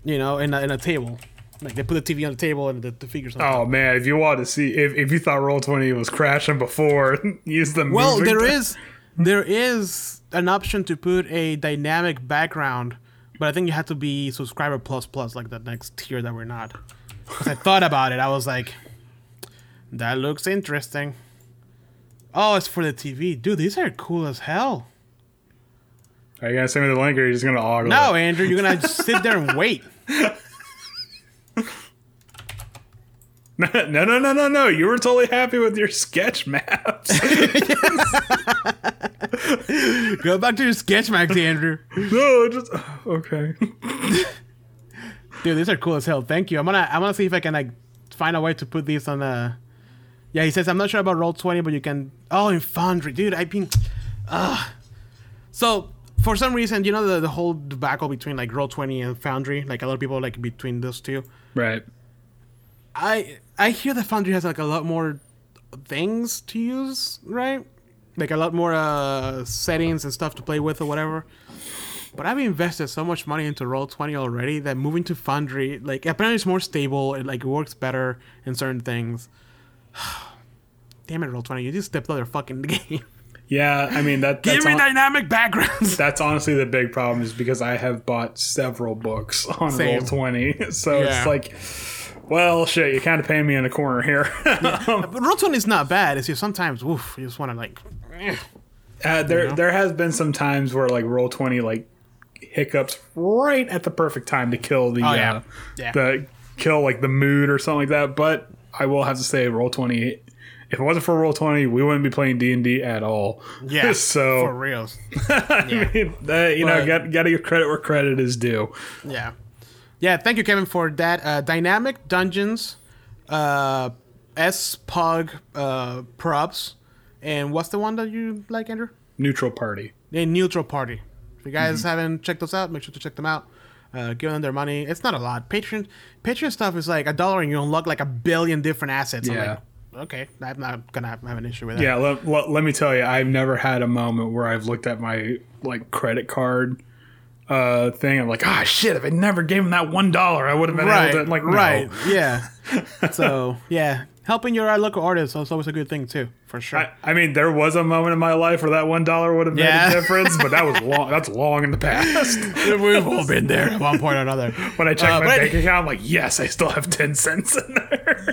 [0.03, 1.19] You know, in a, in a table,
[1.61, 3.35] like they put the TV on the table and the, the figures.
[3.35, 3.41] On.
[3.41, 6.57] Oh man, if you want to see, if, if you thought Roll Twenty was crashing
[6.59, 8.49] before, use the Well, there tab.
[8.49, 8.77] is
[9.17, 12.97] there is an option to put a dynamic background,
[13.39, 16.33] but I think you have to be subscriber plus plus, like the next tier that
[16.33, 16.73] we're not.
[17.25, 18.73] 'Cause I thought about it, I was like,
[19.91, 21.13] that looks interesting.
[22.33, 23.57] Oh, it's for the TV, dude.
[23.57, 24.87] These are cool as hell.
[26.41, 28.21] Are you gonna send me the link, or are you just gonna ogle No, it?
[28.21, 29.83] Andrew, you're gonna just sit there and wait.
[33.73, 34.67] no, no, no, no, no.
[34.67, 37.19] You were totally happy with your sketch maps.
[40.23, 41.79] Go back to your sketch max, Andrew.
[41.95, 42.71] no, just
[43.07, 43.55] okay.
[45.43, 46.21] Dude, these are cool as hell.
[46.21, 46.59] Thank you.
[46.59, 47.69] I'm gonna I'm gonna see if I can like
[48.13, 49.55] find a way to put these on the.
[50.33, 52.11] Yeah, he says I'm not sure about roll twenty, but you can.
[52.29, 53.33] Oh, in Foundry, dude.
[53.33, 53.69] I mean,
[54.27, 54.67] uh
[55.51, 55.89] So
[56.21, 59.63] for some reason, you know the the whole debacle between like roll twenty and Foundry.
[59.63, 61.23] Like a lot of people like between those two.
[61.55, 61.83] Right.
[62.99, 65.19] I I hear that Foundry has like a lot more
[65.85, 67.65] things to use, right?
[68.15, 71.25] Like a lot more uh, settings and stuff to play with or whatever.
[72.15, 76.05] But I've invested so much money into Roll Twenty already that moving to Foundry, like
[76.07, 77.13] apparently it's more stable.
[77.13, 79.29] It like works better in certain things.
[81.07, 81.63] Damn it, Roll Twenty!
[81.63, 83.01] You just stepped out of the fucking game.
[83.47, 84.41] Yeah, I mean that.
[84.43, 85.95] Give me hon- dynamic backgrounds.
[86.03, 89.77] That's honestly the big problem is because I have bought several books on.
[89.77, 91.17] Roll Twenty, so Yeah.
[91.19, 91.53] it's like,
[92.29, 94.31] well, shit, you're kind of paying me in the corner here.
[94.43, 94.87] but
[95.21, 96.17] Roll Twenty is not bad.
[96.17, 97.79] It's just sometimes, woof, you just want to like.
[99.03, 99.55] Uh, there, know?
[99.55, 101.87] there has been some times where like Roll Twenty like
[102.41, 105.33] hiccups right at the perfect time to kill the, Oh, yeah.
[105.33, 105.41] uh,
[105.77, 105.91] Yeah.
[105.91, 106.25] the
[106.57, 108.15] kill like the mood or something like that.
[108.15, 110.19] But I will have to say, Roll Twenty.
[110.69, 113.41] If it wasn't for Roll Twenty, we wouldn't be playing D and D at all.
[113.65, 114.97] Yeah, so for reals.
[115.29, 118.73] I mean, that, you know, got got to give credit where credit is due.
[119.05, 119.31] Yeah.
[119.99, 121.25] Yeah, thank you, Kevin, for that.
[121.25, 122.77] Uh, Dynamic Dungeons,
[123.29, 123.89] uh,
[124.35, 126.75] S Pug uh, props,
[127.21, 128.89] and what's the one that you like, Andrew?
[129.17, 129.93] Neutral party.
[130.13, 131.01] A Neutral Party.
[131.39, 133.47] If you guys haven't checked those out, make sure to check them out.
[133.93, 134.83] Uh, give them their money.
[134.83, 135.49] It's not a lot.
[135.49, 135.87] Patreon,
[136.23, 139.27] Patreon stuff is like a dollar, and you unlock like a billion different assets.
[139.29, 139.57] I'm Yeah.
[139.93, 141.83] like, okay, I'm not gonna have, have an issue with that.
[141.83, 144.85] Yeah, let, let, let me tell you, I've never had a moment where I've looked
[144.85, 146.83] at my like credit card
[147.49, 148.19] uh thing.
[148.19, 148.95] I'm like, ah, shit!
[148.95, 151.29] If I never gave him that one dollar, I would have been right, able to
[151.31, 151.51] like, no.
[151.51, 152.47] right, yeah.
[153.11, 156.79] so yeah, helping your local artists is always a good thing too, for sure.
[156.79, 159.47] I, I mean, there was a moment in my life where that one dollar would
[159.47, 161.09] have made a difference, but that was long.
[161.09, 162.37] That's long in the past.
[162.81, 164.51] We've all been there at one point or another.
[164.75, 167.55] When I check Uh, my bank account, I'm like, yes, I still have ten cents
[167.55, 168.25] in there.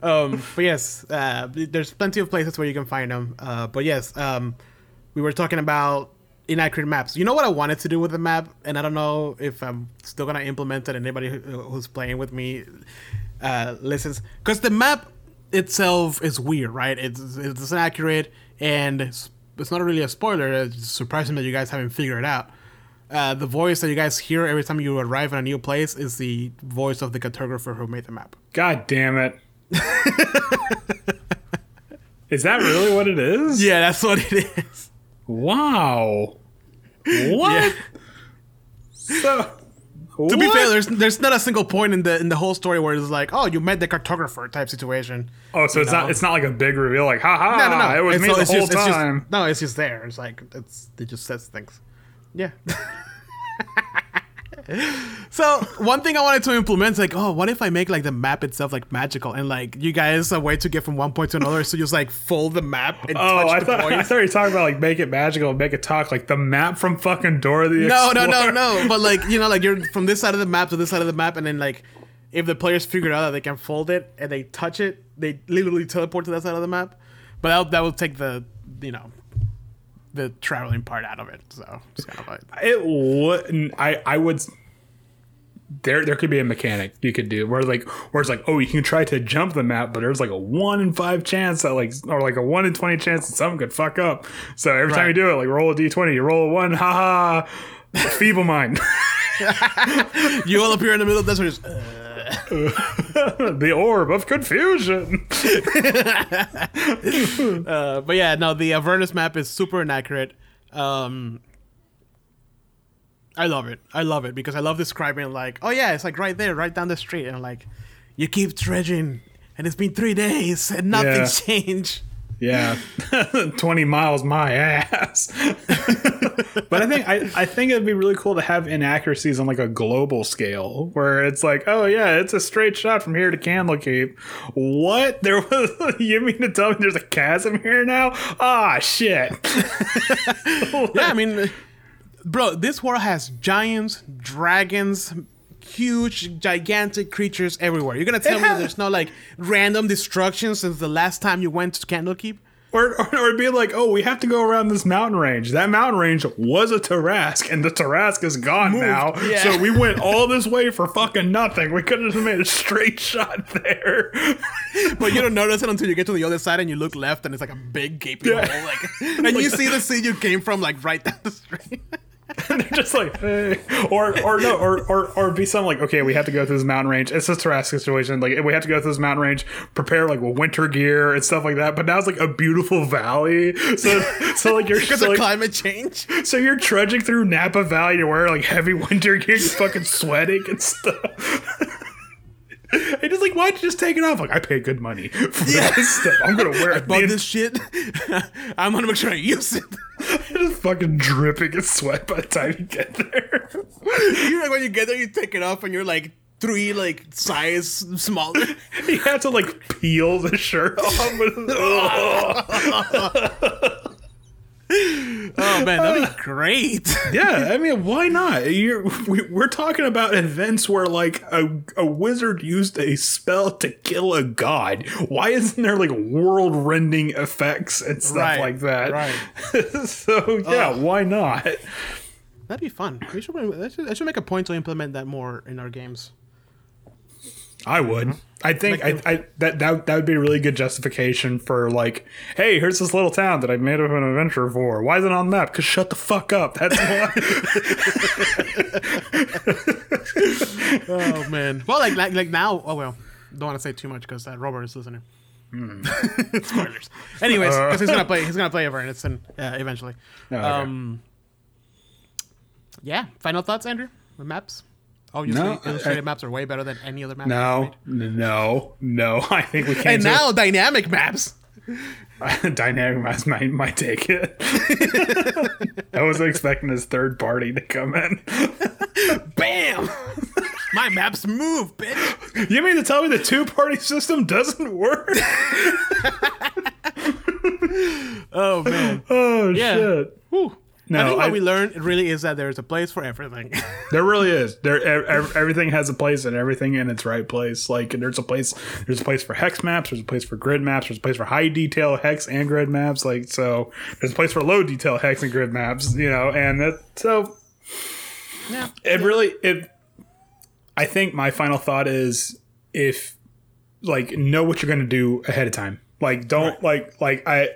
[0.00, 3.34] Um, but yes, uh, there's plenty of places where you can find them.
[3.38, 4.54] Uh, but yes, um,
[5.14, 6.12] we were talking about
[6.48, 7.16] inaccurate maps.
[7.16, 9.62] You know what I wanted to do with the map, and I don't know if
[9.62, 10.96] I'm still gonna implement it.
[10.96, 12.64] And anybody who, who's playing with me
[13.40, 15.12] uh, listens, because the map
[15.52, 16.98] itself is weird, right?
[16.98, 20.52] It's it's inaccurate, and it's, it's not really a spoiler.
[20.52, 22.50] It's surprising that you guys haven't figured it out.
[23.10, 25.96] Uh, the voice that you guys hear every time you arrive in a new place
[25.96, 28.36] is the voice of the cartographer who made the map.
[28.52, 29.38] God damn it!
[32.30, 33.62] is that really what it is?
[33.62, 34.90] Yeah, that's what it is.
[35.26, 36.37] Wow.
[37.36, 37.74] What?
[38.92, 39.54] So.
[40.28, 42.80] To be fair, there's there's not a single point in the in the whole story
[42.80, 45.30] where it's like, oh, you met the cartographer type situation.
[45.54, 46.00] Oh, so it's know?
[46.00, 47.56] not it's not like a big reveal, like ha ha.
[47.56, 47.96] No, no, no.
[47.96, 49.26] It was It's- me the it's whole just- it's just- time.
[49.30, 50.04] no, it's just there.
[50.04, 51.80] It's like it's it just says things.
[52.34, 52.50] Yeah.
[55.30, 58.02] so one thing I wanted to implement is like, oh, what if I make like
[58.02, 61.12] the map itself like magical and like you guys a way to get from one
[61.12, 63.66] point to another, so you just like fold the map and Oh, touch I the
[63.66, 64.08] thought, I points.
[64.08, 66.36] thought you were talking about like make it magical, and make it talk like the
[66.36, 68.28] map from fucking Dora the No, Explorer.
[68.28, 68.88] no, no, no.
[68.88, 71.00] But like you know, like you're from this side of the map to this side
[71.00, 71.82] of the map, and then like
[72.32, 75.40] if the players figure out that they can fold it and they touch it, they
[75.48, 76.94] literally teleport to that side of the map.
[77.40, 78.44] But that that will take the
[78.82, 79.10] you know
[80.18, 81.40] the traveling part out of it.
[81.48, 83.74] So it's kind of like It wouldn't.
[83.78, 84.42] I I would.
[85.82, 88.58] There, there could be a mechanic you could do where like where it's like oh
[88.58, 91.60] you can try to jump the map but there's like a one in five chance
[91.60, 94.26] that like or like a one in twenty chance that something could fuck up
[94.56, 97.46] so every time you do it like roll a d20 you roll a one haha
[97.94, 98.80] feeble mind
[100.46, 101.48] you all appear in the middle of this one.
[101.48, 101.78] Just, uh,
[102.50, 105.26] the orb of confusion
[107.66, 110.32] uh, but yeah, no, the Avernus map is super inaccurate.
[110.72, 111.40] Um,
[113.36, 113.80] I love it.
[113.94, 116.74] I love it because I love describing like, oh yeah, it's like right there, right
[116.74, 117.66] down the street, and like,
[118.16, 119.20] you keep dredging,
[119.56, 122.02] and it's been three days and nothing's changed.
[122.40, 122.78] Yeah,
[123.56, 125.26] twenty miles my ass.
[126.70, 129.58] but I think I, I think it'd be really cool to have inaccuracies on like
[129.58, 133.36] a global scale, where it's like, oh yeah, it's a straight shot from here to
[133.36, 134.18] Candlekeep.
[134.54, 135.20] What?
[135.28, 138.12] There was you mean to tell me there's a chasm here now?
[138.38, 139.32] Ah shit.
[139.44, 141.50] Yeah, I mean,
[142.24, 145.12] bro, this world has giants, dragons,
[145.68, 147.96] huge, gigantic creatures everywhere.
[147.96, 151.42] You're gonna tell It me has- there's no like random destruction since the last time
[151.42, 152.38] you went to Candlekeep?
[152.70, 155.52] Or, or, or be like, oh, we have to go around this mountain range.
[155.52, 159.14] That mountain range was a Tarrasque, and the Tarrasque is gone now.
[159.22, 159.42] yeah.
[159.42, 161.72] So we went all this way for fucking nothing.
[161.72, 164.12] We could have just made a straight shot there.
[164.98, 166.94] But you don't notice it until you get to the other side and you look
[166.94, 168.46] left and it's like a big gaping Yeah.
[168.46, 168.64] hole.
[168.66, 171.80] Like, oh and you see the scene you came from like right down the street.
[172.48, 173.60] and they're just like, hey.
[173.90, 176.56] or or no, or or or be something like, okay, we have to go through
[176.56, 177.10] this mountain range.
[177.12, 178.20] It's a Tarrasque situation.
[178.20, 181.24] Like we have to go through this mountain range, prepare like with winter gear and
[181.24, 181.76] stuff like that.
[181.76, 183.56] But now it's like a beautiful valley.
[183.76, 184.00] So
[184.36, 186.06] so like you're Because so, of like, climate change.
[186.24, 190.44] So you're trudging through Napa Valley to wear like heavy winter gear, you're fucking sweating
[190.48, 191.84] and stuff.
[193.00, 194.20] And just like, why'd you just take it off?
[194.20, 196.14] Like, I paid good money for this stuff.
[196.24, 196.86] I'm gonna wear it.
[196.86, 197.58] Bought this shit.
[198.58, 199.64] I'm gonna make sure I use it.
[200.28, 203.48] You're just fucking dripping in sweat by the time you get there.
[204.12, 207.06] you know when you get there, you take it off and you're like three like
[207.14, 208.44] size smaller.
[208.86, 211.14] You have to like peel the shirt off.
[214.70, 216.94] Oh man, that'd be uh, great.
[217.12, 218.52] yeah, I mean, why not?
[218.52, 223.70] You're, we, we're talking about events where like a, a wizard used a spell to
[223.70, 224.86] kill a god.
[225.08, 228.92] Why isn't there like world-rending effects and stuff Right, like that?
[228.92, 229.14] right.
[229.88, 231.44] so yeah, why not?
[232.48, 233.00] That'd be fun.
[233.14, 233.88] We should, I should.
[233.90, 236.12] I should make a point to implement that more in our games.
[237.66, 238.14] I would.
[238.44, 242.06] I think I, I that, that that would be a really good justification for like,
[242.36, 244.80] hey, here's this little town that I made up an adventure for.
[244.82, 245.52] Why is it on the map?
[245.52, 246.54] Cause shut the fuck up.
[246.54, 247.10] That's why.
[250.88, 251.64] Oh man.
[251.66, 252.62] Well, like like, like now.
[252.64, 252.96] Oh well.
[253.36, 255.02] Don't want to say too much because uh, Robert is listening.
[256.42, 256.90] Spoilers.
[257.20, 258.24] Anyways, because he's gonna play.
[258.24, 259.94] He's gonna play over and it's in, uh, eventually.
[260.30, 260.40] okay.
[260.40, 261.02] Um.
[262.82, 263.06] Yeah.
[263.18, 263.88] Final thoughts, Andrew?
[264.16, 264.62] With maps.
[265.14, 267.28] Oh, Obviously, No, I- illustrated I- maps are way better than any other map.
[267.28, 269.24] no, no, no.
[269.30, 269.86] I think we can't.
[269.86, 271.34] And now dynamic maps.
[272.54, 274.34] Dynamic Maps might, might take it.
[275.94, 278.20] I wasn't expecting this third party to come in.
[279.36, 279.88] Bam!
[280.74, 282.50] My maps move, bitch.
[282.50, 285.10] You mean to tell me the two party system doesn't work?
[288.32, 289.02] Oh man.
[289.10, 289.74] Oh Yeah.
[289.76, 290.22] shit!
[290.30, 290.56] Whew.
[290.90, 293.52] No, I think what I- we learned really is that there's a place for everything.
[293.90, 294.58] There really is.
[294.58, 297.70] There, ev- ev- everything has a place and everything in its right place.
[297.70, 298.52] Like there's a place,
[298.86, 299.88] there's a place for hex maps.
[299.88, 300.88] There's a place for grid maps.
[300.88, 303.06] There's a place for high detail hex and grid maps.
[303.06, 305.94] Like so, there's a place for low detail hex and grid maps.
[305.94, 307.38] You know, and that, so
[308.50, 308.68] yeah.
[308.84, 309.70] it really it.
[310.76, 312.38] I think my final thought is
[312.74, 313.16] if
[313.80, 315.80] like know what you're gonna do ahead of time.
[316.02, 317.48] Like don't like like I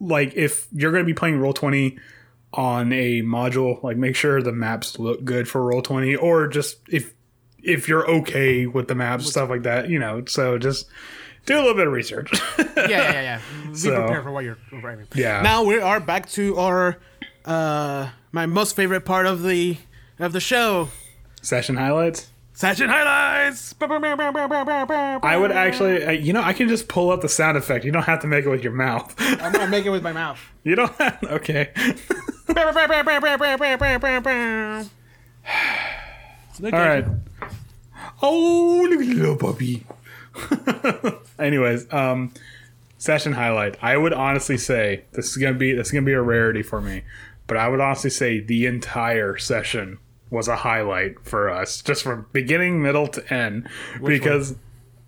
[0.00, 1.98] like if you're gonna be playing roll twenty
[2.52, 6.78] on a module, like make sure the maps look good for roll twenty, or just
[6.88, 7.14] if
[7.62, 10.24] if you're okay with the maps, stuff like that, you know.
[10.26, 10.86] So just
[11.46, 12.30] do a little bit of research.
[12.58, 13.40] yeah, yeah, yeah.
[13.68, 15.06] Be So- prepared for what you're writing.
[15.14, 15.42] Yeah.
[15.42, 16.98] Now we are back to our
[17.44, 19.76] uh my most favorite part of the
[20.18, 20.88] of the show.
[21.42, 22.28] Session highlights.
[22.60, 23.74] Session highlights.
[23.80, 27.86] I would actually, uh, you know, I can just pull up the sound effect.
[27.86, 29.14] You don't have to make it with your mouth.
[29.18, 30.38] I'm gonna make it with my mouth.
[30.62, 31.70] You don't have, okay.
[36.58, 37.06] Look All at right.
[37.06, 37.20] you.
[38.20, 39.86] Oh, look at the little puppy.
[41.38, 42.34] Anyways, um,
[42.98, 43.82] session highlight.
[43.82, 46.82] I would honestly say this is gonna be this is gonna be a rarity for
[46.82, 47.04] me,
[47.46, 49.98] but I would honestly say the entire session
[50.30, 53.68] was a highlight for us, just from beginning, middle to end,
[54.04, 54.56] because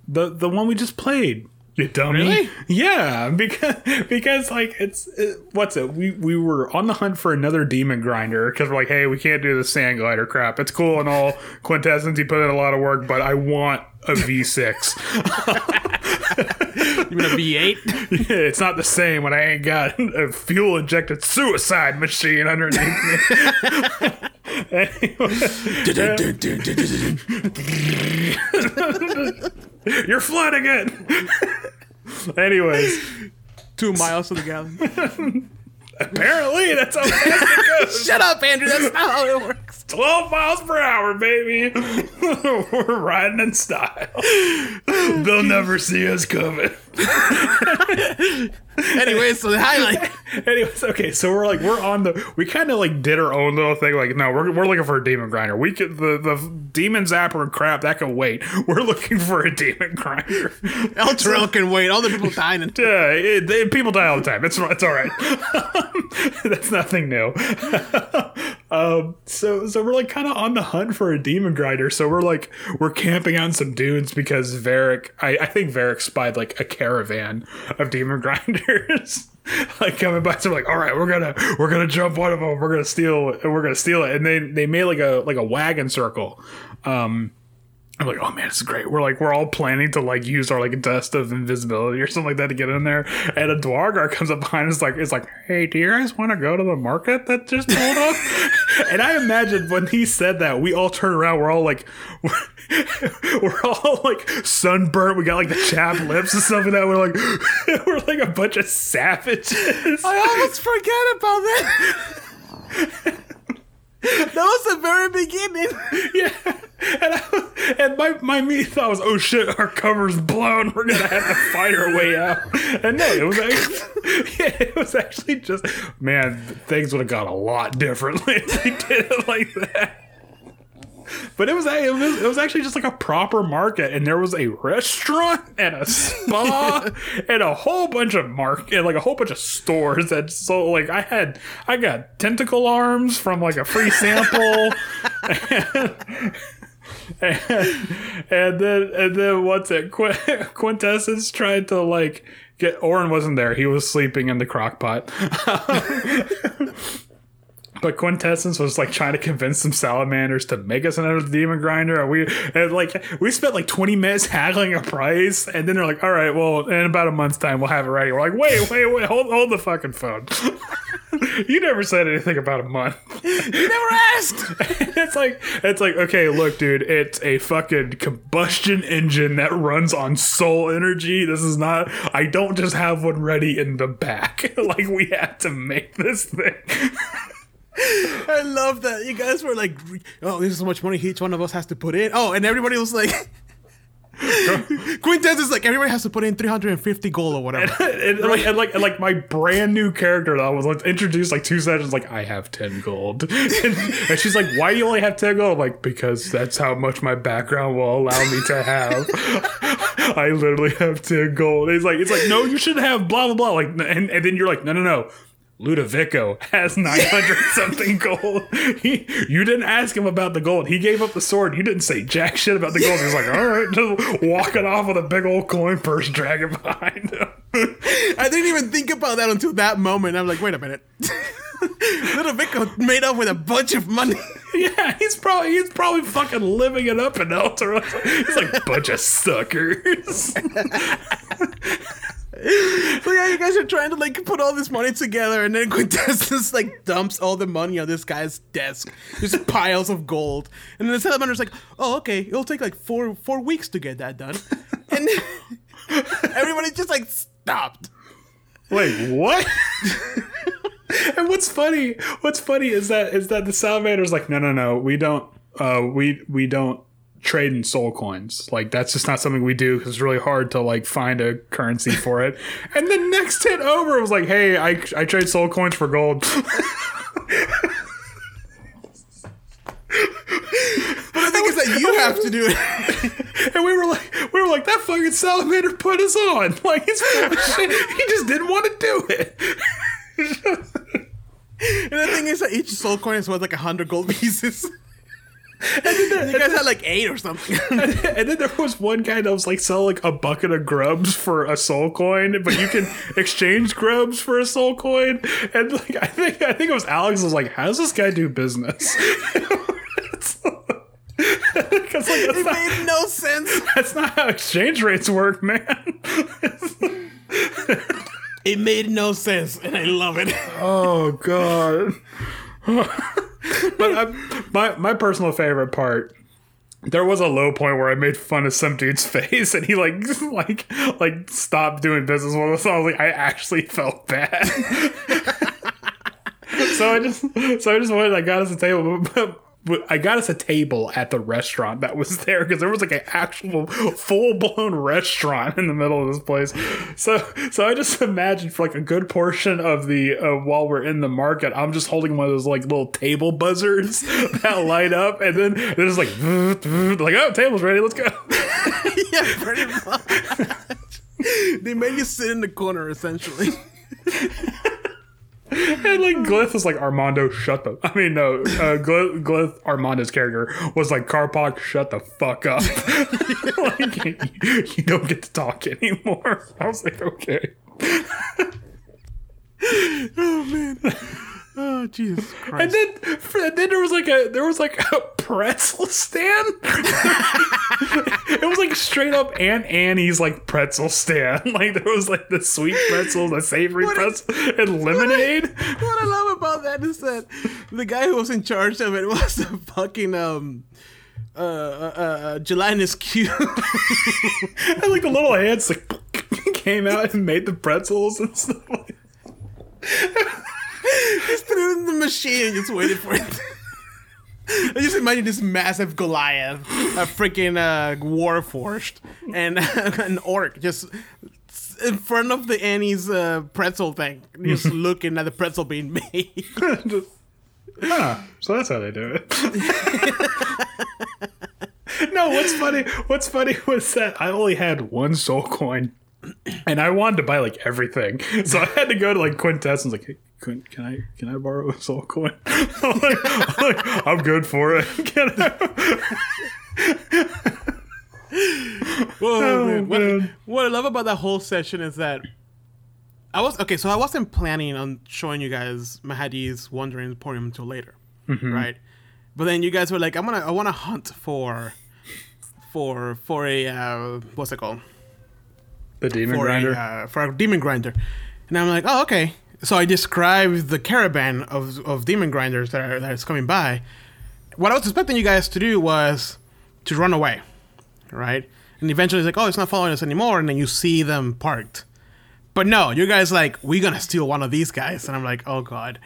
[0.07, 1.49] the the one we just played.
[1.75, 2.19] You dummy.
[2.19, 2.51] Really?
[2.69, 3.77] Yeah, because
[4.09, 5.95] because like it's it, what's it?
[5.95, 9.19] We we were on the hunt for another demon grinder because we're like, hey, we
[9.19, 10.61] can't do the sand glider crap.
[10.61, 11.33] It's cool and all,
[11.63, 12.19] quintessence.
[12.19, 16.59] You put in a lot of work, but I want a V6.
[16.77, 17.77] You mean a V8?
[18.29, 22.79] Yeah, it's not the same when I ain't got a fuel injected suicide machine underneath
[22.83, 23.19] me.
[30.07, 32.39] You're flooding it.
[32.39, 33.31] Anyways,
[33.77, 34.79] Two miles to the gallon.
[35.99, 38.05] apparently that's how fast it goes.
[38.07, 38.69] Shut up, Andrew.
[38.69, 39.82] That's not how it works.
[39.93, 41.71] 12 miles per hour, baby.
[42.73, 44.09] We're riding in style.
[44.87, 46.71] They'll never see us coming.
[48.95, 50.11] Anyway, so the highlight.
[50.49, 53.55] Anyways, okay, so we're like we're on the we kind of like did our own
[53.55, 53.95] little thing.
[53.95, 55.55] Like, no, we're, we're looking for a demon grinder.
[55.55, 58.43] We could the the demon zapper and crap that can wait.
[58.67, 60.49] We're looking for a demon grinder.
[60.97, 61.91] Elturel can wait.
[61.91, 62.63] All the people dying.
[62.63, 64.43] And Yeah, it, it- people die all the time.
[64.43, 65.11] It's it's all right.
[66.43, 67.35] That's nothing new.
[68.71, 71.91] um, so so we're like kind of on the hunt for a demon grinder.
[71.91, 75.11] So we're like we're camping on some dunes because Varric.
[75.21, 77.47] I, I think Varric spied like a caravan
[77.79, 79.29] of demon grinders.
[79.81, 82.61] like coming by, so like, all right, we're gonna we're gonna jump one of them,
[82.61, 85.37] we're gonna steal, and we're gonna steal it, and they they made like a like
[85.37, 86.41] a wagon circle,
[86.85, 87.33] um,
[88.03, 88.91] I'm like, oh man, is great.
[88.91, 92.31] We're like, we're all planning to like use our like dust of invisibility or something
[92.31, 93.07] like that to get in there.
[93.37, 96.33] And a Duergar comes up behind us, like, it's like, hey, do you guys want
[96.33, 98.17] to go to the market that just pulled up?
[98.91, 101.39] and I imagine when he said that, we all turn around.
[101.39, 101.87] We're all like,
[102.23, 102.33] we're,
[103.41, 105.17] we're all like sunburnt.
[105.17, 106.89] We got like the chapped lips and stuff like that.
[106.89, 107.15] We're like,
[107.87, 110.05] we're like a bunch of savages.
[110.05, 111.41] I almost forget about
[113.05, 113.22] that.
[114.03, 115.69] That was the very beginning.
[116.15, 116.33] yeah.
[117.01, 120.73] And, I, and my, my me thought was, oh shit, our cover's blown.
[120.75, 122.39] We're gonna have to fight our way out.
[122.85, 125.65] And no, it was actually, yeah, it was actually just,
[126.01, 130.02] man, things would have gone a lot differently if we did it like that.
[131.37, 134.19] But it was, it was it was actually just like a proper market, and there
[134.19, 136.89] was a restaurant and a spa
[137.29, 140.91] and a whole bunch of market, like a whole bunch of stores that so like
[140.91, 144.73] I had I got tentacle arms from like a free sample.
[145.23, 145.95] and,
[147.21, 147.97] and,
[148.31, 149.91] and then and then what's it?
[149.91, 150.13] Qu-
[150.55, 152.25] Quintessence tried to like
[152.59, 153.55] get Orin wasn't there.
[153.55, 155.11] He was sleeping in the crock pot.
[157.83, 162.01] But Quintessence was like trying to convince some salamanders to make us another demon grinder.
[162.01, 165.87] And we and like we spent like 20 minutes haggling a price, and then they're
[165.87, 168.13] like, all right, well, in about a month's time we'll have it ready.
[168.13, 170.27] We're like, wait, wait, wait, hold hold the fucking phone.
[171.49, 172.97] you never said anything about a month.
[173.25, 174.45] You never asked.
[174.97, 180.17] it's like it's like, okay, look, dude, it's a fucking combustion engine that runs on
[180.17, 181.25] soul energy.
[181.25, 184.53] This is not I don't just have one ready in the back.
[184.57, 186.55] like we had to make this thing.
[187.77, 189.05] I love that.
[189.05, 189.77] You guys were like,
[190.23, 192.33] "Oh, this is so much money each one of us has to put in." Oh,
[192.33, 193.31] and everybody was like,
[195.01, 197.75] Quintess is like everybody has to put in 350 gold or whatever.
[197.83, 201.33] and, and like, and like and like my brand new character that was like introduced
[201.33, 203.23] like two sessions like I have 10 gold.
[203.33, 203.77] And,
[204.11, 205.53] and she's like why do you only have 10 gold?
[205.53, 209.09] I'm like because that's how much my background will allow me to have.
[210.17, 211.71] I literally have 10 gold.
[211.71, 213.51] It's like it's like no you should have blah blah blah.
[213.53, 215.11] Like and, and then you're like no no no
[215.61, 218.43] Ludovico has 900 something gold.
[218.81, 220.67] He, you didn't ask him about the gold.
[220.69, 221.57] He gave up the sword.
[221.57, 222.99] You didn't say jack shit about the gold.
[222.99, 226.51] He was like, all right, just walking off with a big old coin purse dragging
[226.51, 227.29] behind him.
[227.55, 230.17] I didn't even think about that until that moment.
[230.17, 230.83] I'm like, wait a minute.
[232.17, 234.17] Ludovico made up with a bunch of money.
[234.55, 237.83] Yeah, he's probably he's probably fucking living it up in Elturel.
[238.03, 240.35] He's like bunch of suckers.
[242.35, 245.71] So yeah, you guys are trying to like put all this money together, and then
[245.71, 250.49] Quintessence like dumps all the money on this guy's desk, just piles of gold,
[250.79, 253.99] and then the salamander's like, "Oh, okay, it'll take like four four weeks to get
[253.99, 254.35] that done,"
[254.91, 255.09] and
[256.35, 257.91] everybody just like stopped.
[258.71, 259.47] Wait, what?
[261.17, 261.95] and what's funny?
[262.21, 265.29] What's funny is that is that the salamander's like, no, no, no, we don't,
[265.59, 266.81] uh, we we don't
[267.23, 268.51] trade in soul coins.
[268.53, 271.37] Like that's just not something we do because it's really hard to like find a
[271.37, 272.39] currency for it.
[272.75, 276.25] and the next hit over was like, hey, I I trade soul coins for gold.
[281.13, 283.55] But the thing is that you have to do it.
[283.55, 286.55] and we were like, we were like, that fucking salamander put us on.
[286.65, 287.71] Like he's full of shit.
[287.71, 289.39] He just didn't want to do it.
[290.19, 294.69] And the thing is that each soul coin is worth like a hundred gold pieces.
[295.77, 297.57] And then there, you guys had like eight or something.
[297.71, 301.15] and then there was one guy that was like sell like a bucket of grubs
[301.15, 305.21] for a soul coin, but you can exchange grubs for a soul coin.
[305.55, 308.11] And like I think I think it was Alex was like, how does this guy
[308.11, 308.97] do business?
[311.17, 313.61] Because like, it not, made no sense.
[313.77, 315.65] that's not how exchange rates work, man.
[318.45, 320.35] It made no sense, and I love it.
[320.61, 321.95] oh god.
[322.67, 322.91] but
[323.81, 326.17] I, my my personal favorite part
[326.83, 329.75] there was a low point where I made fun of some dude's face, and he
[329.75, 329.95] like
[330.33, 330.67] like
[331.01, 332.67] like stopped doing business with us.
[332.67, 334.47] I was like, I actually felt bad.
[336.77, 337.21] so I just
[337.63, 338.15] so I just went.
[338.15, 339.41] I got us a table, but
[339.89, 342.91] I got us a table at the restaurant that was there because there was like
[342.93, 346.53] an actual full blown restaurant in the middle of this place.
[346.97, 347.19] So
[347.51, 351.01] so I just imagined for like a good portion of the uh, while we're in
[351.01, 354.01] the market, I'm just holding one of those like little table buzzers
[354.43, 358.05] that light up, and then there's like like oh table's ready, let's go.
[359.13, 361.03] yeah, pretty much.
[361.63, 363.51] they made you sit in the corner, essentially.
[365.53, 367.79] And like Glyph was like Armando, shut the.
[367.83, 368.79] I mean, no, uh,
[369.65, 372.63] Armando's character was like Karpak, shut the fuck up.
[373.59, 374.17] like, you,
[374.77, 376.49] you don't get to talk anymore.
[376.61, 377.51] I was like, okay.
[380.17, 380.79] oh man.
[381.55, 382.77] Oh Jesus And Christ.
[383.03, 386.55] then, and then there was like a there was like a pretzel stand.
[386.63, 391.43] it was like straight up Auntie Anne's like pretzel stand.
[391.53, 395.45] Like there was like the sweet pretzel, the savory What pretzel, and lemonade.
[395.49, 397.27] what I love about that is that
[397.71, 400.65] the guy who was in charge of it was a fucking um
[401.37, 403.31] uh uh, uh gelatinous cube.
[403.41, 408.63] And like the little hands like came out and made the pretzels and stuff.
[408.71, 408.97] Like,
[411.27, 413.41] just put it in the machine and just waited for it.
[414.49, 418.95] I just imagine this massive Goliath, a freaking uh, Warforged,
[419.33, 419.59] and
[420.01, 420.87] an orc just
[421.85, 426.33] in front of the Annie's uh, pretzel thing, just looking at the pretzel being made.
[426.87, 427.09] just,
[427.85, 429.33] ah, so that's how they do it.
[432.13, 432.83] no, what's funny?
[433.07, 435.93] What's funny was that I only had one soul coin,
[436.67, 439.93] and I wanted to buy like everything, so I had to go to like Quintessence.
[439.93, 442.33] Like, Quint, can I can I borrow a soul coin?
[442.47, 444.85] I'm, like, I'm, like, I'm good for it.
[445.07, 445.51] Can I?
[449.21, 449.89] Whoa, man.
[449.89, 450.35] What, man.
[450.47, 452.23] what I love about that whole session is that
[453.33, 453.77] I was okay.
[453.77, 457.95] So I wasn't planning on showing you guys Mahadi's Wandering Emporium until later,
[458.27, 458.77] right?
[459.37, 461.73] But then you guys were like, "I'm gonna, I want to hunt for,
[462.73, 464.81] for, for a uh, what's it called?
[466.01, 466.73] The demon For grinder.
[466.73, 467.93] a uh, for a demon grinder."
[468.49, 472.81] And I'm like, "Oh, okay." So I described the caravan of of demon grinders that
[472.81, 473.83] are that is coming by.
[474.57, 476.37] What I was expecting you guys to do was
[476.85, 477.41] to run away,
[478.11, 478.49] right?
[478.81, 481.35] And eventually it's like, oh, it's not following us anymore, and then you see them
[481.35, 481.85] parked.
[482.55, 485.45] But no, you guys like, we're gonna steal one of these guys, and I'm like,
[485.47, 486.01] oh god,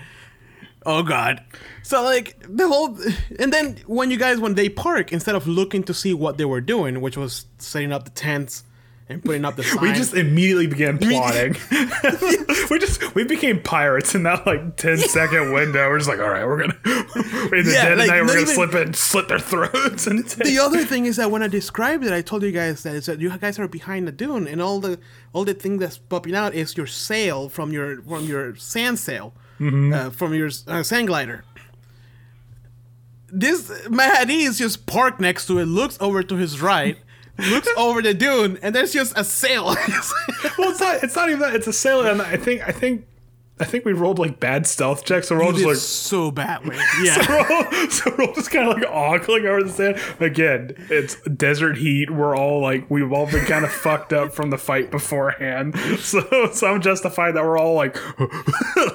[0.84, 1.42] oh god.
[1.82, 2.98] So like the whole,
[3.38, 6.44] and then when you guys when they park, instead of looking to see what they
[6.44, 8.64] were doing, which was setting up the tents
[9.08, 11.54] and putting up the sign, we just immediately began plotting.
[12.70, 15.88] we just we became pirates in that like 10 second window.
[15.88, 18.26] We're just like, all right, we're gonna in the Yeah, dead like, of night, we're
[18.28, 21.42] gonna even- slip it, slit their throats, and take- the other thing is that when
[21.42, 24.12] I described it, I told you guys that is that you guys are behind the
[24.12, 24.98] dune, and all the
[25.32, 29.32] all the thing that's popping out is your sail from your from your sand sail,
[29.60, 31.44] uh, from your uh, sand glider.
[33.28, 36.96] This Mahadi is just parked next to it, looks over to his right,
[37.38, 39.64] looks over the dune, and there's just a sail.
[40.58, 41.02] well, it's not.
[41.02, 41.54] It's not even that.
[41.54, 43.06] It's a sail, and I think I think
[43.58, 45.76] I think we rolled like bad stealth checks, so we're all just like.
[45.76, 46.76] so badly.
[47.02, 47.24] Yeah.
[47.28, 49.98] We're all, so we're all just kind of like ogling over the sand.
[50.20, 52.10] Again, it's desert heat.
[52.10, 55.74] We're all like, we've all been kind of fucked up from the fight beforehand.
[55.96, 58.30] So, so I'm justified that we're all like, like,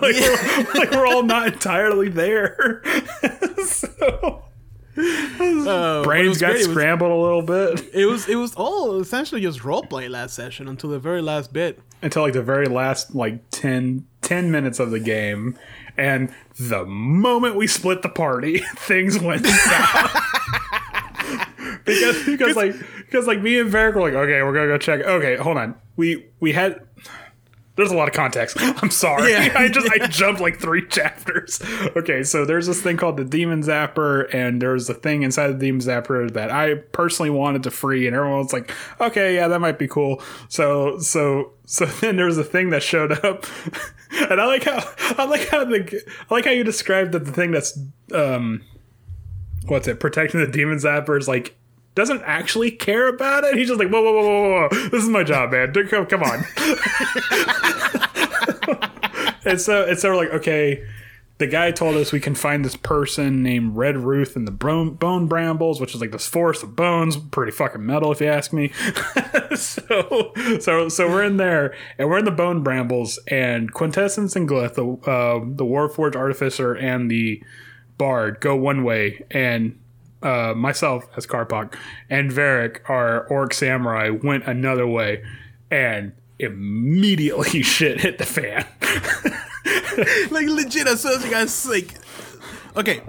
[0.01, 2.81] we're, like we're all not entirely there.
[3.65, 4.43] so
[4.97, 6.61] Uh, brains got great.
[6.63, 10.33] It was- scrambled a little bit It was it was all essentially just roleplay last
[10.35, 11.79] session until the very last bit.
[12.01, 15.57] until like the very last like 10, 10 minutes of the game.
[15.97, 20.23] And the moment we split the party, things went south.
[21.85, 25.01] because because like because like me and Varric were like, okay, we're gonna go check.
[25.01, 25.75] Okay, hold on.
[25.95, 26.81] We we had
[27.81, 28.57] there's a lot of context.
[28.59, 29.31] I'm sorry.
[29.31, 29.53] Yeah.
[29.57, 31.59] I just I jumped like three chapters.
[31.95, 35.57] Okay, so there's this thing called the Demon Zapper, and there's a thing inside the
[35.57, 39.59] Demon Zapper that I personally wanted to free, and everyone was like, okay, yeah, that
[39.59, 40.21] might be cool.
[40.47, 43.45] So so so then there was a thing that showed up,
[44.11, 44.87] and I like how
[45.17, 47.79] I like how the I like how you described that the thing that's
[48.13, 48.63] um
[49.65, 51.57] what's it protecting the Demon Zapper is like
[51.95, 53.55] doesn't actually care about it.
[53.55, 54.69] He's just like, whoa, whoa, whoa, whoa, whoa.
[54.89, 55.73] This is my job, man.
[55.73, 56.45] Come, come on.
[59.45, 60.85] and so, and so we're like, okay,
[61.41, 64.93] the guy told us we can find this person named Red Ruth in the bone,
[64.93, 68.53] bone brambles, which is like this forest of bones, pretty fucking metal if you ask
[68.53, 68.69] me.
[69.55, 74.47] so, so, so we're in there, and we're in the bone brambles, and Quintessence and
[74.47, 77.43] Glyph, the uh, the Warforged artificer and the
[77.97, 79.79] bard, go one way, and
[80.21, 81.75] uh, myself as Karpak
[82.09, 85.23] and Varric, our orc samurai, went another way,
[85.69, 88.65] and immediately shit hit the fan.
[90.31, 91.95] like legit soon as you guys like
[92.77, 93.01] okay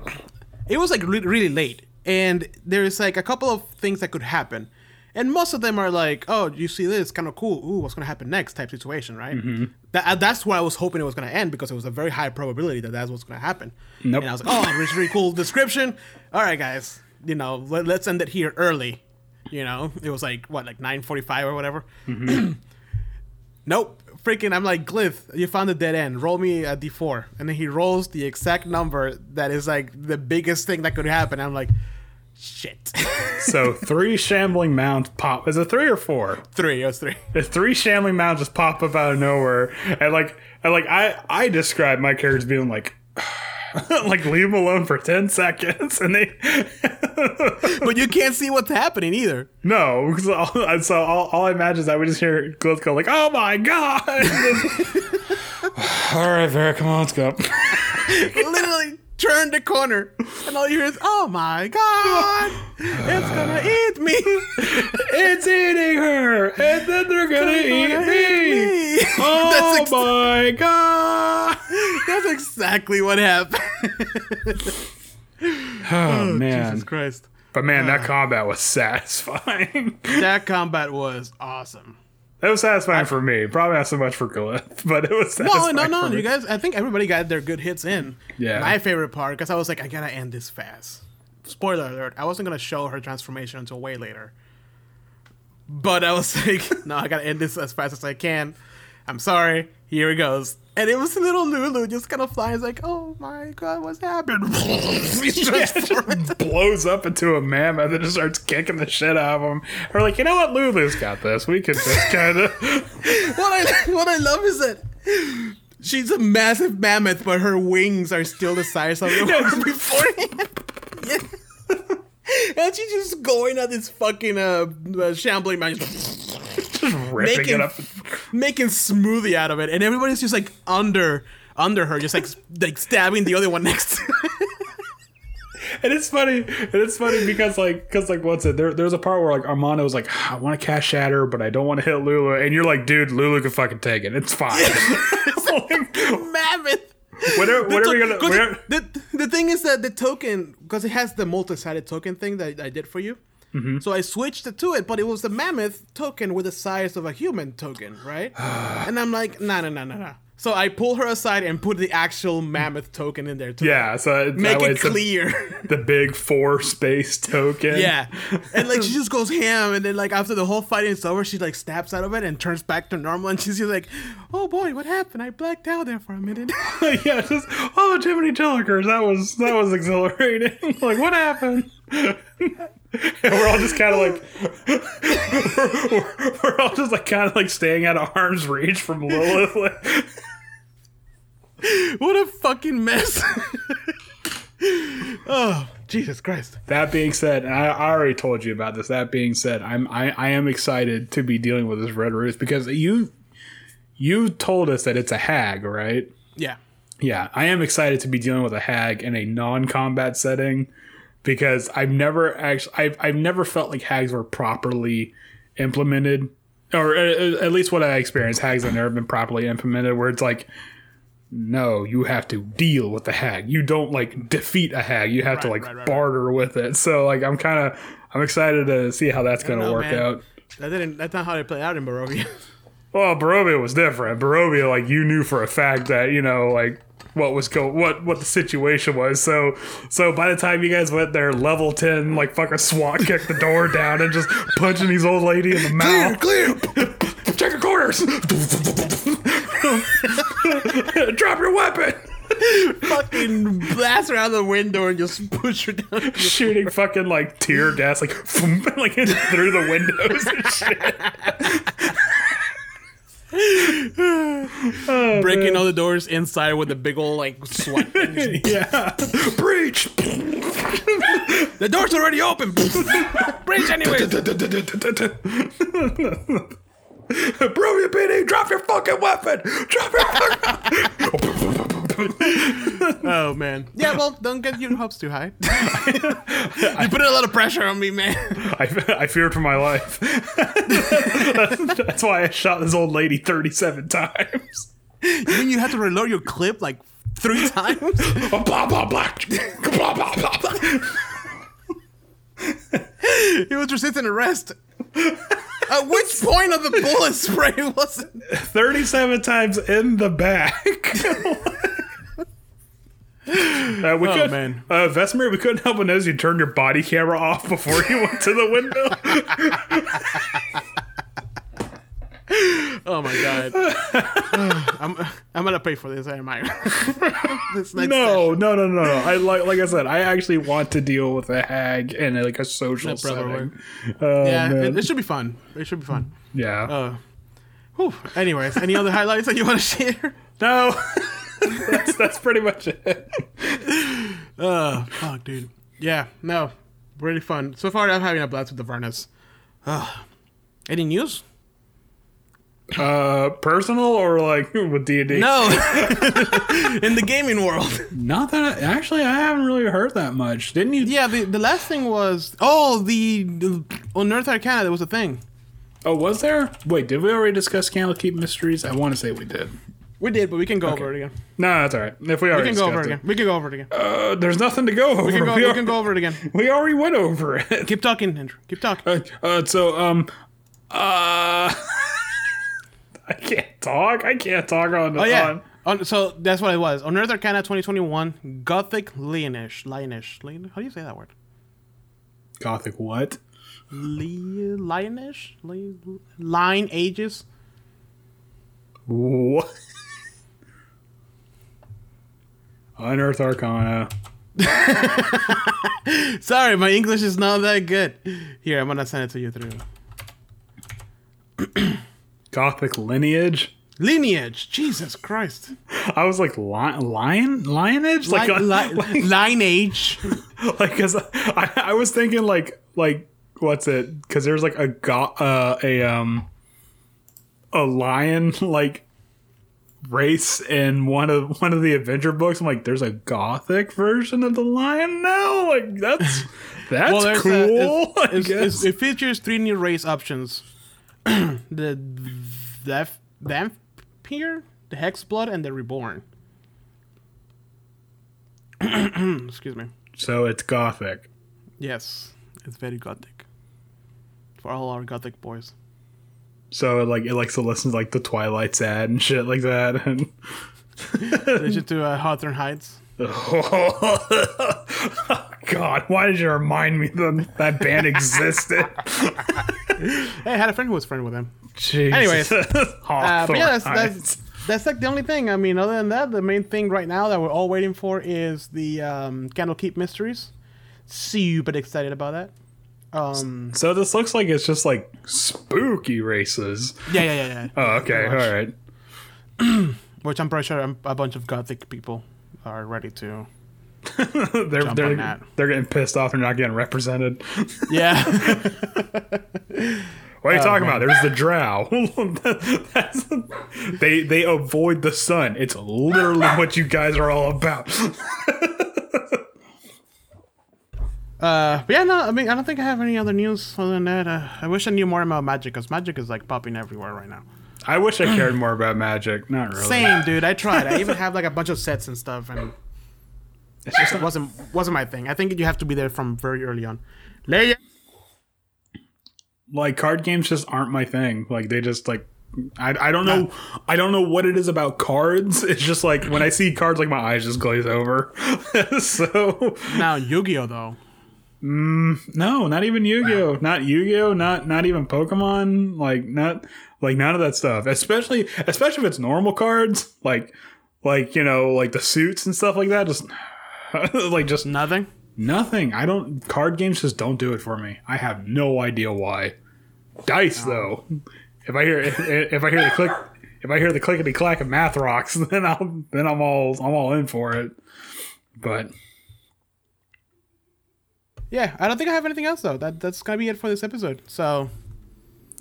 [0.69, 4.23] it was like re- really late and there's like a couple of things that could
[4.23, 4.69] happen
[5.15, 7.59] and most of them are like oh you see this kind of cool.
[7.65, 9.37] Ooh what's gonna happen next type situation right?
[9.93, 11.91] That, uh, that's why i was hoping it was gonna end because it was a
[11.91, 13.73] very high probability that that's what's gonna happen.
[14.05, 14.23] Nope.
[14.23, 15.97] and i was like oh it's really cool description.
[16.33, 19.03] All right guys you know let, let's end it here early.
[19.51, 21.85] You know it was like what like 9.45 or whatever?
[23.67, 24.03] Nope.
[24.25, 26.23] Freaking, I'm like, Glyph, you found a dead end.
[26.23, 27.25] Roll me a d4.
[27.39, 31.07] And then he rolls the exact number that is like the biggest thing that could
[31.07, 31.41] happen.
[31.41, 31.71] I'm like,
[32.43, 32.93] shit.
[33.43, 35.48] So three shambling mounds pop.
[35.48, 36.44] Is it three or four?
[36.52, 37.16] three, it was three.
[37.32, 41.20] The three shambling mounds just pop up out of nowhere, and like, and like, I
[41.28, 42.94] I describe my characters being like.
[44.06, 46.31] like leave them alone for 10 seconds and they
[47.81, 49.48] But you can't see what's happening either.
[49.62, 52.93] no because all, so all, all i imagine is i would just hear Glitz go
[52.93, 54.02] like oh my god
[56.14, 57.35] all right Vera come on let's go
[58.09, 60.12] Literally turn the corner.
[60.47, 64.15] And all you hear is, oh my god, it's gonna eat me.
[65.15, 69.07] it's eating her and then they're gonna eat Gonna me eat me.
[69.19, 71.59] oh That's ex- my god
[72.07, 73.62] That's exactly what happened.
[75.44, 77.27] Oh, oh man Jesus Christ.
[77.53, 78.07] but man that ah.
[78.07, 81.97] combat was satisfying That combat was awesome.
[82.43, 83.47] It was satisfying for me.
[83.47, 86.09] Probably not so much for Glyph, but it was No, satisfying no, no.
[86.09, 86.16] me.
[86.16, 88.16] You guys, I think everybody got their good hits in.
[88.36, 88.59] Yeah.
[88.59, 91.02] My favorite part, because I was like, I gotta end this fast.
[91.44, 94.32] Spoiler alert, I wasn't gonna show her transformation until way later.
[95.69, 98.55] But I was like, no, I gotta end this as fast as I can.
[99.06, 99.69] I'm sorry.
[99.86, 100.56] Here it goes.
[100.74, 104.55] And it was little Lulu just kind of flies like, oh my god, what's happened?
[104.55, 106.39] Transformed.
[106.39, 109.62] blows up into a mammoth and just starts kicking the shit out of him.
[109.93, 111.47] We're like, you know what, Lulu's got this.
[111.47, 112.51] We could just kind of.
[113.36, 114.82] what I what I love is that
[115.82, 120.49] she's a massive mammoth, but her wings are still the size of the one beforehand.
[121.07, 121.19] Yeah.
[122.57, 124.66] And she's just going at this fucking uh,
[124.99, 125.77] uh shambling man,
[126.83, 127.73] just ripping making it up.
[128.33, 131.25] making smoothie out of it, and everybody's just like under
[131.57, 132.27] under her, just like
[132.61, 133.97] like stabbing the other one next.
[133.97, 134.03] to
[135.83, 136.39] And it's funny.
[136.43, 138.57] And it's funny because like, because like, what's it?
[138.57, 141.27] There, there's a part where like Armando was like, ah, I want to cast Shatter,
[141.27, 142.35] but I don't want to hit Lulu.
[142.35, 144.15] And you're like, dude, Lulu can fucking take it.
[144.15, 144.61] It's fine.
[146.33, 146.95] mammoth.
[147.37, 148.59] whatever, whatever you're gonna.
[148.69, 152.61] the, the thing is that the token, because it has the multi-sided token thing that
[152.61, 153.19] I did for you.
[153.55, 153.79] Mm-hmm.
[153.81, 156.97] So I switched it to it, but it was the mammoth token with the size
[156.97, 158.33] of a human token, right?
[158.39, 160.15] and I'm like, no, no, no, no, no.
[160.39, 163.66] So I pull her aside and put the actual mammoth token in there too.
[163.66, 163.95] yeah.
[163.97, 165.49] So it's, Make it it's the- clear.
[165.69, 167.79] The, big four space token.
[167.79, 168.09] yeah.
[168.53, 171.24] And like she just goes ham and then like after the whole fighting is over,
[171.24, 173.89] she like snaps out of it and turns back to normal and she's just like,
[174.35, 175.23] Oh boy, what happened?
[175.23, 176.51] I blacked out there for a minute.
[176.83, 177.47] yeah, just
[177.77, 178.87] oh, Jiminy Tillikers.
[178.87, 180.59] That was that was exhilarating.
[180.81, 181.70] like, what happened?
[183.23, 184.23] and we're all just kind of like,
[185.90, 189.56] we're, we're all just like kind of like staying out of arm's reach from Lilith.
[189.56, 189.85] Like,
[192.01, 193.23] what a fucking mess.
[195.27, 196.59] oh, Jesus Christ.
[196.66, 198.89] that being said, and I, I already told you about this.
[198.89, 202.39] That being said, I'm I, I am excited to be dealing with this Red Ruth
[202.39, 203.10] because you
[203.97, 206.10] you told us that it's a hag, right?
[206.36, 206.56] Yeah.
[207.01, 210.69] Yeah, I am excited to be dealing with a hag in a non-combat setting
[211.23, 215.15] because I've never actually I've, I've never felt like hags were properly
[215.57, 216.28] implemented
[216.73, 220.23] or uh, at least what I experienced hags have never been properly implemented where it's
[220.23, 220.49] like
[221.31, 225.23] no you have to deal with the hag you don't like defeat a hag you
[225.23, 227.78] have to like right, right, barter with it so like I'm kind of
[228.15, 229.94] I'm excited to see how that's going to work man.
[229.94, 230.24] out
[230.59, 232.27] That didn't that's not how they play out in Barovia.
[232.93, 234.20] well, Barovia was different.
[234.20, 236.81] Barovia, like you knew for a fact that you know, like
[237.15, 239.23] what was going what what the situation was.
[239.23, 239.57] So
[239.89, 243.35] so by the time you guys went there, level ten, like fucking SWAT kicked the
[243.35, 246.21] door down and just punching these old lady in the mouth.
[246.21, 246.55] clear.
[247.37, 247.99] Check your corners.
[251.17, 251.95] Drop your weapon.
[252.83, 256.13] fucking blast her out the window and just push her down.
[256.15, 258.11] Shooting fucking like tear gas, like
[258.77, 262.33] like through the windows and shit.
[263.35, 268.41] Oh, Breaking all the doors inside with a big old like thing.
[268.45, 268.95] Yeah,
[269.37, 269.85] breach.
[269.97, 272.53] the door's already open.
[273.45, 273.99] Breach anyway.
[277.55, 279.41] Bro, you PD, drop your fucking weapon!
[279.69, 281.83] Drop your fucking
[283.05, 283.69] Oh man.
[283.75, 285.33] Yeah, well, don't get your hopes too high.
[285.87, 288.17] you put a lot of pressure on me, man.
[288.59, 290.01] I, I feared for my life.
[290.01, 294.75] that's, that's why I shot this old lady 37 times.
[295.03, 296.79] You mean you had to reload your clip like
[297.17, 297.81] three times?
[298.31, 298.87] Blah, blah, blah.
[298.87, 300.53] Blah, blah, blah, blah.
[303.49, 304.53] he was resisting arrest.
[305.71, 308.11] At which point of the bullet spray was it?
[308.39, 310.65] 37 times in the back.
[313.25, 314.65] Uh, we Oh, could, man.
[314.69, 317.99] Uh, Vesemir, we couldn't help but notice you turned your body camera off before you
[318.03, 318.89] went to the window.
[322.85, 323.53] Oh my god.
[324.81, 324.97] I'm
[325.35, 326.41] I'm gonna pay for this, am I?
[327.55, 328.93] this next No, no, no, no, no.
[328.93, 332.39] I like, like I said, I actually want to deal with a hag in like
[332.39, 333.53] a social setting.
[334.01, 334.65] Oh, Yeah, man.
[334.65, 335.37] it, it should be fun.
[335.55, 336.13] It should be fun.
[336.35, 336.65] yeah.
[336.65, 336.97] Uh,
[337.77, 337.93] whew.
[338.17, 340.15] Anyways, any other highlights that you want to share?
[340.41, 340.75] no,
[341.71, 343.09] that's that's pretty much it.
[344.39, 345.51] Uh, fuck, dude.
[345.79, 346.51] Yeah, no,
[346.99, 347.55] really fun.
[347.57, 349.07] So far, I'm having a blast with the Avernus.
[349.65, 349.89] Uh,
[350.69, 351.23] any news?
[352.79, 355.19] Uh, personal or like with D and D?
[355.21, 355.43] No.
[356.83, 357.87] In the gaming world.
[357.91, 358.59] not that.
[358.59, 360.53] I, Actually, I haven't really heard that much.
[360.55, 360.85] Didn't you?
[360.85, 363.65] Yeah, the, the last thing was oh the, the
[363.95, 365.21] on Earth Arcana there was a thing.
[365.85, 366.51] Oh, was there?
[366.65, 368.65] Wait, did we already discuss Candlekeep Mysteries?
[368.65, 369.51] I want to say we did.
[369.99, 371.11] We did, but we can go over it again.
[371.39, 371.95] No, that's all right.
[372.01, 373.01] If we We already can go over it again.
[373.05, 373.67] We can go over it again.
[373.71, 375.05] Uh, there's nothing to go over.
[375.05, 376.15] We can go, we, we al- can go over it again.
[376.33, 377.67] we already went over it.
[377.67, 378.39] Keep talking, Andrew.
[378.49, 378.85] Keep talking.
[378.87, 380.09] Uh, uh, so um,
[380.73, 381.53] uh,
[383.09, 384.05] I can't talk.
[384.05, 385.31] I can't talk on the Oh yeah.
[385.31, 386.83] on- On, so that's what it was.
[386.83, 389.62] Unearthed Arcana 2021, Gothic Lionish.
[389.65, 390.24] Lionish.
[390.24, 391.11] Lion, how do you say that word?
[392.41, 393.19] Gothic what?
[393.70, 394.16] Li,
[394.59, 395.35] lionish?
[395.45, 395.74] Li,
[396.19, 397.24] line ages?
[398.87, 399.49] What?
[402.79, 403.89] Unearthed Arcana.
[406.20, 407.95] Sorry, my English is not that good.
[408.41, 409.53] Here, I'm gonna send it to you through.
[412.33, 413.55] Gothic lineage.
[413.79, 414.51] Lineage.
[414.51, 415.51] Jesus Christ.
[415.97, 419.03] I was like li- lion lionage Like, like li-
[419.37, 419.99] lineage.
[420.59, 425.15] like because I, I was thinking like like what's it because there's like a go-
[425.19, 426.27] uh, a um
[427.53, 428.85] a lion like
[429.91, 434.23] race in one of one of the adventure books i'm like there's a gothic version
[434.23, 436.23] of the lion now like that's
[436.71, 438.37] that's a- cool it's- I it's- guess.
[438.39, 440.43] it's- it features three new race options:
[441.05, 441.79] the
[442.65, 442.89] the
[443.21, 446.03] vampire, the hexblood, and the reborn.
[448.61, 449.67] Excuse me.
[449.97, 451.11] so it's gothic
[451.59, 452.13] Yes,
[452.45, 453.25] it's very gothic.
[454.41, 455.53] For all our gothic boys.
[456.51, 459.43] so it, like it likes to listen to like the twilight sad and shit like
[459.43, 460.11] that and
[461.27, 462.79] Listen to uh, Hawthorne Heights.
[465.47, 468.66] god why did you remind me that that band existed
[469.82, 471.32] Hey, I had a friend who was friend with him.
[471.56, 471.93] Jesus.
[471.97, 472.31] Anyways,
[472.89, 474.16] Uh, but yeah, that's, that's
[474.47, 475.28] that's like the only thing.
[475.28, 478.01] I mean, other than that, the main thing right now that we're all waiting for
[478.01, 480.31] is the um, Candlekeep Mysteries.
[480.86, 482.31] Super excited about that.
[482.97, 486.74] Um, So this looks like it's just like spooky races.
[486.93, 487.48] yeah, yeah, yeah, yeah.
[487.56, 488.55] Oh, okay, all right.
[490.02, 492.05] Which I'm pretty sure a a bunch of gothic people
[492.44, 493.27] are ready to.
[493.97, 496.12] they're they're, they're getting pissed off.
[496.12, 497.23] They're not getting represented.
[497.70, 498.02] Yeah,
[500.23, 500.77] What are you Oh, talking man.
[500.77, 500.86] about?
[500.86, 501.69] There's the Drow.
[502.74, 503.05] That's,
[503.81, 505.35] they they avoid the sun.
[505.36, 507.69] It's literally what you guys are all about.
[511.20, 511.94] uh, but yeah, no.
[512.01, 514.06] I mean, I don't think I have any other news other than that.
[514.06, 517.09] Uh, I wish I knew more about magic because magic is like popping everywhere right
[517.09, 517.23] now.
[517.67, 519.31] I wish I cared more about magic.
[519.31, 519.67] Not really.
[519.67, 520.25] Same, dude.
[520.25, 520.67] I tried.
[520.67, 522.53] I even have like a bunch of sets and stuff, and
[523.67, 525.09] it just wasn't wasn't my thing.
[525.09, 526.81] I think you have to be there from very early on.
[527.27, 527.57] Leia.
[529.53, 531.27] like card games just aren't my thing.
[531.31, 532.07] Like they just like
[532.59, 533.31] I, I don't know
[533.69, 535.45] I don't know what it is about cards.
[535.53, 538.13] It's just like when I see cards like my eyes just glaze over.
[538.81, 540.77] so Now Yu-Gi-Oh though.
[541.43, 543.39] Mm, no, not even Yu-Gi-Oh.
[543.41, 546.47] Not Yu-Gi-Oh, not not even Pokemon, like not
[546.83, 547.67] like none of that stuff.
[547.67, 550.35] Especially especially if it's normal cards, like
[550.85, 553.05] like you know, like the suits and stuff like that just
[554.11, 554.87] like just Nothing.
[555.17, 555.75] Nothing.
[555.75, 556.27] I don't.
[556.27, 557.79] Card games just don't do it for me.
[557.87, 559.35] I have no idea why.
[560.07, 560.49] Dice oh.
[560.49, 561.01] though.
[561.47, 562.93] If I hear if, if I hear the click
[563.43, 566.75] if I hear the clickety clack of math rocks, then I'll then I'm all I'm
[566.75, 567.53] all in for it.
[568.37, 568.71] But
[571.31, 572.57] Yeah, I don't think I have anything else though.
[572.57, 574.03] That that's gonna be it for this episode.
[574.07, 574.51] So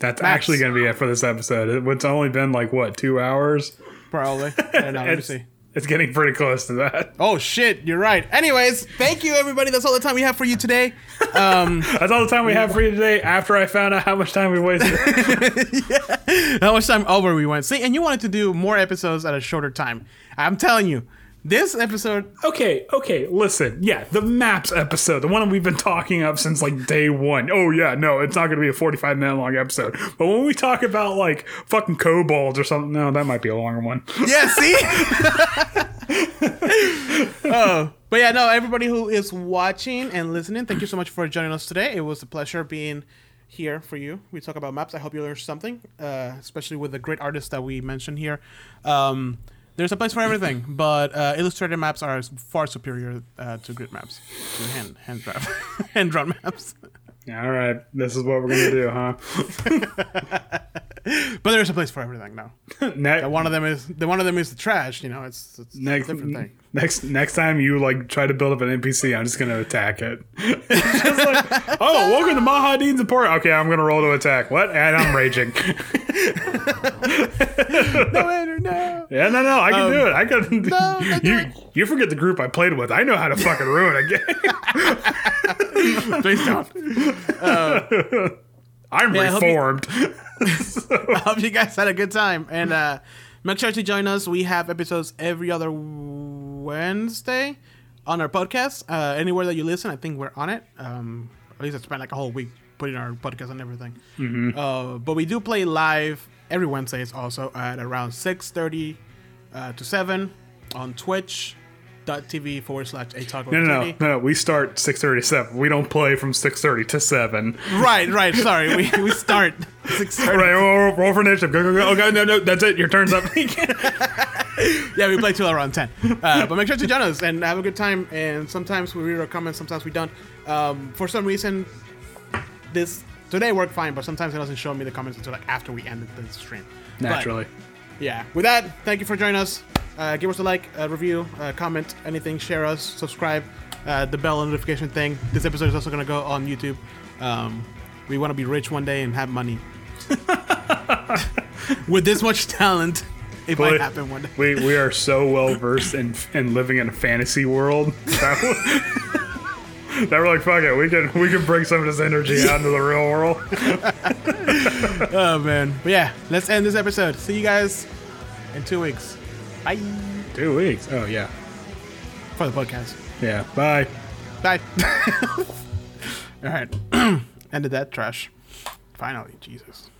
[0.01, 0.35] that's Max.
[0.35, 1.87] actually going to be it for this episode.
[1.87, 3.71] It's only been like what two hours.
[4.09, 4.53] probably.
[4.57, 5.05] I don't know.
[5.05, 5.31] Let me It's,
[5.73, 7.13] it's getting pretty close to that.
[7.17, 8.27] Oh shit, you're right.
[8.33, 9.71] Anyways, thank you everybody.
[9.71, 10.93] That's all the time we have for you today.
[11.33, 13.21] Um, That's all the time we have for you today.
[13.21, 14.99] After I found out how much time we wasted.
[16.61, 17.63] how much time over we went?
[17.63, 20.05] See, and you wanted to do more episodes at a shorter time.
[20.37, 21.07] I'm telling you,
[21.43, 22.31] this episode.
[22.43, 23.79] Okay, okay, listen.
[23.81, 27.49] Yeah, the maps episode, the one we've been talking of since like day one.
[27.51, 29.97] Oh, yeah, no, it's not going to be a 45 minute long episode.
[30.17, 33.55] But when we talk about like fucking kobolds or something, no, that might be a
[33.55, 34.03] longer one.
[34.25, 34.75] Yeah, see.
[37.45, 38.49] oh, but yeah, no.
[38.49, 41.95] Everybody who is watching and listening, thank you so much for joining us today.
[41.95, 43.03] It was a pleasure being
[43.47, 44.21] here for you.
[44.31, 44.93] We talk about maps.
[44.93, 48.39] I hope you learned something, uh, especially with the great artists that we mentioned here.
[48.85, 49.39] Um,
[49.81, 53.91] there's a place for everything, but uh, illustrated maps are far superior uh, to grid
[53.91, 54.21] maps,
[54.57, 55.41] to hand hand drawn
[55.93, 56.75] hand drawn maps.
[57.29, 60.59] All right, this is what we're gonna do, huh?
[61.41, 62.53] But there's a place for everything now.
[62.95, 65.01] next, one of them is the one of them is the trash.
[65.01, 66.51] You know, it's, it's next, a different thing.
[66.73, 70.01] Next, next time you like try to build up an NPC, I'm just gonna attack
[70.01, 70.23] it.
[70.37, 73.39] Just like, oh, welcome to Mahadin's apartment.
[73.41, 74.51] Okay, I'm gonna roll to attack.
[74.51, 74.69] What?
[74.71, 75.53] And I'm raging.
[78.13, 79.07] No, Andrew, no.
[79.09, 80.13] Yeah, no, no, I can do it.
[80.13, 80.61] I can.
[80.63, 80.69] no,
[80.99, 82.91] don't you, you forget the group I played with.
[82.91, 84.19] I know how to fucking ruin a game.
[86.21, 86.67] Please don't.
[88.91, 89.87] I'm Yeah, I hope you- reformed.
[89.91, 92.47] I hope you guys had a good time.
[92.49, 92.99] And uh,
[93.43, 94.27] make sure to join us.
[94.27, 95.71] We have episodes every other
[96.63, 97.57] Wednesday
[98.07, 98.83] on our podcast.
[98.89, 100.63] Uh, anywhere that you listen, I think we're on it.
[100.77, 101.29] Um,
[101.59, 104.53] at least I spent like a whole week putting our podcast and everything.
[104.57, 108.95] Uh, but we do play live every Wednesdays also at around 6.30
[109.53, 110.33] uh, to 7
[110.73, 114.17] on twitch.tv forward slash a talk No, no, no, no.
[114.19, 115.57] We start six thirty seven.
[115.57, 117.57] We don't play from six thirty to seven.
[117.73, 118.33] Right, right.
[118.33, 118.69] Sorry.
[118.75, 120.27] We, we start 6.30.
[120.29, 121.51] All right, roll, roll for initiative.
[121.51, 121.89] Go, go, go.
[121.91, 122.77] Okay, no, no, that's it.
[122.77, 123.23] Your turn's up.
[124.97, 125.89] yeah, we play till around 10.
[126.21, 128.07] Uh, but make sure to join us and have a good time.
[128.11, 130.11] And sometimes we read our comments, sometimes we don't.
[130.47, 131.65] Um, for some reason,
[132.73, 135.71] this today worked fine, but sometimes it doesn't show me the comments until like after
[135.71, 136.65] we ended the stream.
[136.99, 137.45] But, Naturally.
[137.99, 138.25] yeah.
[138.33, 139.63] With that, thank you for joining us.
[139.97, 142.37] Uh, give us a like, a review, a comment, anything.
[142.37, 143.43] Share us, subscribe,
[143.85, 145.17] uh, the bell notification thing.
[145.31, 146.77] This episode is also going to go on YouTube.
[147.19, 147.63] Um,
[148.07, 149.59] we want to be rich one day and have money.
[151.87, 153.05] With this much talent,
[153.47, 154.29] it Boy, might happen one day.
[154.37, 158.37] We we are so well versed in in living in a fantasy world that,
[160.09, 162.57] that we're like, fuck it, we can we can bring some of this energy out
[162.57, 163.37] into the real world.
[165.13, 165.73] Oh man.
[165.83, 167.15] But yeah, let's end this episode.
[167.15, 167.87] See you guys
[168.55, 169.17] in two weeks.
[169.63, 169.77] Bye.
[170.33, 170.87] Two weeks.
[170.91, 171.27] Oh yeah,
[172.37, 172.95] For the podcast.
[173.21, 173.43] yeah.
[173.55, 173.87] Bye.
[174.41, 174.59] Bye.
[176.43, 176.73] All right.
[177.53, 178.31] Ended that trash.
[178.93, 179.90] Finally, Jesus.